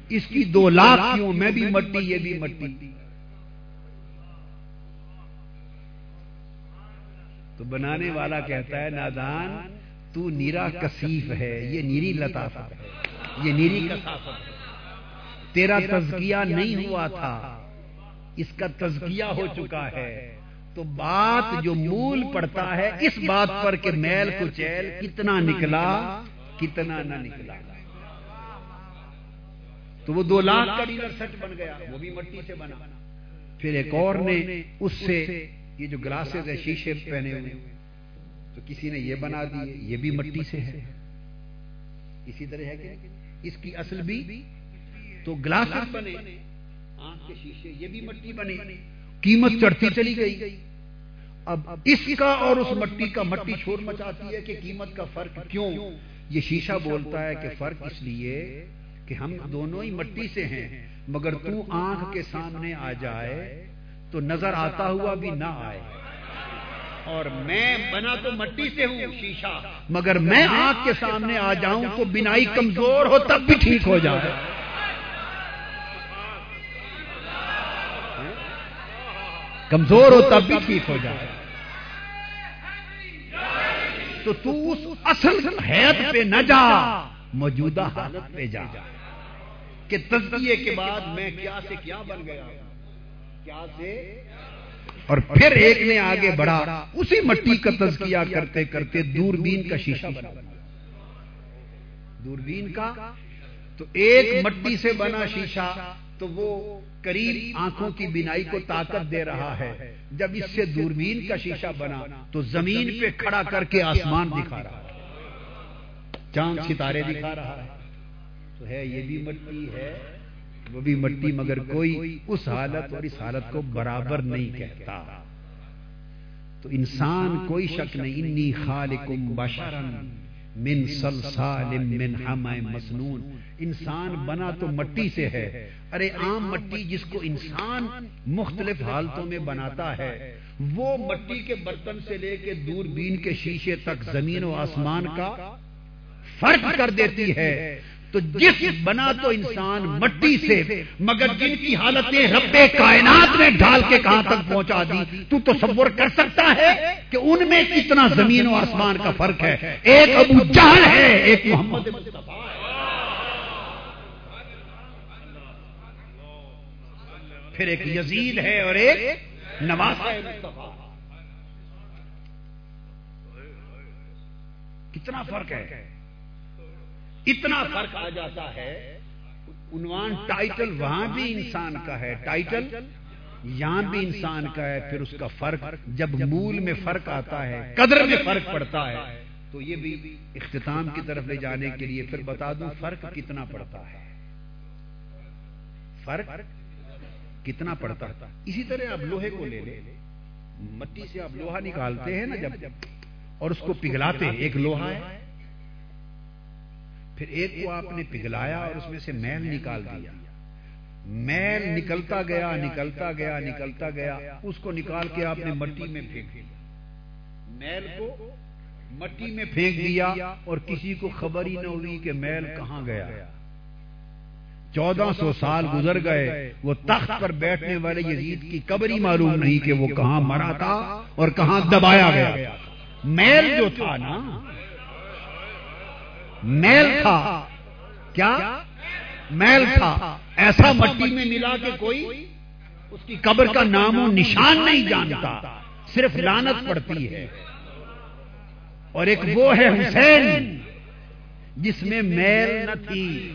اس 0.09 0.25
کی 0.25 0.43
دو 0.43 0.69
لاکھ 0.69 1.15
کیوں؟ 1.15 1.33
میں 1.33 1.51
بھی 1.51 1.65
مٹی 1.65 1.97
یہ 1.97 2.17
بھی 2.17 2.33
مٹی۔ 2.33 2.91
تو 7.59 7.65
بنانے 7.65 8.11
والا 8.11 8.39
کہتا 8.39 8.83
ہے، 8.83 8.89
نادان، 8.89 9.79
تو 10.13 10.29
نیرا 10.29 10.69
کسیف 10.69 11.31
ہے، 11.31 11.65
یہ 11.65 11.81
نیری 11.81 12.13
لطافت 12.13 12.71
ہے، 12.71 12.87
یہ 13.43 13.53
نیری 13.53 13.87
کسافت 13.89 14.47
ہے۔ 14.47 14.53
تیرا 15.53 15.79
تزکیہ 15.79 16.35
نہیں 16.35 16.87
ہوا 16.87 17.07
تھا، 17.07 17.67
اس 18.35 18.47
کا 18.55 18.67
تزکیہ 18.77 19.23
ہو 19.23 19.47
چکا 19.55 19.91
ہے۔ 19.91 20.37
تو 20.75 20.83
بات 20.83 21.63
جو 21.63 21.75
مول 21.75 22.23
پڑتا 22.33 22.77
ہے، 22.77 22.91
اس 22.99 23.17
بات 23.27 23.49
پر 23.63 23.75
کہ 23.75 23.91
میل 23.91 24.29
کو 24.39 24.45
چیل 24.55 24.89
کتنا 25.01 25.39
نکلا، 25.39 26.21
کتنا 26.57 27.03
نہ 27.03 27.15
نکلا۔ 27.15 27.53
تو 30.05 30.13
وہ 30.13 30.23
دو 30.23 30.41
لاکھ 30.41 30.69
کا 30.77 30.83
ڈیلر 30.83 31.09
سیٹ 31.17 31.41
بن 31.41 31.57
گیا، 31.57 31.77
وہ 31.91 31.97
بھی 31.97 32.09
مٹی 32.09 32.41
سے 32.47 32.55
بنا۔ 32.55 32.75
پھر 33.57 33.73
ایک 33.73 33.93
اور 33.93 34.15
نے 34.15 34.61
اس 34.79 34.91
سے 34.91 35.47
یہ 35.79 35.87
جو 35.87 35.97
گلاسز 35.97 36.49
ہے 36.49 36.57
شیشے 36.57 36.93
پہنے 36.93 37.33
ہوئے 37.33 37.51
تو 38.55 38.61
کسی 38.67 38.89
نے 38.89 38.99
یہ 38.99 39.15
بنا 39.15 39.43
دی 39.43 39.71
یہ 39.71 39.97
بھی 39.97 40.11
مٹی 40.11 40.43
سے 40.43 40.59
ہے۔ 40.59 40.79
اسی 42.25 42.45
طرح 42.45 42.63
ہے 42.63 42.75
کہ 42.77 43.07
اس 43.43 43.57
کی 43.61 43.75
اصل 43.75 44.01
بھی 44.01 44.41
تو 45.25 45.35
گلاسز 45.35 45.95
بنے، 45.95 46.15
آنکھ 46.97 47.27
کے 47.27 47.33
شیشے، 47.43 47.73
یہ 47.79 47.87
بھی 47.87 48.01
مٹی 48.01 48.33
بنے۔ 48.33 48.57
قیمت 49.21 49.51
چڑھتی 49.61 49.87
چلی 49.95 50.17
گئی۔ 50.17 50.57
اب 51.45 51.59
اس 51.85 52.09
کا 52.17 52.25
اور 52.25 52.57
اس 52.57 52.77
مٹی 52.77 53.09
کا 53.09 53.23
مٹی 53.23 53.53
چھوڑ 53.63 53.81
مچاتی 53.81 54.35
ہے 54.35 54.41
کہ 54.41 54.55
قیمت 54.61 54.95
کا 54.95 55.03
فرق 55.03 55.39
کیوں؟ 55.47 55.91
یہ 56.29 56.41
شیشہ 56.41 56.73
بولتا 56.83 57.27
ہے 57.27 57.35
کہ 57.35 57.47
فرق 57.57 57.83
اس 57.85 58.01
لیے 58.01 58.65
کہ 59.05 59.13
ہم 59.13 59.37
دونوں 59.51 59.83
ہی 59.83 59.91
مٹی 59.91 60.27
سے 60.33 60.45
ہیں، 60.45 60.87
مگر 61.07 61.33
تو 61.33 61.63
آنکھ 61.69 62.13
کے 62.13 62.21
سامنے 62.21 62.73
آ 62.73 62.91
جائے 62.93 63.68
تو 64.11 64.19
نظر 64.19 64.53
آتا 64.53 64.87
ہوا 64.87 65.13
بھی 65.13 65.29
نہ 65.29 65.43
آئے۔ 65.43 65.81
اور 67.03 67.25
میں 67.25 67.77
بنا 67.91 68.15
تو 68.15 68.31
مٹی 68.31 68.69
سے 68.69 68.85
ہوں 68.85 69.01
شیشہ۔ 69.21 69.61
مگر 69.89 70.19
میں 70.19 70.47
آنکھ 70.47 70.79
کے 70.85 70.93
سامنے 70.99 71.37
آ 71.37 71.53
جاؤں 71.53 71.85
تو 71.97 72.05
بنائی 72.05 72.45
کمزور 72.45 73.05
ہو 73.05 73.19
تب 73.19 73.41
بھی 73.41 73.53
ٹھیک 73.53 73.87
ہو 73.87 73.97
جائے۔ 73.97 74.31
کمزور 79.69 80.11
ہو 80.11 80.21
تب 80.21 80.43
بھی 80.43 80.55
ٹھیک 80.65 80.89
ہو 80.89 80.97
جائے۔ 81.03 81.27
تو 84.23 84.33
تو 84.33 84.71
اس 84.71 84.79
اصل 85.03 85.59
حیت 85.59 86.13
پہ 86.13 86.17
نہ 86.17 86.41
جا 86.41 86.99
موجودہ 87.33 87.81
حالت 87.81 88.35
پہ 88.35 88.45
جا۔ 88.45 88.63
کہ 89.87 89.97
تزکیے 90.09 90.55
کے 90.55 90.71
بعد 90.71 91.01
میں 91.01 91.31
کیا 91.41 91.59
سے 91.67 91.75
کیا 91.83 92.01
بن 92.07 92.27
گیا۔ 92.27 92.43
کیا 93.43 93.65
سے 93.77 94.21
اور 95.05 95.17
پھر 95.17 95.51
ایک 95.51 95.81
نے 95.81 95.99
آگے 95.99 96.31
بڑھا 96.31 96.85
اسی 96.93 97.21
مٹی 97.21 97.57
کا 97.57 97.69
تزکیہ 97.79 98.17
کرتے 98.33 98.65
کرتے 98.65 99.01
دوربین 99.01 99.69
کا 99.69 99.77
شیشہ 99.77 100.07
بنا۔ 100.07 100.29
دوربین 102.25 102.71
کا؟ 102.71 103.11
تو 103.77 103.85
ایک 103.93 104.45
مٹی 104.45 104.77
سے 104.77 104.93
بنا 104.93 105.25
شیشہ 105.25 105.93
تو 106.17 106.27
وہ 106.27 106.79
قریب 107.01 107.57
آنکھوں 107.57 107.89
کی 107.89 108.07
بینائی 108.07 108.43
کو 108.43 108.59
طاقت 108.67 109.11
دے 109.11 109.25
رہا 109.25 109.59
ہے۔ 109.59 109.95
جب 110.11 110.31
اس 110.33 110.51
سے 110.51 110.65
دوربین 110.65 111.27
کا 111.27 111.35
شیشہ 111.35 111.67
بنا 111.77 112.03
تو 112.31 112.41
زمین 112.41 112.99
پہ 113.01 113.05
کھڑا 113.17 113.43
کر 113.43 113.63
کے 113.63 113.81
آسمان 113.81 114.29
دکھا 114.29 114.63
رہا 114.63 114.83
ہے۔ 114.83 114.89
چاند 116.33 116.59
ستارے 116.69 117.01
دکھا 117.01 117.35
رہا 117.35 117.63
ہے۔ 117.63 117.67
تو 118.59 118.67
ہے 118.67 118.85
یہ 118.85 119.01
بھی 119.01 119.17
مٹی 119.17 119.67
ہے۔ 119.73 120.18
وہ 120.71 120.81
بھی 120.81 120.95
مٹی 120.95 121.31
مگر 121.31 121.59
کوئی 121.59 122.17
اس 122.27 122.47
حالت 122.47 122.93
اور 122.93 123.03
اس 123.03 123.21
حالت 123.21 123.51
کو 123.51 123.61
برابر 123.61 124.21
نہیں 124.21 124.57
کہتا۔ 124.57 125.23
تو 126.61 126.69
انسان 126.71 127.45
کوئی 127.47 127.67
شک 127.67 127.97
نہیں، 127.97 128.13
انی 128.13 128.51
خالقم 128.51 129.35
بشرن 129.35 130.09
من 130.55 130.87
سلسال 130.87 131.77
من 131.77 132.15
حمع 132.27 132.55
مسنون۔ 132.61 133.37
انسان 133.59 134.09
بنا 134.25 134.51
تو 134.51 134.67
مٹی 134.67 135.09
سے 135.09 135.29
ہے۔ 135.29 135.69
ارے 135.91 136.09
عام 136.09 136.51
مٹی 136.51 136.83
جس 136.83 137.03
کو 137.03 137.19
انسان 137.23 138.07
مختلف 138.27 138.81
حالتوں 138.81 139.25
میں 139.25 139.39
بناتا 139.39 139.97
ہے، 139.97 140.35
وہ 140.75 140.97
مٹی 140.97 141.39
کے 141.39 141.55
برتن 141.55 141.99
سے 142.07 142.17
لے 142.17 142.37
کے 142.37 142.53
دور 142.53 142.85
بین 142.85 143.17
کے 143.17 143.33
شیشے 143.33 143.75
تک 143.75 144.03
زمین 144.11 144.43
و 144.43 144.53
آسمان 144.53 145.03
کا 145.03 145.55
فرق 146.39 146.77
کر 146.77 146.89
دیتی 146.89 147.35
ہے۔ 147.35 147.81
تو 148.11 148.19
جس 148.19 148.63
بنا 148.83 149.11
تو 149.21 149.29
انسان 149.29 149.81
مٹی 149.81 150.37
سے 150.37 150.83
مگر 150.99 151.27
جن 151.39 151.55
کی 151.55 151.75
حالتیں 151.75 152.27
رب 152.27 152.57
کائنات 152.77 153.39
نے 153.39 153.49
ڈھال 153.49 153.81
کے 153.89 153.99
کہاں 153.99 154.23
تک 154.23 154.49
پہنچا 154.49 154.83
دی؟ 154.83 155.23
تو 155.29 155.39
تصور 155.45 155.87
کر 155.87 156.09
سکتا 156.09 156.53
ہے 156.57 156.93
کہ 157.09 157.17
ان 157.17 157.47
میں 157.47 157.63
کتنا 157.63 158.07
زمین 158.07 158.47
و 158.47 158.55
آسمان 158.55 158.97
کا 159.03 159.11
فرق 159.17 159.43
ہے۔ 159.43 159.77
ایک 159.83 160.09
ابو 160.15 160.43
جہل 160.53 160.85
ہے 160.85 161.15
ایک 161.17 161.45
محمد 161.45 161.87
پھر 167.53 167.67
ایک 167.67 167.87
یزید 167.87 168.37
ہے 168.37 168.61
اور 168.61 168.75
ایک 168.75 169.17
نواز 169.61 170.01
کتنا 174.91 175.23
فرق 175.23 175.51
ہے؟ 175.51 175.88
اتنا 177.25 177.63
فرق 177.73 177.95
آ 177.95 178.09
جاتا 178.09 178.55
ہے۔ 178.55 178.99
عنوان 179.73 180.13
ٹائٹل 180.27 180.81
وہاں 180.81 181.07
بھی 181.13 181.33
انسان 181.33 181.73
کا 181.85 181.99
ہے۔ 181.99 182.15
ٹائٹل 182.25 182.67
یہاں 183.43 183.81
بھی 183.81 184.05
انسان 184.05 184.45
کا 184.55 184.65
ہے۔ 184.65 184.79
پھر 184.89 185.01
اس 185.01 185.15
کا 185.19 185.27
فرق 185.27 185.63
جب 185.87 186.09
مول 186.09 186.59
میں 186.59 186.73
فرق 186.83 187.09
آتا 187.09 187.47
ہے، 187.47 187.73
قدر 187.77 188.03
میں 188.03 188.17
فرق 188.25 188.53
پڑتا 188.53 188.91
ہے، 188.91 189.23
تو 189.51 189.61
یہ 189.61 189.75
بھی 189.75 190.17
اختتام 190.35 190.89
کی 190.95 191.01
طرف 191.05 191.23
لے 191.27 191.35
جانے 191.35 191.69
کے 191.79 191.85
لیے 191.85 192.03
پھر 192.03 192.21
بتا 192.21 192.53
دوں 192.53 192.69
فرق 192.79 193.05
کتنا 193.15 193.45
پڑتا 193.45 193.79
ہے۔ 193.79 193.99
فرق 196.03 196.29
کتنا 197.45 197.73
پڑتا 197.73 198.09
ہے۔ 198.09 198.13
اسی 198.45 198.63
طرح 198.63 198.91
آپ 198.91 198.99
لوہے 198.99 199.29
کو 199.29 199.45
لے 199.45 199.61
لے 199.65 199.81
مٹی 200.59 201.01
سے 201.11 201.21
آپ 201.21 201.35
لوہا 201.35 201.59
نکالتے 201.59 202.19
ہیں 202.19 202.25
نا 202.25 202.35
جب، 202.35 202.49
اور 203.37 203.51
اس 203.51 203.57
کو 203.57 203.73
پگھلاتے 203.73 204.25
ہیں۔ 204.25 204.33
ایک 204.33 204.57
لوہا 204.57 204.91
ہے۔ 204.91 205.28
پھر 207.19 207.27
ایک 207.29 207.63
کو 207.63 207.71
آپ 207.71 207.83
نے 207.91 208.03
پگھلایا 208.09 208.57
اور 208.57 208.75
اس 208.75 208.89
میں 208.89 208.99
سے 208.99 209.11
میل 209.11 209.55
نکال 209.55 209.85
دیا۔ 209.85 210.11
میل 211.05 211.77
نکلتا 211.77 212.21
گیا 212.21 212.55
نکلتا 212.55 213.11
گیا 213.11 213.39
نکلتا 213.39 213.89
گیا۔ 213.89 214.17
اس 214.43 214.55
کو 214.61 214.71
نکال 214.71 215.07
کے 215.15 215.25
آپ 215.25 215.39
نے 215.39 215.53
مٹی 215.53 215.91
میں 215.91 216.01
پھینک 216.13 216.33
دیا۔ 216.33 216.43
میل 217.47 217.87
کو 217.97 218.29
مٹی 218.91 219.31
میں 219.31 219.45
پھینک 219.53 219.87
دیا 219.87 220.13
اور 220.45 220.57
کسی 220.57 220.93
کو 220.93 221.09
خبر 221.09 221.45
ہی 221.45 221.53
نہ 221.53 221.67
ہوئی 221.67 221.97
کہ 221.97 222.11
میل 222.11 222.45
کہاں 222.45 222.85
گیا۔ 222.85 223.07
چودہ 224.75 225.11
سو 225.19 225.33
سال 225.33 225.65
گزر 225.73 226.03
گئے، 226.03 226.53
وہ 226.63 226.73
تخت 226.73 227.11
پر 227.19 227.31
بیٹھنے 227.31 227.75
والے 227.75 228.01
یزید 228.01 228.41
کی 228.41 228.59
قبر 228.65 228.89
ہی 228.89 228.99
معلوم 228.99 229.35
نہیں 229.35 229.65
کہ 229.65 229.73
وہ 229.73 229.87
کہاں 229.87 230.21
مرا 230.21 230.51
تھا 230.51 231.01
اور 231.15 231.29
کہاں 231.29 231.61
دبایا 231.71 232.09
گیا۔ 232.09 232.55
میل 233.03 233.57
جو 233.57 233.69
تھا 233.75 233.97
نا 233.97 234.39
میل 236.43 236.85
تھا۔ 237.01 237.45
کیا؟ 238.13 238.59
میل 239.31 239.65
تھا۔ 239.73 240.17
ایسا 240.35 240.71
مٹی 240.71 241.11
میں 241.13 241.25
ملا 241.25 241.57
کہ 241.65 241.71
کوئی 241.79 242.25
اس 242.91 242.99
کی 243.05 243.15
قبر 243.21 243.45
کا 243.45 243.63
نام 243.63 243.99
و 243.99 244.07
نشان 244.07 244.65
نہیں 244.65 244.87
جانتا۔ 244.87 245.59
صرف 245.93 246.15
لانت 246.15 246.69
پڑتی 246.69 247.15
ہے۔ 247.15 247.27
اور 248.91 249.07
ایک 249.07 249.19
وہ 249.33 249.57
ہے 249.57 249.67
حسین، 249.67 250.57
جس 251.57 251.83
میں 251.83 252.01
میل 252.01 252.65
نہ 252.65 252.89
تھی۔ 252.89 253.33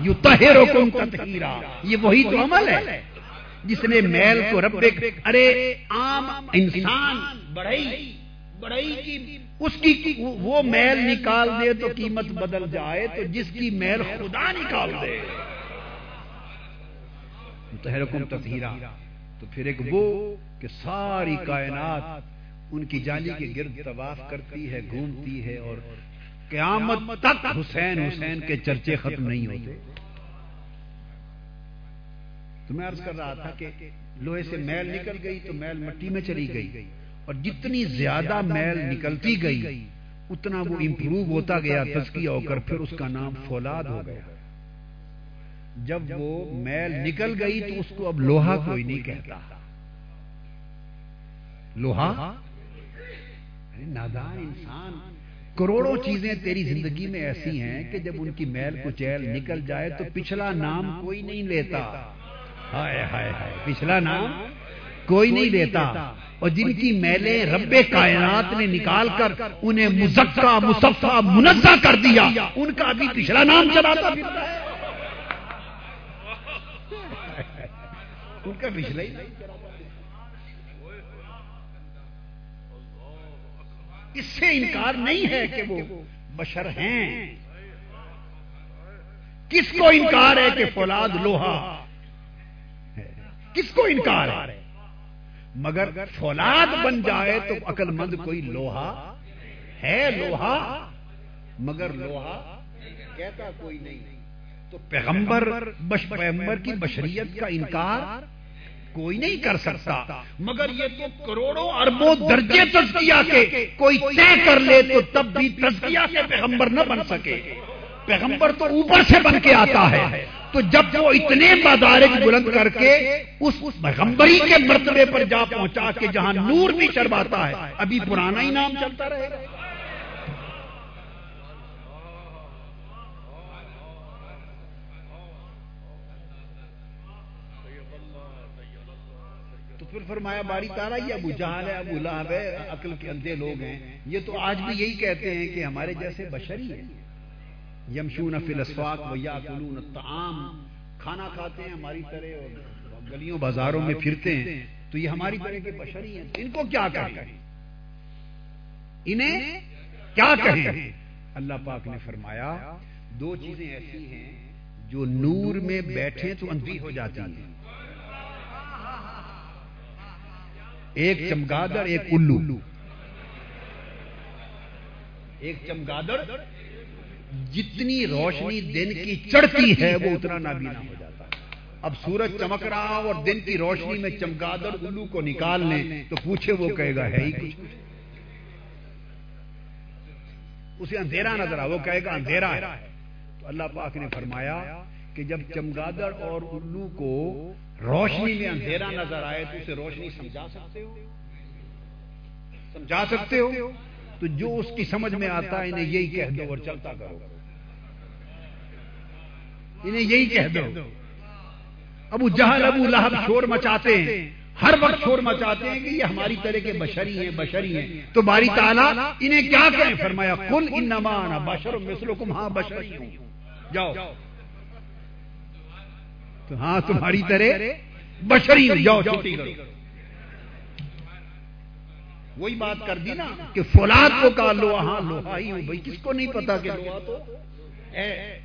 یو 0.00 0.14
تہرو 0.14 0.64
کم 0.66 0.90
تہیرا 0.90 1.58
یہ 1.82 1.96
وہی 2.02 2.24
تو 2.24 2.44
عمل 2.44 2.68
ہے۔ 2.68 3.02
جس 3.64 3.84
نے 3.84 4.00
میل 4.00 4.42
کو 4.50 4.60
رب 4.60 4.76
ارے 5.24 5.74
عام 5.90 6.46
انسان 6.52 7.38
بڑھئی 7.54 8.16
بڑھئی 8.60 8.94
کی 9.04 9.38
اس 9.64 9.72
کی 9.80 10.14
وہ 10.18 10.62
میل 10.62 10.98
نکال 11.10 11.48
دے 11.60 11.72
تو 11.72 11.86
قیمت 11.96 12.24
بدل 12.24 12.70
جائے 12.70 13.06
تو 13.16 13.22
جس 13.22 13.50
کی 13.52 13.70
میل 13.70 14.02
خدا 14.02 14.52
نکال 14.52 14.92
دے۔ 15.02 15.18
تحرکم 17.82 18.24
تطہیرہ 18.24 18.72
تو 19.40 19.46
پھر 19.50 19.66
ایک 19.66 19.80
وہ 19.90 20.36
کہ 20.60 20.68
ساری 20.68 21.36
کائنات 21.46 22.02
ان 22.72 22.84
کی 22.84 23.00
جالی 23.00 23.30
کے 23.38 23.52
گرد 23.56 23.84
طواف 23.84 24.20
کرتی 24.30 24.72
ہے، 24.72 24.80
گھومتی 24.90 25.44
ہے 25.44 25.56
اور 25.56 25.76
قیامت 26.50 26.98
تک 27.20 27.46
حسین 27.46 27.98
حسین 27.98 28.40
کے 28.40 28.56
چرچے 28.56 28.96
ختم 28.96 29.28
نہیں 29.28 29.46
ہوتے۔ 29.46 29.72
تو 32.66 32.74
میں 32.74 32.88
عرض 32.88 33.00
کر 33.04 33.14
رہا 33.16 33.34
تھا 33.34 33.50
کہ 33.58 33.66
لوہے 34.16 34.42
سے 34.42 34.56
میل 34.56 34.86
نکل 34.94 35.16
گئی 35.22 35.40
تو 35.40 35.52
میل 35.52 35.78
مٹی 35.78 36.08
میں 36.08 36.20
چلی 36.20 36.54
گئی۔ 36.54 36.84
اور 37.24 37.34
جتنی 37.34 37.84
زیادہ 37.84 38.40
میل 38.40 38.78
نکلتی 38.78 39.42
گئی 39.42 39.88
اتنا 40.30 40.60
وہ 40.60 40.76
امپروو 40.80 41.24
ہوتا 41.24 41.60
گیا 41.60 41.84
تزکیہ 41.84 42.28
ہو 42.28 42.40
کر 42.40 42.58
پھر 42.58 42.76
اس 42.76 42.94
کا 42.98 43.08
نام 43.08 43.32
فولاد 43.44 43.84
ہو 43.84 44.02
گیا۔ 44.06 44.20
جب 45.84 46.02
وہ 46.18 46.54
میل 46.54 46.92
نکل 46.92 47.34
گئی 47.40 47.60
تو 47.60 47.80
اس 47.80 47.92
کو 47.96 48.08
اب 48.08 48.20
لوہا 48.20 48.56
کوئی 48.56 48.82
نہیں 48.82 48.98
کہتا۔ 48.98 49.38
لوہا؟ 51.76 52.32
نادان 53.78 54.38
انسان 54.38 55.14
کروڑوں 55.56 55.96
چیزیں 56.04 56.34
تیری 56.44 56.64
زندگی 56.64 57.06
میں 57.06 57.20
ایسی 57.20 57.60
ہیں 57.60 57.92
کہ 57.92 57.98
جب 57.98 58.12
ان 58.18 58.32
کی 58.32 58.44
میل 58.44 58.76
کچیل 58.84 59.28
نکل 59.28 59.60
جائے 59.66 59.90
تو 59.90 60.04
پچھلا 60.12 60.52
نام 60.52 61.00
کوئی 61.04 61.22
نہیں 61.22 61.42
لیتا۔ 61.42 62.12
ہائے 62.72 63.04
ہائے 63.12 63.30
ہائے 63.30 63.52
پچھلا 63.64 64.00
نام 64.00 64.44
کوئی 65.06 65.30
نہیں 65.30 65.50
لیتا۔ 65.50 66.12
اور 66.38 66.48
جن 66.48 66.72
کی 66.72 66.92
میلیں 66.92 67.46
رب 67.46 67.74
کائنات 67.90 68.52
نے 68.58 68.66
نکال 68.66 69.08
کر 69.18 69.32
انہیں 69.62 69.88
مزکا 69.88 70.58
مصفا 70.58 71.20
منزہ 71.20 71.74
کر 71.82 71.94
دیا۔ 71.94 72.28
ان 72.56 72.72
کا 72.72 72.92
بھی 72.92 73.08
پچھلا 73.14 73.44
نام 73.44 73.68
چلاتا 73.74 74.08
ان 78.44 78.52
کا 78.60 78.68
پچھلا 78.76 79.02
ہی 79.02 79.14
اس 84.14 84.24
سے 84.24 84.50
انکار 84.50 84.94
نہیں 84.94 85.30
ہے 85.30 85.46
کہ 85.46 85.62
وہ 85.62 86.02
بشر 86.36 86.68
ہیں۔ 86.68 87.36
کس 89.50 89.72
کو 89.78 89.88
انکار 89.88 90.36
ہے 90.36 90.48
کہ 90.56 90.64
فولاد 90.74 91.08
لوہا 91.22 91.84
کس 93.54 93.70
کو 93.70 93.84
انکار 93.84 94.28
ہے؟ 94.28 94.63
مگر 95.54 95.88
فولاد 96.18 96.66
بن 96.84 97.02
جائے 97.02 97.40
تو 97.48 97.54
عقل 97.66 97.90
مند 97.90 98.14
کوئی 98.24 98.40
لوہا 98.40 99.14
ہے 99.82 100.10
لوہا؟ 100.10 100.90
مگر 101.58 101.92
لوہا 101.92 102.60
کہتا 103.16 103.50
کوئی 103.60 103.78
نہیں۔ 103.78 104.14
تو 104.70 104.78
پیغمبر 104.88 105.48
پیغمبر 106.08 106.56
کی 106.56 106.72
بشریت 106.72 107.38
کا 107.40 107.46
انکار 107.46 108.22
کوئی 108.92 109.18
نہیں 109.18 109.36
کر 109.36 109.56
سکتا۔ 109.56 110.22
مگر 110.38 110.70
یہ 110.70 110.88
تو 110.98 111.24
کروڑوں 111.26 111.70
اربوں 111.70 112.30
درجے 112.30 112.64
تزکیہ 112.72 113.32
کے 113.32 113.66
کوئی 113.76 113.98
طے 113.98 114.34
کر 114.44 114.60
لے 114.60 114.82
تو 114.82 115.00
تب 115.12 115.26
بھی 115.26 115.48
تزکیہ 115.48 115.98
سے 116.12 116.18
پیغمبر 116.28 116.70
نہ 116.70 116.80
بن 116.88 117.04
سکے۔ 117.08 117.54
پیغمبر 118.06 118.52
تو 118.52 118.64
اوپر 118.64 119.02
سے 119.02 119.20
بن 119.20 119.40
کے 119.40 119.54
آتا 119.54 119.90
ہے۔ 119.90 120.24
تو 120.52 120.60
جب 120.60 120.94
وہ 120.94 121.12
اتنے 121.12 121.54
مدارک 121.54 122.22
بلند 122.24 122.48
کر 122.54 122.68
کے 122.68 123.22
اس 123.40 123.54
پیغمبری 123.82 124.38
کے 124.38 124.54
مرتبے 124.66 125.04
پر 125.04 125.24
جا 125.24 125.44
پہنچا 125.44 125.90
کے 125.98 126.06
جہاں 126.06 126.32
نور 126.32 126.70
بھی 126.70 126.88
چرواتا 126.88 127.48
ہے، 127.48 127.54
ابھی 127.78 128.00
پرانا 128.00 128.40
ہی 128.40 128.50
نام 128.50 128.74
چلتا 128.80 129.08
رہے 129.08 129.28
گا۔ 129.30 129.36
تو 139.78 139.84
پھر 139.84 139.98
فرمایا، 140.06 140.42
باری 140.42 140.68
تارا، 140.76 140.96
یہ 140.96 141.14
ابو 141.14 141.30
جہال 141.30 141.66
ہے، 141.66 141.72
ابو 141.72 141.98
لہب 142.02 142.30
ہے، 142.30 142.56
عقل 142.68 142.94
کے 143.00 143.10
اندھے 143.10 143.34
لوگ 143.34 143.60
ہیں۔ 143.60 143.98
یہ 144.06 144.18
تو 144.26 144.38
آج 144.38 144.60
بھی 144.60 144.74
یہی 144.74 144.92
کہتے 144.92 145.34
ہیں 145.34 145.48
کہ 145.48 145.64
ہمارے 145.64 145.94
جیسے 145.94 146.24
بشری 146.30 146.72
ہیں۔ 146.72 147.03
یمشون 147.92 148.38
فی 148.46 148.54
الاسواق 148.54 149.12
و 149.12 149.16
یاکلون 149.16 149.76
الطعام، 149.76 150.66
کھانا 150.98 151.28
کھاتے 151.34 151.62
ہیں 151.62 151.70
ہماری 151.70 152.02
طرح 152.10 152.42
اور 152.42 153.12
گلیوں 153.12 153.38
بازاروں 153.38 153.82
میں 153.82 153.94
پھرتے 153.94 154.36
ہیں۔ 154.36 154.66
تو 154.90 154.98
یہ 154.98 155.08
ہماری 155.08 155.38
طرح 155.44 155.58
کے 155.64 155.70
بشری 155.70 156.16
ہیں۔ 156.16 156.24
ان 156.36 156.50
کو 156.50 156.62
کیا 156.70 156.88
کہیں؟ 156.88 157.38
انہیں 159.04 159.60
کیا 160.14 160.34
کہیں؟ 160.44 160.90
اللہ 161.34 161.54
پاک 161.64 161.86
نے 161.86 161.96
فرمایا، 162.04 162.76
دو 163.20 163.36
چیزیں 163.36 163.66
ایسی 163.66 164.06
ہیں 164.06 164.52
جو 164.90 165.04
نور 165.04 165.54
میں 165.54 165.80
بیٹھے 165.80 166.34
تو 166.34 166.50
اندھی 166.50 166.78
ہو 166.78 166.90
جاتی 166.90 167.20
ہیں۔ 167.20 167.54
ایک 170.94 171.28
چمگادڑ، 171.28 171.84
ایک 171.84 172.00
الو۔ 172.00 172.58
ایک 175.38 175.56
چمگادڑ 175.66 176.20
جتنی 177.52 178.06
روشنی 178.06 178.60
دن 178.72 178.92
کی 178.94 179.16
چڑھتی 179.30 179.72
ہے 179.82 179.94
وہ 179.96 180.10
اتنا 180.10 180.38
نابینا 180.38 180.78
ہو 180.78 180.94
جاتا 181.00 181.24
اب 181.82 181.92
سورج 182.04 182.36
چمک 182.40 182.62
رہا 182.64 182.96
اور 183.04 183.14
دن 183.26 183.40
کی 183.40 183.56
روشنی 183.58 183.98
میں 183.98 184.10
چمگادڑ 184.10 184.74
الو 184.82 185.04
کو 185.06 185.20
نکال 185.20 185.66
لیں 185.66 186.02
تو 186.10 186.16
پوچھے 186.24 186.52
وہ 186.52 186.68
کہے 186.76 186.94
گا 186.96 187.06
ہے 187.06 187.24
ہی 187.24 187.32
کچھ 187.32 187.56
اسے 190.80 190.98
اندھیرا 190.98 191.36
نظر 191.36 191.58
آ 191.58 191.66
وہ 191.66 191.78
کہے 191.84 192.04
گا 192.04 192.12
اندھیرا 192.12 192.54
ہے۔ 192.54 192.60
تو 193.40 193.46
اللہ 193.46 193.62
پاک 193.74 193.96
نے 193.96 194.06
فرمایا 194.14 194.56
کہ 195.14 195.22
جب 195.22 195.40
چمگادڑ 195.54 196.12
اور 196.22 196.42
الو 196.52 196.88
کو 196.96 197.12
روشنی 197.82 198.32
میں 198.34 198.48
اندھیرا 198.48 198.90
نظر 198.90 199.22
آئے 199.22 199.44
تو 199.44 199.56
اسے 199.56 199.74
روشنی 199.74 200.08
سمجھا 200.10 200.46
سکتے 200.48 200.82
ہو؟ 200.82 200.94
سمجھا 202.72 203.04
سکتے 203.10 203.38
ہو؟ 203.38 203.70
تو 204.20 204.26
جو 204.26 204.56
اس 204.56 204.66
کی 204.76 204.84
سمجھ 204.84 205.14
میں 205.14 205.28
آتا 205.28 205.64
ہے 205.64 205.68
انہیں 205.68 205.84
یہی 205.84 206.06
کہہ 206.06 206.30
دو 206.30 206.42
اور 206.48 206.58
چلتا 206.58 206.92
کرو۔ 206.92 207.18
انہیں 209.84 210.02
یہی 210.02 210.26
کہہ 210.26 210.48
دو۔ 210.54 210.60
ابو 212.10 212.28
جہل 212.28 212.64
ابو 212.64 212.84
لہب 212.88 213.14
شور 213.26 213.42
مچاتے 213.42 213.96
ہیں۔ 213.96 214.30
ہر 214.62 214.74
وقت 214.80 215.04
شور 215.04 215.18
مچاتے 215.18 215.70
ہیں 215.70 215.80
کہ 215.80 215.88
یہ 215.88 216.02
ہماری 216.04 216.36
طرح 216.42 216.58
کے 216.58 216.72
بشری 216.72 217.18
ہیں 217.18 217.30
بشری 217.36 217.76
ہیں۔ 217.76 218.02
تو 218.12 218.22
باری 218.22 218.46
تعالیٰ 218.56 218.92
انہیں 219.20 219.42
کیا 219.42 219.68
کہیں 219.78 219.94
فرمایا 219.94 220.34
کل 220.34 220.66
ان 220.70 220.84
نمان 220.84 221.44
بشر 221.44 221.76
مثلکم 221.76 222.32
ہاں 222.32 222.48
بشری 222.48 222.96
ہوں۔ 222.96 223.10
جاؤ۔ 223.74 223.94
تو 226.48 226.56
ہاں 226.56 226.80
تمہاری 226.86 227.22
طرح 227.28 227.58
بشری 228.22 228.68
ہوں 228.70 228.76
جاؤ 228.76 229.02
چھوٹی 229.02 229.32
کرو۔ 229.32 229.73
وہی 232.36 232.54
بات 232.54 232.86
کر 232.86 232.98
دی 232.98 233.14
نا 233.14 233.26
کہ 233.54 233.62
فولاد 233.62 234.10
کو 234.22 234.30
کہا 234.30 234.52
لو 234.52 234.74
ہاں 234.76 235.00
لوہا 235.00 235.38
ہی 235.38 235.50
ہوں 235.50 235.62
بھائی 235.62 235.80
کس 235.84 235.98
کو 236.02 236.12
نہیں 236.12 236.26
پتا 236.26 236.56
کہ 236.56 236.70
لوہا 236.76 236.98
تو؟ 236.98 237.16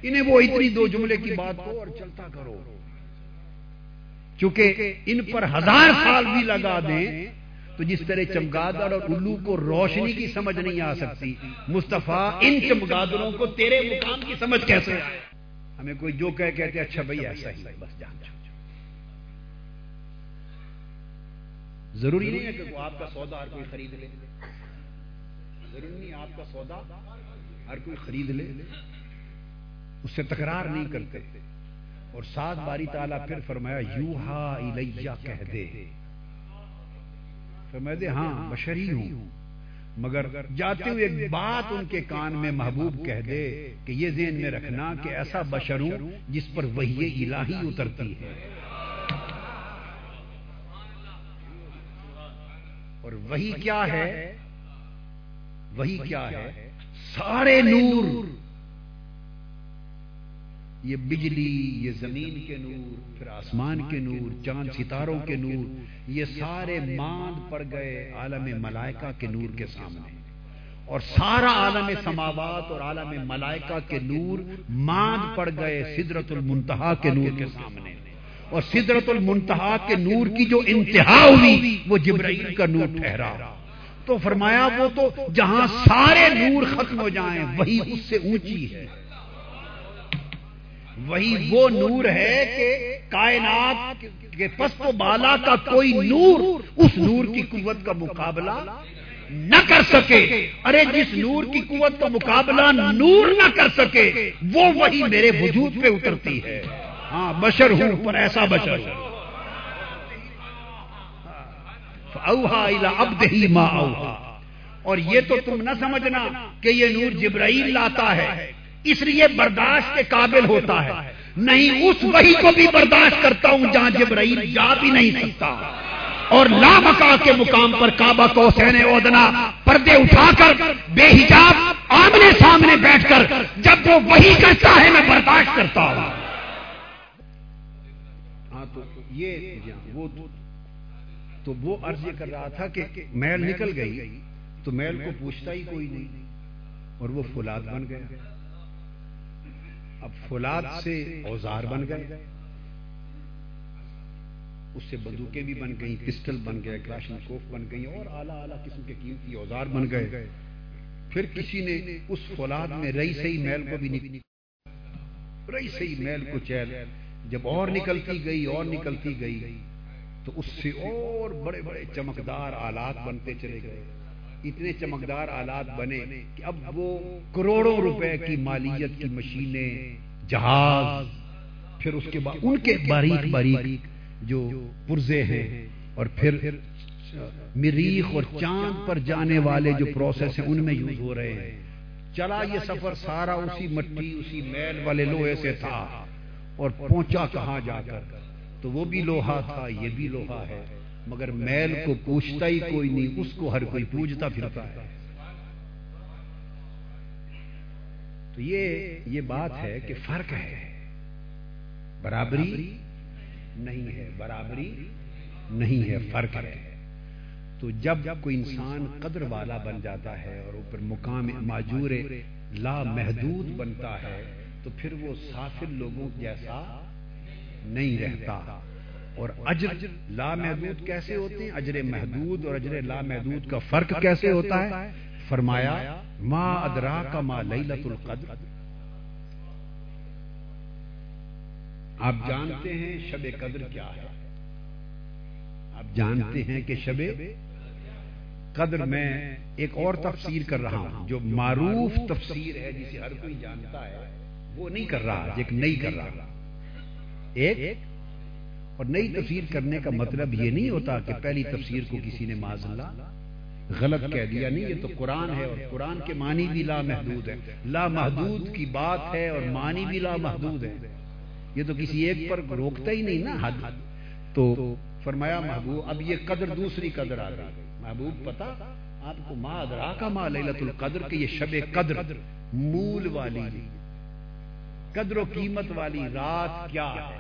انہیں 0.04 0.22
وہ 0.22 0.42
اتنی 0.42 0.70
دو 0.70 0.88
جملے 0.88 1.18
کی 1.18 1.32
بات 1.32 1.56
کو 1.66 1.80
اور 1.80 1.88
چلتا 2.00 2.28
کرو۔ 2.34 2.56
چونکہ 4.40 4.94
ان 5.06 5.22
پر 5.32 5.44
ہزار 5.44 5.90
سال 6.04 6.26
بھی 6.26 6.44
لگا 6.44 6.80
دیں 6.88 7.26
تو 7.78 7.84
جس 7.84 8.00
طرح 8.08 8.24
چمگادڑ 8.34 8.92
اور 8.94 9.02
الو 9.10 9.36
کو 9.46 9.58
روشنی 9.58 10.14
کی 10.14 10.28
سمجھ 10.28 10.58
نہیں 10.60 10.82
آ 10.82 10.94
سکتی 10.96 11.34
مصطفیٰ 11.68 12.30
ان 12.42 12.60
چمگادڑوں 12.70 13.32
کو 13.32 13.46
تیرے 13.46 13.80
مقام 13.90 14.20
کی 14.28 14.34
سمجھ 14.40 14.66
کیسے 14.66 15.00
ہمیں 15.80 15.94
کوئی 16.00 16.14
جو 16.14 16.32
کہہ 16.32 16.52
کہتے 16.56 16.80
اچھا 16.80 17.02
بھائی 17.02 17.26
ایسا 17.26 17.50
ہی 17.50 17.64
بس 17.80 18.00
جان۔ 18.00 18.16
ضروری 21.94 22.30
نہیں 22.32 22.46
ہے 22.48 22.52
کہ 22.52 22.76
آپ 22.78 23.00
کا 23.00 23.06
سودا 23.14 23.42
ہر 23.42 23.48
کوئی 23.48 23.64
خرید 23.72 23.94
لے۔ 23.94 24.08
ضروری 25.72 26.00
نہیں 26.00 26.14
آپ 26.14 26.38
کا 26.38 26.44
سودا 26.52 26.82
ہر 27.68 27.80
کوئی 27.80 27.98
خرید 27.98 28.30
لے۔ 28.30 28.52
اس 30.04 30.12
سے 30.16 30.24
تکرار 30.24 30.66
نہیں 30.66 30.86
کرتے۔ 30.92 31.18
اور 32.14 32.24
سات 32.24 32.58
باری 32.58 32.86
تعالیٰ 32.86 33.28
پھر 33.28 33.40
فرمایا 33.48 33.80
یو 33.80 34.18
ہا 34.18 34.54
الیہ 34.54 35.10
کہہ 35.26 35.44
دے۔ 35.54 35.86
فرمایا 37.72 37.98
دے 38.00 38.08
ہاں 38.08 38.52
بشری 38.52 38.92
ہوں۔ 38.92 39.30
مگر 39.98 40.26
جاتے 40.56 40.90
ہوئے 40.90 41.06
ایک 41.06 41.32
بات 41.32 41.72
ان 41.72 41.86
کے 41.86 42.02
کان 42.02 42.34
میں 42.34 42.52
محبوب 42.52 43.06
کہہ 43.06 43.22
دے 43.26 43.74
کہ 43.86 43.92
یہ 43.92 44.10
ذہن 44.10 44.42
میں 44.42 44.52
رکھنا 44.52 44.94
کہ 45.04 45.10
ایسا 45.10 45.42
بشر 45.50 45.80
ہوں 45.80 46.12
جس 46.30 46.44
پر 46.56 46.64
وہی 46.64 47.26
الہی 47.26 47.68
اترتی 47.68 48.14
ہے۔ 48.14 48.59
اور 53.10 53.18
وہی 53.30 53.52
کیا 53.52 53.88
ہے؟ 53.88 54.38
وہی 55.76 55.98
کیا 55.98 56.32
ہے؟ 56.32 56.72
سارے 57.16 57.62
نور۔ 57.62 58.26
یہ 60.84 60.96
بجلی 60.96 61.80
یہ 61.86 61.92
زمین 62.00 62.46
کے 62.48 62.58
نور 62.58 63.18
پھر 63.18 63.28
آسمان 63.28 63.90
کے 63.90 63.98
نور 64.00 64.46
چاند 64.46 64.70
ستاروں 64.78 65.20
کے 65.20 65.36
نور۔ 65.36 65.66
یہ 66.08 66.26
سارے 66.26 66.80
ماند 66.98 67.52
پڑ 67.52 67.64
گئے 67.72 68.12
عالم 68.16 68.62
ملائکہ 68.62 69.12
کے 69.20 69.28
نور 69.28 69.58
کے 69.58 69.66
سامنے۔ 69.66 70.16
اور 70.86 71.00
سارا 71.00 71.54
عالم 71.54 71.90
سماوات 72.04 72.72
اور 72.72 72.82
عالم 72.82 73.28
ملائکہ 73.28 73.90
کے 73.90 74.00
نور 74.04 74.40
ماند 74.70 75.38
پڑ 75.38 75.50
گئے 75.58 75.98
سدرت 75.98 76.32
المنتہا 76.32 76.94
کے 76.94 77.10
نور 77.10 77.38
کے 77.38 77.46
سامنے۔ 77.46 77.99
اور 78.50 78.62
سدرت 78.74 79.10
المنتہا 79.10 79.78
کے 79.88 79.96
نور 79.96 80.28
کی 80.28 80.46
جو 80.46 80.62
انتہا 80.66 81.26
ہوئی، 81.26 81.78
وہ 81.88 81.98
جبرائیل 81.98 82.54
کا 82.54 82.66
نور 82.66 82.86
ٹھہرا۔ 82.98 83.56
تو 84.06 84.18
فرمایا، 84.18 84.68
وہ 84.78 84.88
تو 84.96 85.32
جہاں 85.34 85.68
سارے 85.68 86.28
نور 86.34 86.64
ختم 86.64 87.00
ہو 87.00 87.10
جائیں، 87.10 87.46
وہی 87.58 87.80
اس 87.88 88.00
سے 88.10 88.16
اونچی 88.16 88.74
ہے۔ 88.74 88.86
وہی 91.08 91.50
وہ 91.50 91.70
نور 91.70 92.06
ہے 92.06 92.54
کہ 92.58 92.98
کائنات 93.12 94.06
کے 94.38 94.48
پست 94.48 94.82
و 94.82 94.92
بالا 94.92 95.36
کا 95.46 95.56
کوئی 95.56 95.94
نور 95.94 96.62
اس 96.78 96.92
نور 96.98 97.26
کی 97.26 97.42
قوت 97.42 97.86
کا 97.86 97.92
مقابلہ 97.92 98.82
نہ 99.30 99.56
کر 99.68 99.82
سکے۔ 99.90 100.48
ارے، 100.66 100.84
جس 100.94 101.14
نور 101.14 101.44
کی 101.44 101.62
قوت 101.62 102.00
کا 102.00 102.08
مقابلہ 102.08 102.92
نور 102.92 103.28
نہ 103.28 103.56
کر 103.56 103.68
سکے، 103.78 104.32
وہ 104.54 104.64
وہی 104.76 105.04
میرے 105.04 105.32
وجود 105.42 105.82
پہ 105.82 105.88
اترتی 105.88 106.44
ہے۔ 106.44 106.62
ہاں 107.12 107.34
بشر 107.40 107.72
ہوں، 107.72 108.06
پر 108.06 108.16
ایسا 108.16 108.46
بشر 108.46 108.78
اوہا 112.26 112.68
اب 112.98 113.22
دہی 113.22 113.48
ماں 113.48 113.68
اوہا 113.68 114.40
اور 114.84 114.98
یہ 114.98 115.22
تو 115.22 115.36
تم 115.46 115.62
نہ 115.62 115.70
سمجھنا 115.80 116.28
کہ 116.62 116.70
یہ 116.70 116.98
نور 116.98 117.12
جبرائیل 117.12 117.74
لاتا 117.74 118.16
ہے، 118.16 118.52
اس 118.84 119.02
لیے 119.02 119.28
برداشت 119.28 119.98
کے 119.98 120.04
قابل 120.04 120.46
ہوتا 120.46 120.86
ہے۔ 120.86 121.12
نہیں، 121.38 121.82
اس 121.82 122.04
وہی 122.04 122.34
کو 122.34 122.52
بھی 122.56 122.68
برداشت 122.74 123.22
کرتا 123.22 123.50
ہوں 123.50 123.74
جہاں 123.74 123.90
جبرائیل 123.90 124.54
جا 124.54 124.74
بھی 124.74 124.90
نہیں 124.90 125.12
سکتا۔ 125.12 125.56
اور 126.28 126.46
لامکا 126.46 127.16
کے 127.24 127.32
مقام 127.32 127.72
پر 127.80 127.90
کعبہ 127.90 128.28
کو 128.34 128.50
سین 128.56 128.76
ادنا 128.76 129.52
پردے 129.64 129.92
اٹھا 129.92 130.30
کر، 130.38 130.54
بے 130.90 131.08
حجاب 131.08 131.74
آمنے 131.88 132.32
سامنے 132.40 132.76
بیٹھ 132.76 133.10
کر، 133.10 133.44
جب 133.58 133.88
وہ 133.88 134.00
وہی 134.06 134.34
کرتا 134.42 134.84
ہے، 134.84 134.90
میں 134.90 135.02
برداشت 135.08 135.56
کرتا 135.56 135.82
ہوں۔ 135.82 136.29
ہاں 138.60 138.66
تو 138.74 138.82
یہ 139.12 139.60
وہ 139.94 140.08
تو 141.44 141.54
وہ 141.62 141.78
عرض 141.82 142.06
یہ 142.06 142.12
کر 142.18 142.28
رہا 142.28 142.48
تھا 142.48 142.68
کہ 142.68 142.84
میل 143.14 143.46
نکل 143.46 143.72
گئی 143.76 144.20
تو 144.64 144.72
میل 144.72 144.98
کو 144.98 145.12
پوچھتا 145.20 145.54
ہی 145.54 145.64
کوئی 145.70 145.88
نہیں 145.88 146.26
اور 146.98 147.10
وہ 147.10 147.24
فولاد 147.34 147.62
بن 147.62 147.86
گیا۔ 147.90 147.98
اب 150.02 150.12
فولاد 150.28 150.62
سے 150.84 151.22
اوزار 151.26 151.64
بن 151.64 151.88
گئے۔ 151.88 152.24
اس 154.76 154.84
سے 154.90 154.98
بندوقیں 154.98 155.44
بھی 155.44 155.54
بن 155.54 155.74
گئی 155.80 155.96
پسٹل 156.06 156.38
بن 156.44 156.60
گئے 156.64 156.80
کلاشن 156.80 157.18
کوف 157.28 157.42
بن 157.52 157.66
گئی 157.72 157.86
اور 157.86 158.06
اعلیٰ 158.06 158.42
اعلیٰ 158.42 158.66
قسم 158.66 158.82
کے 158.88 158.94
قیمتی 159.02 159.34
اوزار 159.34 159.66
بن 159.66 159.92
گئے۔ 159.92 160.26
پھر 161.10 161.26
کسی 161.26 161.66
نے 161.66 161.98
اس 162.10 162.20
فولاد 162.36 162.68
میں 162.68 162.92
رئی 162.92 163.14
سہی 163.14 163.38
میل 163.38 163.64
کو 163.70 163.78
بھی 163.78 163.90
نکل 163.90 164.18
رئی 165.54 165.68
سہی 165.68 165.96
میل 166.00 166.26
کو 166.26 166.40
چیل 166.40 166.74
جب 167.30 167.48
اور 167.48 167.68
نکلتی 167.68 168.24
گئی، 168.26 168.46
اور 168.46 168.66
نکلتی 168.66 169.20
گئی، 169.20 169.56
تو 170.26 170.32
اس 170.36 170.46
سے 170.62 170.70
اور 170.70 171.30
بڑے 171.46 171.62
بڑے 171.62 171.84
چمکدار 171.96 172.54
آلات 172.60 172.96
بنتے 173.06 173.34
چلے 173.42 173.60
گئے۔ 173.64 173.82
اتنے 174.44 174.72
چمکدار 174.74 175.28
آلات 175.32 175.70
بنے 175.78 176.00
کہ 176.36 176.44
اب 176.44 176.56
وہ 176.78 176.98
کروڑوں 177.36 177.76
روپے 177.78 178.16
کی 178.18 178.36
مالیت 178.42 178.92
کی 178.98 179.10
مشینیں، 179.10 179.74
جہاز، 180.30 181.06
پھر 181.80 181.94
اس 181.94 182.08
کے 182.12 182.20
بعد 182.20 182.36
ان 182.42 182.58
کے 182.64 182.78
باریک 182.88 183.30
باریک 183.32 183.88
جو 184.30 184.50
پرزے 184.88 185.22
ہیں، 185.24 185.48
اور 185.96 186.06
پھر 186.16 186.38
مریخ 187.56 188.06
اور 188.14 188.24
چاند 188.40 188.88
پر 188.88 189.00
جانے 189.06 189.40
والے 189.40 189.72
جو 189.80 189.86
پروسیس 189.94 190.40
ہیں، 190.40 190.46
ان 190.48 190.64
میں 190.66 190.74
یوز 190.74 191.00
ہو 191.00 191.16
رہے 191.16 191.34
ہیں۔ 191.34 191.58
چلا 192.16 192.42
یہ 192.54 192.60
سفر 192.68 192.94
سارا 192.96 193.34
اسی 193.36 193.68
مٹی، 193.68 194.12
اسی 194.20 194.42
میل 194.44 194.80
والے 194.86 195.06
لوہے 195.06 195.36
سے 195.36 195.54
تھا۔ 195.60 196.06
اور 196.60 196.70
پہنچا 196.78 197.26
کہاں 197.32 197.60
جا 197.66 197.82
کر۔ 197.82 198.00
تو 198.62 198.72
وہ 198.72 198.86
بھی 198.86 199.02
لوہا 199.02 199.42
تھا، 199.54 199.68
یہ 199.84 199.90
بھی 199.96 200.08
لوہا 200.08 200.44
ہے۔ 200.50 200.66
مگر 201.08 201.32
میل 201.32 201.74
کو 201.86 201.94
پوچھتا 202.06 202.48
ہی 202.48 202.60
کوئی 202.60 202.90
نہیں، 202.90 203.20
اس 203.20 203.28
کو 203.36 203.54
ہر 203.54 203.64
کوئی 203.64 203.84
پوجتا 203.84 204.30
پھرتا 204.30 204.64
ہے۔ 204.64 204.88
تو 208.36 208.42
یہ 208.42 208.96
یہ 209.06 209.22
بات 209.22 209.52
ہے 209.62 209.80
کہ 209.88 209.94
فرق 210.06 210.34
ہے۔ 210.34 210.86
برابری 212.02 212.78
نہیں 213.58 213.96
ہے، 213.96 214.10
برابری 214.18 214.76
نہیں 215.52 215.90
ہے، 215.90 215.98
فرق 216.12 216.36
ہے۔ 216.36 216.76
تو 217.60 217.70
جب 217.70 217.98
کوئی 218.22 218.36
انسان 218.36 218.86
قدر 219.00 219.22
والا 219.22 219.58
بن 219.58 219.80
جاتا 219.84 220.22
ہے 220.22 220.40
اور 220.46 220.54
اوپر 220.54 220.78
مقام 220.82 221.30
معجور 221.42 221.90
لا 222.52 222.84
محدود 222.84 223.46
بنتا 223.58 224.02
ہے 224.02 224.39
تو 224.70 224.76
پھر 224.78 224.94
وہ 224.94 225.14
سافر 225.32 225.66
لوگوں 225.70 226.10
جیسا 226.20 226.82
نہیں 227.66 227.98
رہتا۔ 227.98 228.60
اور 229.16 229.30
اجر 229.46 229.68
لا 230.10 230.36
محدود 230.36 230.86
کیسے 230.86 231.16
ہوتے 231.16 231.44
ہیں؟ 231.44 231.52
اجر 231.52 231.84
محدود 231.84 232.46
اور 232.46 232.56
اجر 232.56 232.82
لا 232.82 233.02
محدود 233.02 233.48
کا 233.50 233.58
فرق 233.58 234.02
کیسے 234.02 234.32
ہوتا 234.32 234.70
ہے؟ 234.70 234.92
فرمایا، 235.28 236.02
ما 236.20 236.54
ادرا 236.54 237.04
کا 237.12 237.22
ما 237.22 237.42
لیلت 237.42 237.86
القدر۔ 237.86 238.34
آپ 242.00 242.14
جانتے 242.28 242.74
ہیں 242.74 243.12
شب 243.12 243.28
قدر 243.40 243.62
کیا 243.72 243.84
ہے؟ 243.84 244.06
آپ 245.74 245.96
جانتے 245.96 246.44
ہیں 246.44 246.62
کہ 246.62 246.76
شب 246.76 247.02
قدر 248.54 248.86
میں 248.86 249.38
ایک 249.56 249.70
اور 249.74 249.94
تفسیر 249.94 250.42
کر 250.48 250.60
رہا 250.60 250.78
ہوں 250.78 251.08
جو 251.08 251.20
معروف 251.20 251.92
تفسیر 252.10 252.56
ہے، 252.56 252.72
جسے 252.72 253.00
ہر 253.00 253.14
کوئی 253.14 253.36
جانتا 253.42 253.88
ہے۔ 253.88 254.29
وہ 254.56 254.70
نہیں 254.70 254.86
کر 254.86 255.02
رہا 255.02 255.34
ایک 255.38 255.54
نئی 255.54 255.76
کر 255.76 255.94
رہا۔ 255.96 256.26
ایک، 257.34 257.58
اور 258.78 258.86
نئی 258.86 259.08
تفسیر 259.08 259.44
کرنے 259.52 259.80
کا 259.84 259.90
مطلب 259.90 260.34
یہ 260.34 260.52
نہیں 260.52 260.70
ہوتا 260.70 261.00
کہ 261.00 261.14
پہلی 261.22 261.44
تفسیر 261.44 261.84
کو 261.90 261.98
کسی 262.06 262.26
نے 262.26 262.34
معذ 262.34 262.66
اللہ 262.66 262.92
غلط 263.82 264.14
کہہ 264.14 264.26
دیا۔ 264.26 264.50
نہیں، 264.50 264.70
یہ 264.70 264.74
تو 264.82 264.88
قرآن 264.98 265.30
ہے 265.38 265.44
اور 265.44 265.58
قرآن 265.72 266.00
کے 266.06 266.14
معنی 266.14 266.48
بھی 266.48 266.64
لا 266.64 266.82
محدود 266.82 267.30
ہے 267.30 267.36
لا 267.66 267.88
محدود 267.88 268.56
کی 268.56 268.66
بات 268.66 269.00
ہے 269.14 269.30
اور 269.30 269.42
معنی 269.42 269.86
بھی 269.86 270.00
لا 270.00 270.16
محدود 270.16 270.64
ہے 270.64 270.76
یہ 271.56 271.64
تو 271.68 271.74
کسی 271.78 272.04
ایک 272.04 272.30
پر 272.30 272.40
روکتا 272.58 272.92
ہی 272.92 273.02
نہیں 273.02 273.20
نا 273.20 273.36
حد۔ 273.42 273.64
تو 274.36 274.76
فرمایا، 275.04 275.40
محبوب، 275.40 275.90
اب 275.90 276.02
یہ 276.02 276.16
قدر 276.26 276.46
دوسری 276.58 276.90
قدر 276.90 277.20
آ 277.20 277.30
رہی 277.30 277.62
محبوب 277.82 278.26
پتا 278.26 278.54
آپ 279.04 279.30
کو 279.30 279.36
ما 279.36 279.62
ادرا 279.62 279.94
کا 280.00 280.08
ما 280.08 280.28
لیلت 280.28 280.62
القدر 280.62 281.10
کہ 281.10 281.16
یہ 281.16 281.28
شب 281.28 281.56
قدر، 281.74 281.96
مول 282.54 283.08
والی۔ 283.08 283.40
قدر 284.94 285.18
و 285.18 285.24
قیمت 285.34 285.66
والی 285.76 286.04
رات 286.14 286.72
کیا 286.72 286.94
ہے؟ 286.94 287.18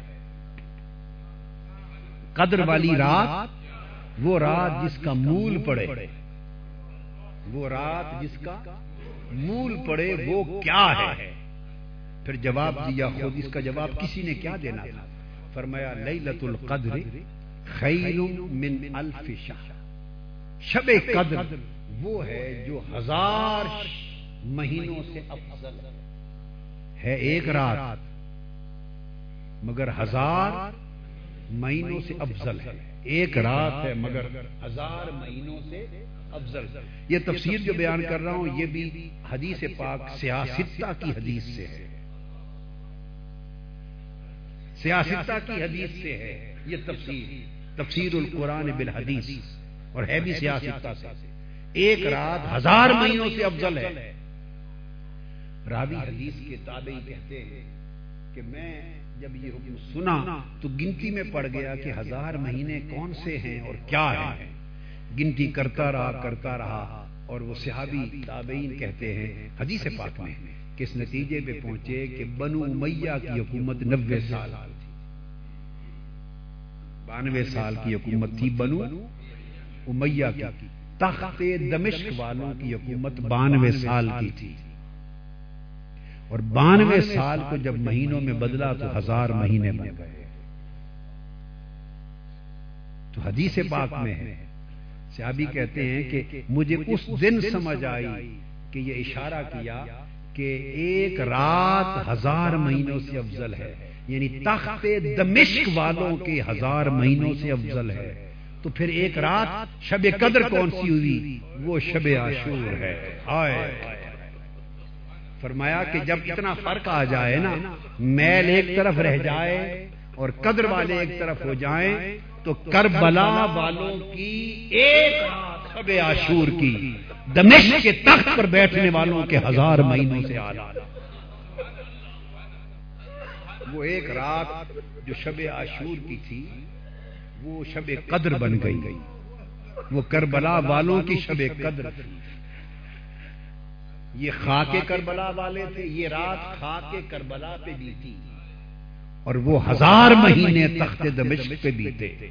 قدر 2.33 2.67
والی 2.67 2.95
رات؟ 2.95 3.47
وہ 4.21 4.39
رات 4.39 4.83
جس 4.83 4.97
کا 4.97 5.13
مول 5.13 5.61
پڑے۔ 5.61 5.87
وہ 7.51 7.69
رات 7.69 8.21
جس 8.21 8.37
کا 8.41 8.63
مول 9.31 9.77
پڑے 9.87 10.15
وہ 10.25 10.61
کیا 10.61 11.15
ہے؟ 11.17 11.31
پھر 12.25 12.35
جواب 12.35 12.75
دیا 12.87 13.09
خود 13.09 13.33
اس 13.35 13.51
کا 13.51 13.59
جواب 13.59 13.89
کسی 14.01 14.21
نے 14.21 14.33
کیا 14.33 14.55
دینا 14.61 14.85
تھا؟ 14.85 15.05
فرمایا 15.53 15.93
لیلت 15.93 16.43
القدر 16.43 16.97
خیر 17.79 18.21
من 18.51 18.77
الف 18.93 19.31
شہر۔ 19.47 19.71
شب 20.61 20.91
قدر 21.13 21.55
وہ 22.01 22.25
ہے 22.25 22.63
جو 22.67 22.81
ہزار 22.97 23.65
مہینوں 24.43 25.13
سے 25.13 25.21
افضل 25.29 25.79
ہے۔ 25.83 25.98
ایک 27.03 27.49
رات۔ 27.49 27.97
مگر 29.65 29.87
ہزار 29.87 30.71
مہینوں 31.49 31.99
سے 32.07 32.13
افضل 32.19 32.59
ہے۔ 32.59 33.01
ایک 33.03 33.37
رات 33.37 33.85
ہے 33.85 33.93
مگر 33.93 34.21
ہزار 34.65 35.11
مہینوں 35.11 35.59
سے 35.69 35.85
افضل۔ 36.31 36.65
یہ 37.09 37.19
تفسیر 37.25 37.59
جو 37.61 37.73
بیان 37.73 38.01
کر 38.01 38.21
رہا 38.21 38.31
ہوں، 38.31 38.59
یہ 38.59 38.65
بھی 38.65 39.09
حدیث 39.31 39.63
پاک 39.77 40.01
سیاستہ 40.19 40.85
کی 40.99 41.11
حدیث 41.11 41.43
سے 41.43 41.67
ہے۔ 41.67 41.89
سیاستہ 44.75 45.31
کی 45.45 45.63
حدیث 45.63 45.89
سے 46.01 46.17
ہے 46.17 46.55
یہ 46.65 46.77
تفسیر۔ 46.85 47.59
تفسیر 47.75 48.15
القرآن 48.15 48.71
بالحدیث۔ 48.71 49.29
اور 49.93 50.03
ہے 50.07 50.19
بھی 50.19 50.33
سیاستہ 50.33 50.93
سے۔ 50.99 51.07
ایک 51.73 52.05
رات 52.05 52.57
ہزار 52.57 52.89
مہینوں 52.89 53.29
سے 53.37 53.43
افضل 53.43 53.77
ہے۔ 53.77 54.13
راوی 55.69 55.95
حدیث 55.95 56.49
کے 56.49 56.55
تابعی 56.65 56.99
کہتے 57.07 57.43
ہیں 57.43 57.79
کہ 58.35 58.41
میں 58.41 58.99
جب 59.19 59.35
یہ 59.35 59.49
حکم 59.49 59.75
سنا 59.93 60.37
تو 60.61 60.69
گنتی 60.69 61.11
میں 61.11 61.23
پڑ 61.31 61.47
گیا 61.53 61.75
کہ 61.75 61.91
ہزار 61.97 62.33
مہینے 62.33 62.79
کون 62.89 63.13
سے 63.23 63.37
ہیں 63.37 63.61
اور 63.61 63.75
کیا 63.87 64.35
ہیں۔ 64.39 64.49
گنتی 65.19 65.47
کرتا 65.47 65.91
رہا 65.91 66.11
کرتا 66.23 66.57
رہا 66.57 67.07
اور 67.25 67.41
وہ 67.41 67.53
صحابی 67.53 68.21
تابعین 68.25 68.77
کہتے 68.77 69.13
ہیں، 69.13 69.49
حدیث 69.59 69.87
پاک 69.97 70.19
میں 70.19 70.35
کس 70.77 70.95
نتیجے 70.95 71.39
پہ 71.45 71.59
پہنچے 71.63 72.07
کہ 72.07 72.23
بنو 72.37 72.63
امیہ 72.63 73.11
کی 73.21 73.39
حکومت 73.39 73.83
نبے 73.83 74.19
سال 74.19 74.51
تھی۔ 74.51 74.91
بانوے 77.05 77.43
سال 77.43 77.75
کی 77.83 77.93
حکومت 77.93 78.29
تھی 78.37 78.49
بنو 78.49 78.83
امیہ 79.87 80.25
کی، 80.35 80.67
تخت 80.97 81.43
دمشق 81.71 82.19
والوں 82.19 82.53
کی 82.59 82.73
حکومت 82.73 83.19
بانوے 83.19 83.71
سال 83.71 84.09
کی 84.19 84.29
تھی۔ 84.35 84.55
اور 86.29 86.39
بانوے 86.39 87.01
سال 87.01 87.39
کو 87.49 87.55
جب 87.57 87.77
مہینوں 87.77 88.21
میں 88.21 88.33
بدلا 88.33 88.73
تو 88.73 88.97
ہزار 88.97 89.29
مہینے 89.29 89.71
بن 89.71 89.87
گئے۔ 89.97 90.25
تو 93.15 93.21
حدیث 93.21 93.59
پاک 93.69 93.93
میں 94.03 94.15
ہے۔ 94.15 94.45
صحابی 95.17 95.45
کہتے 95.45 95.85
ہیں 95.85 96.03
کہ 96.11 96.41
مجھے 96.49 96.75
اس 96.87 97.21
دن 97.21 97.41
سمجھ 97.41 97.85
آئی 97.85 98.39
کہ 98.71 98.79
یہ 98.79 98.93
اشارہ 98.93 99.43
کیا 99.43 99.85
کہ 100.33 100.71
ایک 100.75 101.19
رات 101.19 102.09
ہزار 102.09 102.53
مہینوں 102.53 102.99
سے 102.99 103.17
افضل 103.17 103.53
ہے۔ 103.53 103.73
یعنی 104.07 104.27
تخت 104.45 104.85
دمشق 105.17 105.69
والوں 105.73 106.17
کے 106.17 106.41
ہزار 106.41 106.85
مہینوں 106.85 107.33
سے 107.41 107.51
افضل 107.51 107.91
ہے۔ 107.91 108.31
تو 108.61 108.69
پھر 108.69 108.87
ایک 108.87 109.17
رات 109.17 109.83
شب 109.83 110.07
قدر 110.19 110.41
کون 110.49 110.69
سی 110.71 110.89
ہوئی؟ 110.89 111.39
وہ 111.63 111.79
شب 111.79 112.07
عاشور 112.21 112.73
ہے۔ 112.73 113.19
آئے 113.25 113.98
فرمایا 115.41 115.83
کہ 115.83 115.99
جب 115.99 116.17
اتنا 116.25 116.53
فرق 116.53 116.87
آ 116.87 117.03
جائے 117.03 117.35
نا 117.35 117.55
میل 117.99 118.49
ایک 118.49 118.75
طرف 118.75 118.97
رہ 118.97 119.17
جائے 119.17 119.87
اور 120.15 120.29
قدر 120.29 120.65
والے 120.65 120.99
ایک 120.99 121.19
طرف 121.19 121.45
ہو 121.45 121.53
جائیں 121.53 122.17
تو 122.43 122.53
کربلا 122.53 123.45
والوں 123.45 124.13
کی 124.13 124.67
ایک 124.71 125.13
سب 125.73 125.91
آشور 126.03 126.47
کی 126.59 126.97
دمشق 127.35 127.83
کے 127.83 127.91
تخت 127.91 128.37
پر 128.37 128.45
بیٹھنے 128.45 128.89
والوں 128.89 129.23
کے 129.23 129.37
ہزار 129.37 129.79
مہینوں 129.79 130.21
سے 130.27 130.37
آ 130.37 130.51
وہ 133.73 133.83
ایک 133.83 134.11
رات 134.11 134.73
جو 135.07 135.13
شب 135.23 135.41
عاشور 135.53 136.07
کی 136.07 136.17
تھی 136.27 136.45
وہ 137.43 137.63
شب 137.73 137.91
قدر 138.07 138.33
بن 138.33 138.57
گئی۔ 138.63 138.79
گئی۔ 138.83 138.97
وہ 139.91 140.01
کربلا 140.01 140.59
والوں 140.59 141.01
کی 141.01 141.15
شب 141.15 141.41
قدر 141.57 141.89
تھی۔ 141.89 142.28
یہ 144.15 144.31
خاک 144.43 144.75
کربلا 144.87 145.29
والے 145.29 145.65
تھے 145.75 145.85
یہ 145.85 146.07
رات 146.07 146.59
خاک 146.59 146.95
کربلا 147.09 147.55
پہ 147.65 147.71
بیتی۔ 147.79 148.15
اور 149.23 149.35
وہ 149.35 149.69
ہزار 149.69 150.11
مہینے 150.11 150.67
تخت 150.67 151.03
دمشق 151.17 151.53
پہ 151.61 151.71
بیتے۔ 151.71 152.27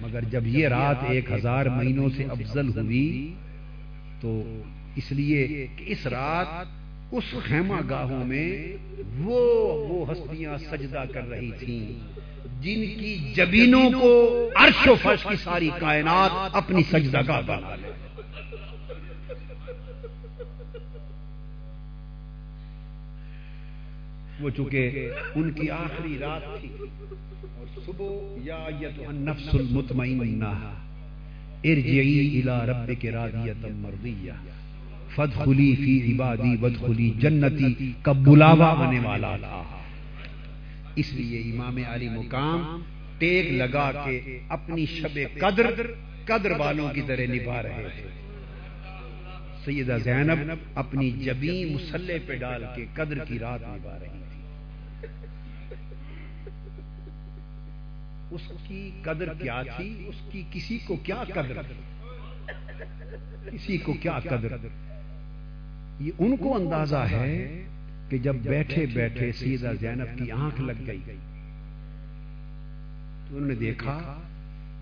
مگر 0.00 0.20
جب 0.24 0.46
یہ 0.46 0.68
رات 0.68 0.96
ایک 1.08 1.32
ہزار 1.32 1.66
مہینوں 1.66 2.08
سے 2.16 2.24
افضل 2.24 2.78
ہوئی 2.78 3.34
تو 4.20 4.62
اس 4.96 5.12
لیے 5.12 5.66
کہ 5.76 5.84
اس 5.86 6.06
رات 6.06 6.66
اس 7.12 7.34
خیمہ 7.44 7.74
گاہوں 7.90 8.24
میں 8.24 8.76
وہ 9.18 9.40
وہ 9.88 10.12
ہستیاں 10.12 10.56
سجدہ 10.56 11.02
کر 11.14 11.28
رہی 11.28 11.50
تھیں۔ 11.50 12.08
جن 12.60 13.00
کی 13.00 13.32
جبینوں 13.36 13.90
کو 14.00 14.48
عرش 14.56 14.88
و 14.88 14.94
فرش 15.02 15.22
کی 15.22 15.36
ساری 15.36 15.70
کائنات 15.80 16.56
اپنی 16.56 16.82
سجدہ 16.82 17.20
گاہ 17.28 17.40
بنا 17.46 17.74
لے۔ 17.76 18.07
وہ 24.40 24.50
چونکہ 24.50 25.10
ان 25.34 25.52
کی 25.52 25.70
آخری 25.70 26.18
رات 26.20 26.60
تھی۔ 26.60 26.68
اور 27.56 27.80
صبح 27.86 28.38
یا 28.44 28.64
النفس 29.08 29.54
المطمئنہ، 29.54 30.74
ارجعی 31.64 32.40
الى 32.40 32.70
ربک 32.70 33.06
راضیتا 33.06 33.68
مرضیہ۔ 33.70 34.32
فدخلی 35.14 35.76
فی 35.76 36.12
عبادی 36.12 36.56
ودخلی 36.62 37.10
جنتی 37.18 37.92
کا 38.02 38.12
بلاوا 38.12 38.86
آنے 38.86 39.00
والا 39.00 39.36
تھا۔ 39.36 39.78
اس 40.96 41.12
لیے 41.12 41.52
امام 41.52 41.78
علی 41.88 42.08
مقام 42.08 42.82
ٹیک 43.18 43.52
لگا 43.52 43.92
کے 44.04 44.38
اپنی 44.48 44.86
شب 44.86 45.18
قدر 45.38 45.66
قدر 46.24 46.50
والوں 46.58 46.94
کی 46.94 47.02
طرح 47.06 47.24
نبھا 47.28 47.62
رہے 47.62 47.86
تھے۔ 48.02 48.08
سیدہ 49.64 49.96
زینب 50.04 50.52
اپنی 50.74 51.10
جبی 51.10 51.64
مسلح 51.74 52.14
پہ 52.26 52.36
ڈال 52.36 52.64
کے 52.76 52.86
قدر 52.94 53.24
کی 53.24 53.38
رات 53.38 53.60
نبھا 53.62 53.98
رہی 54.02 54.27
اس 58.30 58.52
کی 58.68 58.90
قدر 59.02 59.34
کیا 59.34 59.62
تھی؟ 59.76 60.04
اس 60.08 60.14
کی 60.32 60.42
کسی 60.50 60.78
کو 60.78 60.96
کیا 60.96 61.24
قدر؟ 61.34 61.62
کسی 63.50 63.78
کو 63.78 63.92
کیا 63.92 64.18
قدر؟ 64.20 64.56
یہ 66.00 66.10
ان 66.18 66.36
کو 66.36 66.56
اندازہ 66.56 66.96
ہے 66.96 67.64
کہ 68.08 68.18
جب 68.18 68.34
بیٹھے 68.34 68.86
بیٹھے 68.86 69.32
سیدہ 69.32 69.72
زینب 69.80 70.18
کی 70.18 70.30
آنکھ 70.30 70.60
لگ 70.60 70.72
گئی، 70.86 71.00
تو 73.28 73.36
انہوں 73.36 73.48
نے 73.48 73.54
دیکھا 73.54 74.20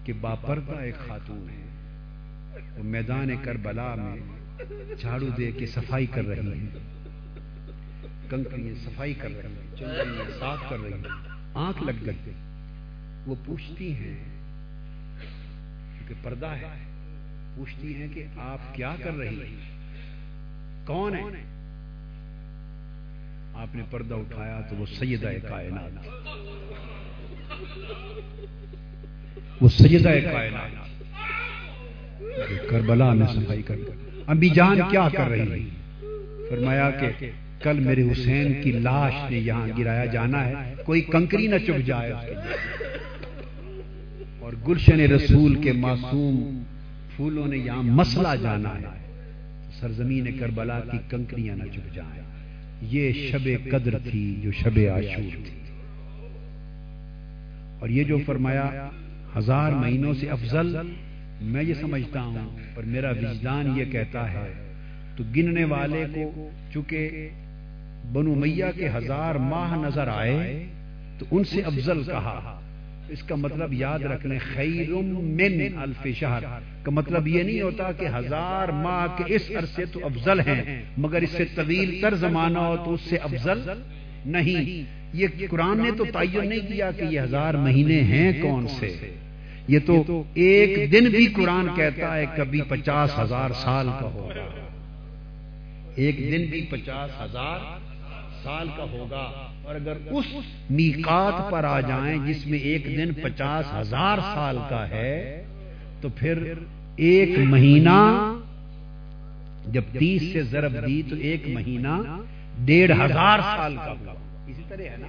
کہ 0.05 0.12
باپردہ 0.12 0.72
ایک 0.72 0.94
خاتون 1.07 1.47
ہے۔ 1.51 1.66
وہ 2.78 2.84
میدان 2.84 3.28
کربلا 3.42 3.94
میں 3.94 4.16
جھاڑو 5.01 5.28
دے 5.28 5.53
کے 5.53 5.66
صفائی 5.66 6.07
کر 6.07 6.24
رہی 6.26 6.38
ہے 6.38 6.78
کنکریاں 8.30 8.74
صفائی 8.84 9.14
کر 9.14 9.28
رہی 9.28 9.53
ہیں 9.53 9.76
چل 9.78 9.90
رہی 9.90 10.18
ہیں 10.18 10.38
صاف 10.40 10.59
کر 10.70 10.78
رہی 10.78 10.92
ہیں۔ 10.92 11.03
آنکھ 11.55 11.82
لگ 11.82 12.07
گئی۔ 12.07 12.32
وہ 13.27 13.35
پوچھتی 13.47 13.93
ہیں 13.93 14.16
کیونکہ 15.99 16.14
پردہ 16.22 16.47
ہے، 16.47 16.79
پوچھتی 17.57 17.95
ہیں 17.95 18.09
کہ 18.14 18.24
آپ 18.39 18.74
کیا 18.74 18.95
کر 19.03 19.14
رہی 19.14 19.41
ہیں؟ 19.41 19.57
کون 20.87 21.14
ہے 21.14 21.45
آپ 23.55 23.74
نے 23.74 23.83
پردہ 23.91 24.14
اٹھایا 24.14 24.61
تو 24.61 24.77
وہ 24.77 24.87
سیدہ 24.87 25.29
کائنات۔ 25.49 26.07
وہ 29.61 29.68
سیدہ 29.68 30.09
کائنات۔ 30.09 30.70
کربلا 32.70 33.12
میں 33.12 33.27
صفائی 33.27 33.62
کر 33.62 33.74
ابھی 34.27 34.49
جان 34.49 34.79
کیا 34.91 35.09
کر 35.16 35.29
رہی 35.29 35.68
فرمایا 36.51 36.91
کہ 36.91 37.31
کل 37.62 37.81
میرے 37.81 38.03
حسین 38.12 38.62
کی 38.62 38.72
لاش 38.72 39.31
نے 39.31 39.39
یہاں 39.39 39.68
گرایا 39.79 40.05
جانا 40.05 40.45
ہے، 40.47 40.74
کوئی 40.85 41.01
کنکری 41.01 41.47
نہ 41.47 41.59
چپ 41.59 41.87
جائے 41.87 42.12
اور 44.47 44.55
گلشن 44.68 45.01
رسول 45.01 45.55
کے 45.55 45.72
معصوم 45.72 46.62
پھولوں 47.16 47.47
نے 47.47 47.59
یہاں 47.59 47.82
مسئلہ 47.82 48.28
جانا 48.42 48.70
ہے۔ 48.70 49.22
سرزمین 49.80 50.38
کربلا 50.38 50.80
کی 50.80 50.99
کنکریاں 51.11 51.57
نہ 51.57 51.64
چپ 51.64 51.94
جائیں۔ 51.94 52.22
یہ 52.82 53.12
شب 53.12 53.49
قدر 53.70 53.99
تھی 54.11 54.40
جو 54.42 54.51
شب 54.53 54.78
عاشور 54.94 55.36
تھی۔ 55.44 55.61
اور 57.80 57.88
یہ 57.88 58.05
جو 58.05 58.18
فرمایا، 58.26 58.88
ہزار 59.36 59.72
مہینوں 59.72 60.14
سے 60.14 60.30
افضل، 60.30 60.76
میں 61.40 61.62
یہ 61.62 61.74
سمجھتا 61.74 62.22
ہوں 62.22 62.57
اور 62.76 62.84
میرا 62.84 63.11
وجدان 63.11 63.72
یہ 63.76 63.84
کہتا 63.84 64.32
ہے، 64.32 64.72
تو 65.16 65.24
گننے 65.36 65.64
والے 65.64 66.07
کو 66.14 66.51
چونکہ 66.72 67.28
بنو 68.12 68.34
میاں 68.34 68.78
کے 68.78 68.88
ہزار 68.88 69.34
ماہ 69.34 69.86
نظر 69.86 70.09
آئے، 70.09 70.66
تو 71.18 71.26
ان 71.30 71.44
سے 71.44 71.61
افضل 71.61 72.03
کہا۔ 72.05 72.61
اس 73.09 73.22
کا 73.22 73.34
مطلب 73.34 73.72
یاد 73.72 73.98
رکھ 73.98 74.26
لیں 74.26 74.38
خیر 74.54 74.90
من 74.90 75.78
الف 75.78 76.07
شہر 76.18 76.44
کا 76.82 76.90
مطلب 76.90 77.28
یہ 77.28 77.42
نہیں 77.42 77.61
ہوتا 77.61 77.92
کہ 77.92 78.07
ہزار 78.07 78.68
ماہ 78.68 79.07
کے 79.16 79.34
اس 79.34 79.50
عرصے 79.59 79.84
تو 79.84 80.00
افضل 80.04 80.40
ہیں 80.40 80.82
مگر 80.96 81.22
اس 81.22 81.30
سے 81.30 81.44
طویل 81.54 82.02
تر 82.02 82.14
زمانہ 82.14 82.59
ہو 82.59 82.76
تو 82.76 82.94
اس 82.94 83.00
سے 83.00 83.16
افضل 83.16 83.72
نہیں۔ 84.26 84.84
یہ 85.12 85.26
قرآن 85.50 85.78
نے 85.78 85.90
تو 85.96 86.04
تعین 86.12 86.48
نہیں 86.48 86.68
کیا 86.68 86.90
کہ 86.90 87.02
یہ 87.02 87.20
ہزار 87.20 87.54
مہینے 87.54 88.00
ہیں 88.00 88.42
کون 88.42 88.66
سے؟ 88.68 89.14
یہ 89.68 89.78
تو 89.86 90.22
ایک 90.34 90.92
دن 90.92 91.04
بھی 91.04 91.26
قرآن 91.26 91.66
کہتا 91.76 92.16
ہے 92.16 92.24
کبھی 92.36 92.61
پچاس 92.68 93.18
ہزار 93.18 93.50
سال 93.50 93.86
کا 94.00 94.11
ہوگا۔ 94.14 94.57
ایک 95.96 96.18
دن 96.18 96.46
بھی 96.50 96.66
پچاس 96.70 97.11
ہزار 97.20 97.86
سال 98.47 98.68
کا 98.76 98.82
ہوگا 98.82 99.49
اور 99.64 99.74
اگر 99.74 99.92
اس 100.11 100.26
میقات 100.70 101.51
پر 101.51 101.64
آ 101.64 101.80
جائیں 101.80 102.18
جس 102.26 102.47
میں 102.47 102.59
ایک 102.59 102.84
دن 102.86 103.14
پچاس 103.22 103.74
ہزار 103.74 104.18
سال 104.18 104.59
کا 104.70 104.88
ہے، 104.88 105.44
تو 106.01 106.09
پھر 106.09 106.53
ایک 106.97 107.38
مہینہ، 107.38 108.32
جب 109.66 109.82
تیس 109.99 110.22
سے 110.32 110.42
ضرب 110.42 110.86
دی 110.86 111.03
تو 111.11 111.16
ایک 111.16 111.49
مہینہ 111.49 111.94
ڈیڑھ 112.64 112.92
ہزار 112.92 113.38
سال 113.38 113.76
کا 113.76 113.90
ہوا۔ 113.90 114.14
اسی 114.47 114.62
طرح 114.68 114.82
ہے 114.82 114.97
نا؟ 114.97 115.07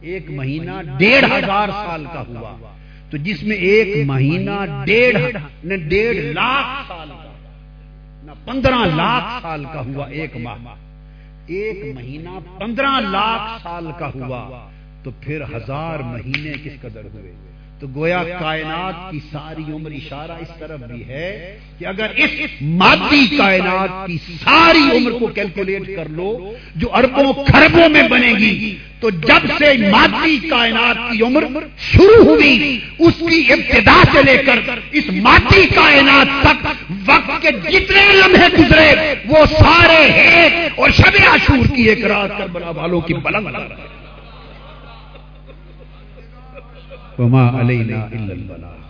ایک 0.00 0.30
مہینہ 0.30 0.70
ڈیڑھ 0.98 1.24
ہزار 1.24 1.68
سال 1.68 2.04
کا 2.12 2.24
ہوا۔ 2.28 2.72
تو 3.10 3.16
جس 3.16 3.42
میں 3.42 3.56
ایک 3.56 4.06
مہینہ 4.06 4.84
ڈیڑھ 4.86 5.18
ڈیڑھ 5.88 6.16
لاکھ 6.16 6.88
سال 6.88 7.08
کا، 7.08 7.32
نہ 8.24 8.32
پندرہ 8.44 8.84
لاکھ 8.96 9.42
سال 9.42 9.64
کا 9.72 9.80
ہوا 9.80 10.06
ایک 10.06 10.36
ماہ۔ 10.36 10.91
ایک 11.52 11.96
مہینہ 11.96 12.38
پندرہ 12.58 13.00
لاکھ 13.00 13.62
سال 13.62 13.86
کا 13.98 14.10
ہوا 14.14 14.68
تو 15.04 15.10
پھر 15.20 15.42
ہزار 15.54 15.98
مہینے 15.98 16.52
کس 16.64 16.80
قدر 16.80 17.04
ہوئے؟ 17.04 17.32
تو 17.82 17.88
گویا 17.94 18.22
کائنات 18.30 19.10
کی 19.10 19.18
ساری 19.30 19.62
عمر 19.68 19.90
اشارہ 19.92 20.32
اس 20.32 20.50
طرف 20.58 20.80
بھی 20.80 21.02
ہے 21.04 21.30
کہ 21.78 21.86
اگر 21.86 22.10
اس 22.16 22.50
مادی 22.74 23.24
کائنات 23.28 23.90
کی 24.06 24.16
ساری 24.34 24.82
عمر 24.92 25.18
کو 25.20 25.26
کیلکولیٹ 25.34 25.88
کر 25.96 26.08
لو 26.10 26.28
جو 26.74 26.92
اربوں 26.94 27.32
خربوں 27.44 27.88
میں 27.88 28.02
بنے 28.08 28.32
گی 28.38 28.76
تو 29.00 29.10
جب 29.10 29.50
سے 29.58 29.72
مادی 29.88 30.38
کائنات 30.48 30.96
کی 31.10 31.22
عمر 31.22 31.44
شروع 31.86 32.22
ہوئی 32.24 32.78
اس 32.98 33.18
کی 33.20 33.42
ابتدا 33.52 34.00
سے 34.12 34.22
لے 34.22 34.36
کر 34.42 34.60
اس 34.92 35.08
مادی 35.22 35.66
کائنات 35.74 36.40
تک 36.42 36.66
وقت 37.06 37.42
کے 37.42 37.52
جتنے 37.62 38.10
لمحے 38.14 38.48
گزرے 38.58 38.90
وہ 39.26 39.44
سارے 39.52 40.02
ہیں 40.12 40.68
اور 40.76 40.90
شب 40.98 41.24
عاشور 41.26 41.74
کی 41.74 41.88
ایک 41.88 42.04
رات 42.06 42.38
کر 42.38 42.46
بنا 42.52 42.70
والوں 42.72 43.00
کی 43.00 43.14
بلند 43.22 43.56
وما 47.18 47.50
علینا 47.50 48.06
الا 48.06 48.32
البلاغ. 48.32 48.81